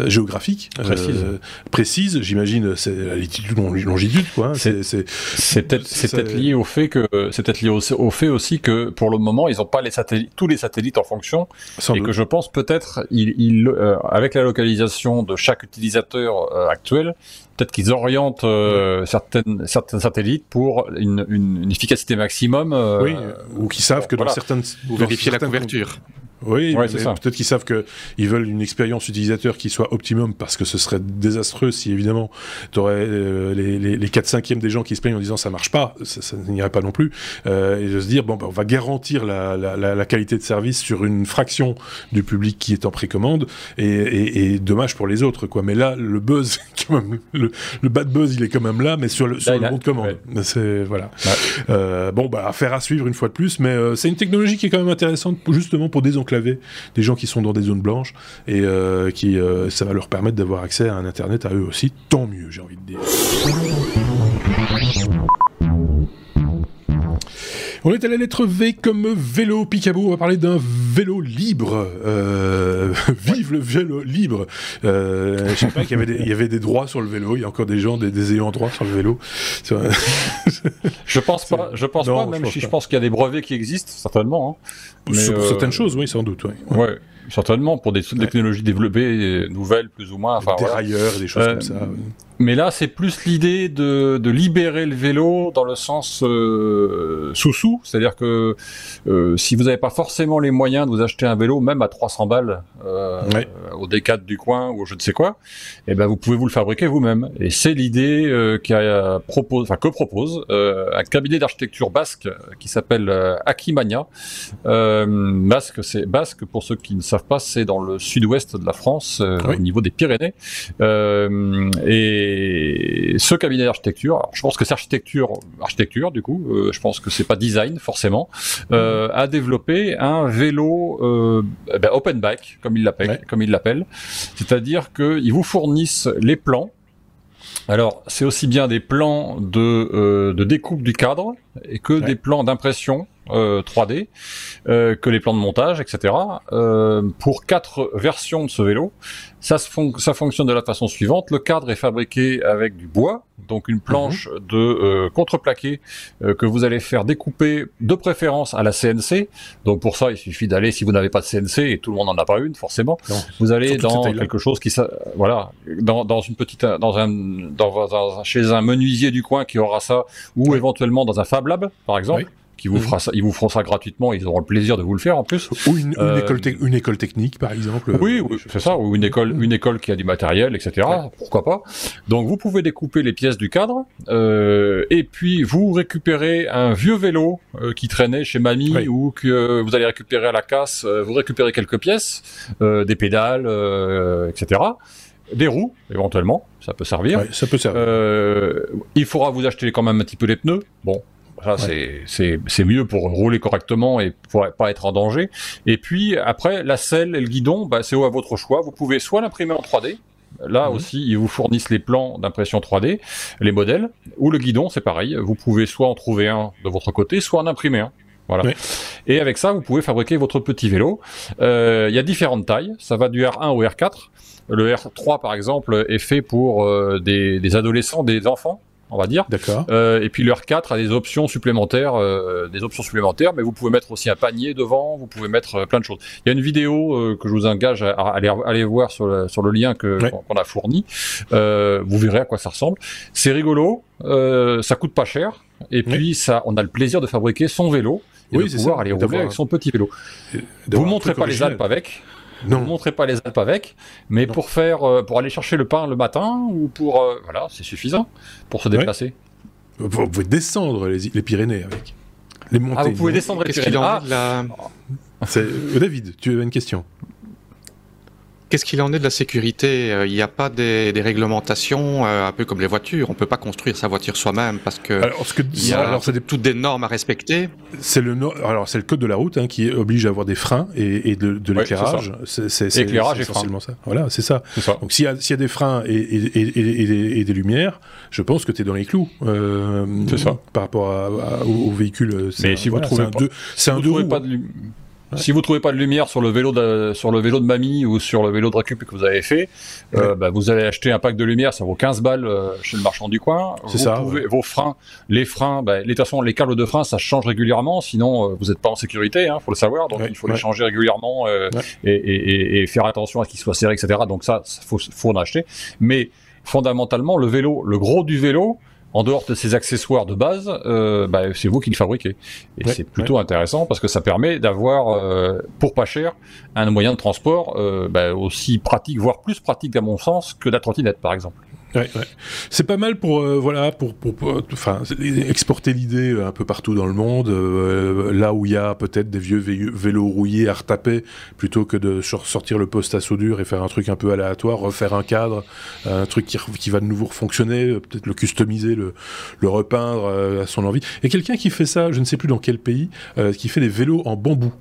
[0.08, 1.26] géographique précise.
[1.72, 4.48] précise, j'imagine, c'est la latitude, longitude, quoi.
[4.48, 4.54] Hein.
[4.56, 9.18] C'est peut-être lié au fait que c'est peut-être lié au, fait aussi que pour le
[9.18, 11.48] moment, ils n'ont pas les satellites, tous les satellites en fonction,
[11.94, 13.72] et que je pense peut-être, il,
[14.10, 17.16] avec la localisation de chaque utilisateur actuel,
[17.58, 22.72] peut-être qu'ils orientent euh, certaines, certains satellites pour une, une, efficacité maximum.
[22.72, 23.16] Euh, oui,
[23.58, 24.64] ou qui savent que dans certaines...
[24.90, 25.98] Ou vérifier la couverture.
[26.46, 30.78] Oui, peut-être qu'ils savent qu'ils veulent une expérience utilisateur qui soit optimum parce que ce
[30.78, 32.30] serait désastreux si évidemment
[32.72, 35.38] tu aurais euh, les, les, les 4 5 des gens qui se plaignent en disant
[35.38, 37.12] ça marche pas, ça, n'irait pas non plus.
[37.46, 40.44] Euh, et de se dire, bon, ben, on va garantir la, la, la, qualité de
[40.44, 41.76] service sur une fraction
[42.12, 45.64] du public qui est en précommande et, et, et, dommage pour les autres, quoi.
[45.64, 48.98] Mais là, le buzz, quand même, le, le, bad buzz, il est quand même là,
[48.98, 50.18] mais sur le, sur le bon de commande.
[50.44, 51.12] C'est, voilà.
[51.70, 54.68] Euh, bon, bah, affaire à suivre une fois de plus, mais c'est une technologie qui
[54.68, 58.14] est quand même intéressante justement pour des des gens qui sont dans des zones blanches
[58.48, 61.66] et euh, qui euh, ça va leur permettre d'avoir accès à un internet à eux
[61.68, 61.92] aussi.
[62.10, 63.00] Tant mieux, j'ai envie de dire.
[67.90, 69.64] On est à la lettre V comme vélo.
[69.64, 71.88] Picaboo, on va parler d'un vélo libre.
[72.06, 74.46] Euh, vive le vélo libre.
[74.84, 77.38] Euh, je sais pas qu'il y, avait des, y avait des droits sur le vélo.
[77.38, 79.20] Il y a encore des gens, des, ayants droit sur le vélo.
[81.06, 81.70] je pense pas.
[81.76, 82.26] Je pense pas.
[82.26, 84.60] Même si je pense qu'il y a des brevets qui existent certainement.
[85.08, 85.14] Hein.
[85.14, 86.44] sur certaines choses, oui, sans doute.
[86.44, 86.78] Oui.
[86.78, 91.28] ouais certainement pour des technologies développées nouvelles plus ou moins enfin des railleurs et des
[91.28, 91.88] choses comme ça
[92.40, 97.82] mais là, c'est plus l'idée de, de, libérer le vélo dans le sens euh, sous-sous,
[97.84, 98.56] c'est-à-dire que
[99.08, 101.88] euh, si vous n'avez pas forcément les moyens de vous acheter un vélo, même à
[101.88, 103.22] 300 balles euh,
[103.74, 105.38] au D4 du coin ou je ne sais quoi,
[105.88, 107.30] eh ben vous pouvez vous le fabriquer vous-même.
[107.40, 112.30] Et c'est l'idée euh, a propose, enfin que propose euh, un cabinet d'architecture basque
[112.60, 113.10] qui s'appelle
[113.46, 114.08] Akimania.
[114.64, 118.74] basque, c'est basque pour ceux qui ne savent pas, c'est dans le sud-ouest de la
[118.74, 120.34] France, au niveau des Pyrénées.
[120.82, 126.80] et et ce cabinet d'architecture, je pense que c'est architecture, architecture du coup, euh, je
[126.80, 128.30] pense que c'est pas design forcément,
[128.72, 133.52] euh, a développé un vélo euh, eh ben, open bike comme il l'appelle, comme il
[133.52, 133.86] l'appelle,
[134.36, 136.72] c'est-à-dire qu'ils vous fournissent les plans.
[137.70, 141.34] Alors, c'est aussi bien des plans de, de découpe du cadre
[141.68, 144.08] et que des plans d'impression 3D,
[144.68, 146.14] euh, euh, que les plans de montage, etc.
[146.52, 148.92] Euh, pour quatre versions de ce vélo,
[149.40, 151.32] ça, se ça fonctionne de la façon suivante.
[151.32, 154.48] Le cadre est fabriqué avec du bois, donc une planche mhm.
[154.48, 155.80] de contreplaqué
[156.22, 159.30] que vous allez faire découper de préférence à la CNC.
[159.64, 161.98] Donc pour ça, il suffit d'aller, si vous n'avez pas de CNC, et tout le
[161.98, 162.98] monde n'en a pas une forcément,
[163.40, 164.74] vous allez dans quelque chose qui,
[165.16, 165.52] voilà,
[165.82, 170.06] dans, dans une petite, dans un, dans, chez un menuisier du coin qui aura ça,
[170.36, 172.26] ou éventuellement dans un Fab Lab, par exemple
[172.58, 172.84] qui vous mhm.
[172.84, 175.18] fera ça, ils vous feront ça gratuitement, ils auront le plaisir de vous le faire
[175.18, 175.50] en plus.
[175.68, 177.98] Ou une, euh, école, une école technique, par exemple.
[178.02, 180.88] Oui, oui c'est ça, ou une école, une école qui a du matériel, etc.
[181.18, 181.62] Pourquoi pas.
[182.08, 186.96] Donc vous pouvez découper les pièces du cadre, euh, et puis vous récupérez un vieux
[186.96, 190.86] vélo euh, qui traînait chez mamie ou que vous allez récupérer à la casse.
[190.86, 192.22] Euh, vous récupérez quelques pièces,
[192.62, 193.48] euh, des pédales,
[194.30, 194.62] etc.
[195.34, 197.24] Des roues, éventuellement, ça peut servir.
[197.32, 197.84] ça peut servir.
[198.96, 200.64] il faudra vous acheter quand même un petit peu les pneus.
[200.84, 201.02] Bon,
[202.06, 205.30] c'est mieux pour rouler correctement et pour pas être en danger.
[205.66, 208.62] Et puis après, la selle et le guidon, bah, c'est à votre choix.
[208.62, 209.98] Vous pouvez soit l'imprimer en 3D.
[210.46, 210.76] Là mhm.
[210.76, 213.00] aussi, ils vous fournissent les plans d'impression 3D,
[213.40, 215.16] les modèles, ou le guidon, c'est pareil.
[215.16, 217.92] Vous pouvez soit en trouver un de votre côté, soit en imprimer un.
[218.28, 218.52] Voilà.
[219.08, 221.00] Et avec ça, vous pouvez fabriquer votre petit vélo.
[221.40, 222.74] Euh, il y a différentes tailles.
[222.78, 224.10] Ça va du R1 au R4.
[224.50, 229.08] Le R3, par exemple, est fait pour euh, des, des adolescents, des enfants on va
[229.08, 229.26] dire.
[229.30, 229.66] D'accord.
[229.70, 233.52] Euh, et puis leur 4 a des options supplémentaires, euh, des options supplémentaires, mais vous
[233.52, 236.00] pouvez mettre aussi un panier devant, vous pouvez mettre euh, plein de choses.
[236.26, 239.08] Il y a une vidéo euh, que je vous engage à, aller, aller, voir sur
[239.08, 240.86] le, sur le lien que qu'on a fourni.
[241.32, 242.78] vous verrez à quoi ça ressemble.
[243.14, 247.48] C'est rigolo, ça coûte pas cher, et puis ça, on a le plaisir de fabriquer
[247.48, 248.02] son vélo
[248.32, 249.90] et de pouvoir aller rouler avec son petit vélo.
[250.68, 252.02] Vous montrez pas les Alpes avec.
[252.46, 252.62] Non.
[252.62, 253.76] Ne montrez pas les Alpes avec,
[254.10, 257.48] mais pour faire, euh, pour aller chercher le pain le matin ou pour, euh, voilà,
[257.50, 258.08] c'est suffisant
[258.50, 259.14] pour se déplacer.
[259.80, 261.94] Vous pouvez descendre les, les, Pyrénées avec.
[262.52, 262.76] Les montées.
[262.78, 263.78] Ah, vous pouvez descendre les Pyrénées.
[263.80, 264.02] Ah.
[264.08, 264.46] La...
[265.80, 266.84] David, tu as une question.
[268.50, 272.28] Qu'est-ce qu'il en est de la sécurité euh, Il n'y a pas des, réglementations, euh,
[272.28, 273.10] un peu comme les voitures.
[273.10, 275.82] On peut pas construire sa voiture soi-même parce que alors, ce que il y a
[275.82, 276.22] alors, des...
[276.22, 277.50] toutes des normes à respecter.
[277.80, 280.36] C'est le alors c'est le code de la route hein, qui oblige à avoir des
[280.36, 282.14] freins et, de, de l'éclairage.
[282.26, 283.74] c'est éclairage et essentiellement ça.
[283.86, 284.44] Voilà, c'est ça.
[284.82, 288.66] Donc s'il y, y, a des freins et, des, lumières, je pense que tu es
[288.66, 289.10] dans les clous.
[289.24, 290.38] Euh, c'est ça.
[290.54, 292.32] Par rapport à, au, véhicule.
[292.42, 293.20] Mais si vous trouvez pas,
[293.56, 294.40] c'est un deux, pas de
[295.16, 297.86] si vous trouvez pas de lumière sur le vélo de, sur le vélo de mamie
[297.86, 299.48] ou sur le vélo de récup que vous avez fait,
[299.96, 302.76] euh, bah, vous allez acheter un pack de lumière, ça vaut 15 balles euh, chez
[302.76, 303.56] le marchand du coin.
[303.68, 304.04] C'est ça.
[304.30, 304.76] Vos freins,
[305.08, 308.48] les freins, bah, les, de les câbles de frein, ça change régulièrement, sinon euh, vous
[308.48, 309.88] n'êtes pas en sécurité, hein, faut le savoir.
[309.88, 311.50] Donc il faut les changer régulièrement et,
[311.84, 314.00] et, et, faire attention à ce qu'ils soient serrés, etc.
[314.08, 315.46] Donc ça, faut, faut en acheter.
[315.80, 316.10] Mais
[316.44, 318.58] fondamentalement, le vélo, le gros du vélo,
[318.94, 322.16] en dehors de ces accessoires de base, euh, bah, c'est vous qui le fabriquez.
[322.58, 326.16] Et c'est plutôt intéressant parce que ça permet d'avoir, euh, pour pas cher,
[326.56, 330.50] un moyen de transport euh, bah, aussi pratique, voire plus pratique à mon sens que
[330.50, 331.38] la trottinette par exemple.
[331.76, 332.08] Ouais, ouais.
[332.50, 334.84] C'est pas mal pour euh, voilà pour, pour, enfin
[335.28, 338.74] exporter l'idée euh, un peu partout dans le monde, euh, là où il y a
[338.74, 341.04] peut-être des vieux vélos rouillés à retaper,
[341.36, 344.60] plutôt que de sortir le poste à soudure et faire un truc un peu aléatoire,
[344.60, 345.44] refaire un cadre,
[345.86, 348.94] un truc qui, qui va de nouveau fonctionner, peut-être le customiser, le,
[349.40, 350.82] le repeindre à son envie.
[351.04, 352.90] Et quelqu'un qui fait ça, je ne sais plus dans quel pays,
[353.38, 354.54] qui fait des vélos en bambou.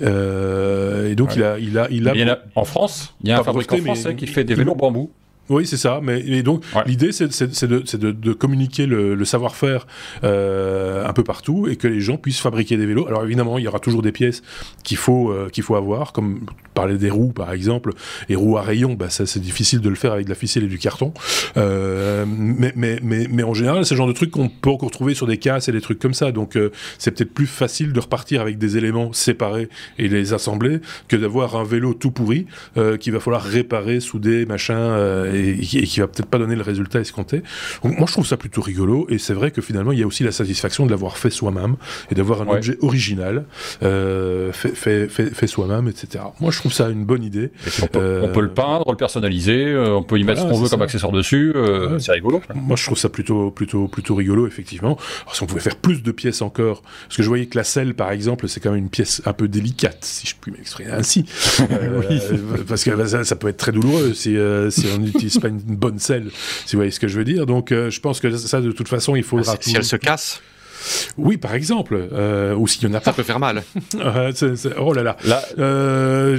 [0.00, 3.38] et donc il a, il a, il a, il a en France, il y a
[3.38, 5.10] un fabricant français qui fait des vélos en bambou.
[5.52, 6.00] Oui, c'est ça.
[6.02, 9.86] Mais et donc l'idée, c'est de, de, de, communiquer le, le savoir-faire
[10.24, 13.06] euh, un peu partout et que les gens puissent fabriquer des vélos.
[13.06, 14.42] Alors évidemment, il y aura toujours des pièces
[14.82, 17.92] qu'il faut euh, qu'il faut avoir, comme parler des roues par exemple.
[18.30, 20.64] Et roues à rayons, bah, ça c'est difficile de le faire avec de la ficelle
[20.64, 21.12] et du carton.
[21.58, 24.90] Euh, mais, mais, mais, mais en général, c'est le genre de truc qu'on peut encore
[24.90, 26.32] trouver sur des casses et des trucs comme ça.
[26.32, 26.58] Donc
[26.96, 29.68] c'est peut-être plus facile de repartir avec des éléments séparés
[29.98, 32.46] et les assembler que d'avoir un vélo tout pourri
[33.00, 37.42] qu'il va falloir réparer, souder, machin et, qui va peut-être pas donner le résultat escompté.
[37.82, 40.06] Donc, moi, je trouve ça plutôt rigolo, et c'est vrai que finalement, il y a
[40.06, 41.76] aussi la satisfaction de l'avoir fait soi-même
[42.10, 43.44] et d'avoir un objet original
[43.82, 46.24] euh, fait, fait, fait, soi-même, etc.
[46.40, 47.50] Moi, je trouve ça une bonne idée.
[47.82, 50.46] On peut, on, peut, le euh, peindre, le personnaliser, euh, on peut y mettre ce
[50.46, 51.52] qu'on veut comme accessoire dessus.
[51.54, 52.42] Euh, C'est rigolo.
[52.54, 54.98] Moi, je trouve ça plutôt, plutôt, plutôt rigolo, effectivement.
[55.22, 57.64] Alors, si on pouvait faire plus de pièces encore, parce que je voyais que la
[57.64, 60.90] selle, par exemple, c'est quand même une pièce un peu délicate, si je puis m'exprimer
[60.90, 61.24] ainsi,
[61.60, 62.20] oui.
[62.66, 64.36] parce que ça, ça, peut être très douloureux si,
[64.70, 66.30] si on utilise c'est pas une bonne selle,
[66.66, 67.46] si vous voyez ce que je veux dire.
[67.46, 69.56] Donc, euh, je pense que ça, de toute façon, il faudra.
[69.60, 70.42] si, elle se casse
[71.18, 72.08] Oui, par exemple.
[72.12, 73.06] Euh, ou s'il y en a pas.
[73.06, 73.62] Ça peut faire mal.
[74.78, 75.16] oh là là.
[75.24, 75.42] là...
[75.58, 76.36] Euh,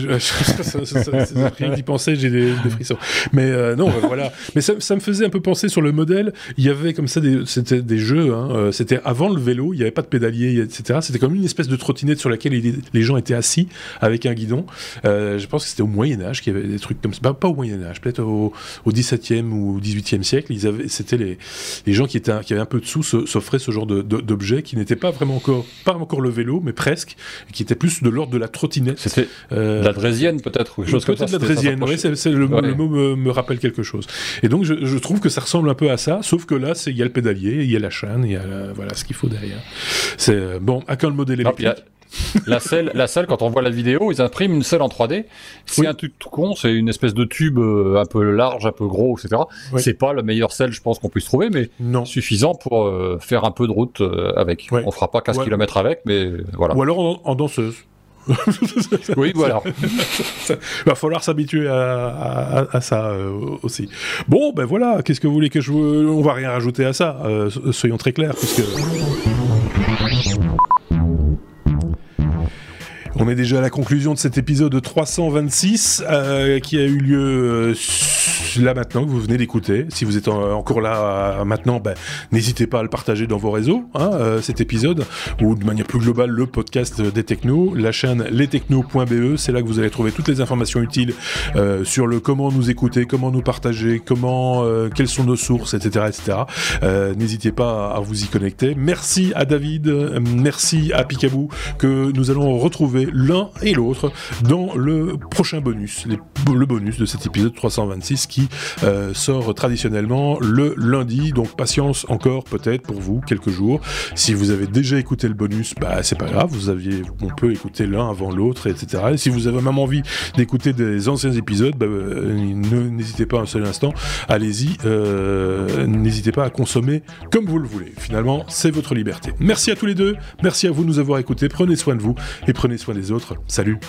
[1.57, 2.98] rien d'y penser, j'ai des, frissons.
[3.32, 4.32] Mais euh, non, voilà.
[4.56, 6.34] Mais ça, me faisait un peu penser sur le modèle.
[6.57, 8.34] Il y avait comme ça des, c'était des jeux.
[8.34, 9.74] Hein, euh, c'était avant le vélo.
[9.74, 10.99] Il n'y avait pas de pédalier, etc.
[11.02, 12.53] C'était comme une espèce de trottinette sur laquelle
[12.94, 13.68] les, gens étaient assis
[14.02, 14.65] avec un guidon.
[15.03, 17.22] je pense que c'était au Moyen Âge qu'il y avait des trucs comme ça.
[17.34, 18.53] Pas, au Moyen Âge, peut-être au,
[18.86, 20.53] au 17e ou au 18e siècle.
[20.88, 21.38] C'était les,
[21.86, 24.64] les gens qui étaient, qui avaient un peu de sous s'offraient ce genre de, d'objet
[24.64, 27.15] qui n'était pas vraiment encore, pas encore le vélo, mais presque,
[27.51, 28.97] qui était plus de l'ordre de la trottinette.
[28.97, 31.26] C'était euh, la drésienne peut-être, ou chose comme ça.
[31.26, 34.07] Peut-être la drésienne, oui, c'est, le, mot me, rappelle quelque chose.
[34.41, 36.97] Et donc je, trouve que ça ressemble un peu à ça, sauf que là, il
[36.97, 39.15] y a le pédalier, il y a la chaîne, il y a voilà ce qu'il
[39.15, 39.60] faut derrière.
[40.18, 41.68] C'est euh, bon, à quand le modèle électrique
[42.48, 45.26] la selle, la selle, quand on voit la vidéo, ils impriment une selle en 3D.
[45.65, 48.72] C'est un truc tout con, c'est une espèce de tube euh, un peu large, un
[48.72, 49.41] peu gros, etc.
[49.77, 51.69] C'est pas la meilleure selle, je pense, qu'on puisse trouver, mais
[52.06, 54.68] suffisant pour euh, faire un peu de route euh, avec.
[54.72, 56.76] On fera pas 15 km avec, mais voilà.
[56.76, 57.76] Ou alors en, danseuse.
[59.18, 59.61] oui, voilà.
[59.65, 63.14] Il va falloir s'habituer à, ça
[63.64, 63.90] aussi.
[64.27, 65.02] Bon, ben voilà.
[65.03, 67.22] Qu'est-ce que vous voulez que je On va rien rajouter à ça.
[67.72, 68.61] soyons très clairs, puisque.
[73.15, 77.19] On est déjà à la conclusion de cet épisode 326 euh, qui a eu lieu
[77.19, 77.73] euh,
[78.61, 79.85] là maintenant que vous venez d'écouter.
[79.89, 81.95] Si vous êtes encore là euh, maintenant, ben,
[82.31, 84.11] n'hésitez pas à le partager dans vos réseaux, hein,
[84.41, 85.05] cet épisode,
[85.41, 89.67] ou de manière plus globale le podcast des technos, la chaîne lestechnos.be, c'est là que
[89.67, 91.13] vous allez trouver toutes les informations utiles
[91.84, 94.63] sur le comment nous écouter, comment nous partager, comment,
[94.95, 96.05] quelles sont nos sources, etc.
[96.07, 97.13] etc.
[97.17, 98.75] n'hésitez pas à vous y connecter.
[98.75, 99.88] Merci à David,
[100.35, 104.11] merci à Picaboo que nous allons retrouver l'un et l'autre
[104.43, 108.27] dans le prochain bonus, le bonus de cet épisode 326
[108.84, 111.32] euh, sort traditionnellement le lundi.
[111.32, 113.80] Donc patience encore peut-être pour vous quelques jours.
[114.15, 117.52] Si vous avez déjà écouté le bonus, bah c'est pas grave, vous aviez, on peut
[117.52, 119.03] écouter l'un avant l'autre, etc.
[119.14, 120.02] Et si vous avez même envie
[120.36, 123.94] d'écouter des anciens épisodes, bah, euh, n'hésitez pas un seul instant,
[124.28, 127.94] allez-y, euh, n'hésitez pas à consommer comme vous le voulez.
[127.98, 129.34] Finalement, c'est votre liberté.
[129.40, 132.02] Merci à tous les deux, merci à vous de nous avoir écoutés, prenez soin de
[132.02, 132.15] vous
[132.48, 133.36] et prenez soin des autres.
[133.48, 133.80] Salut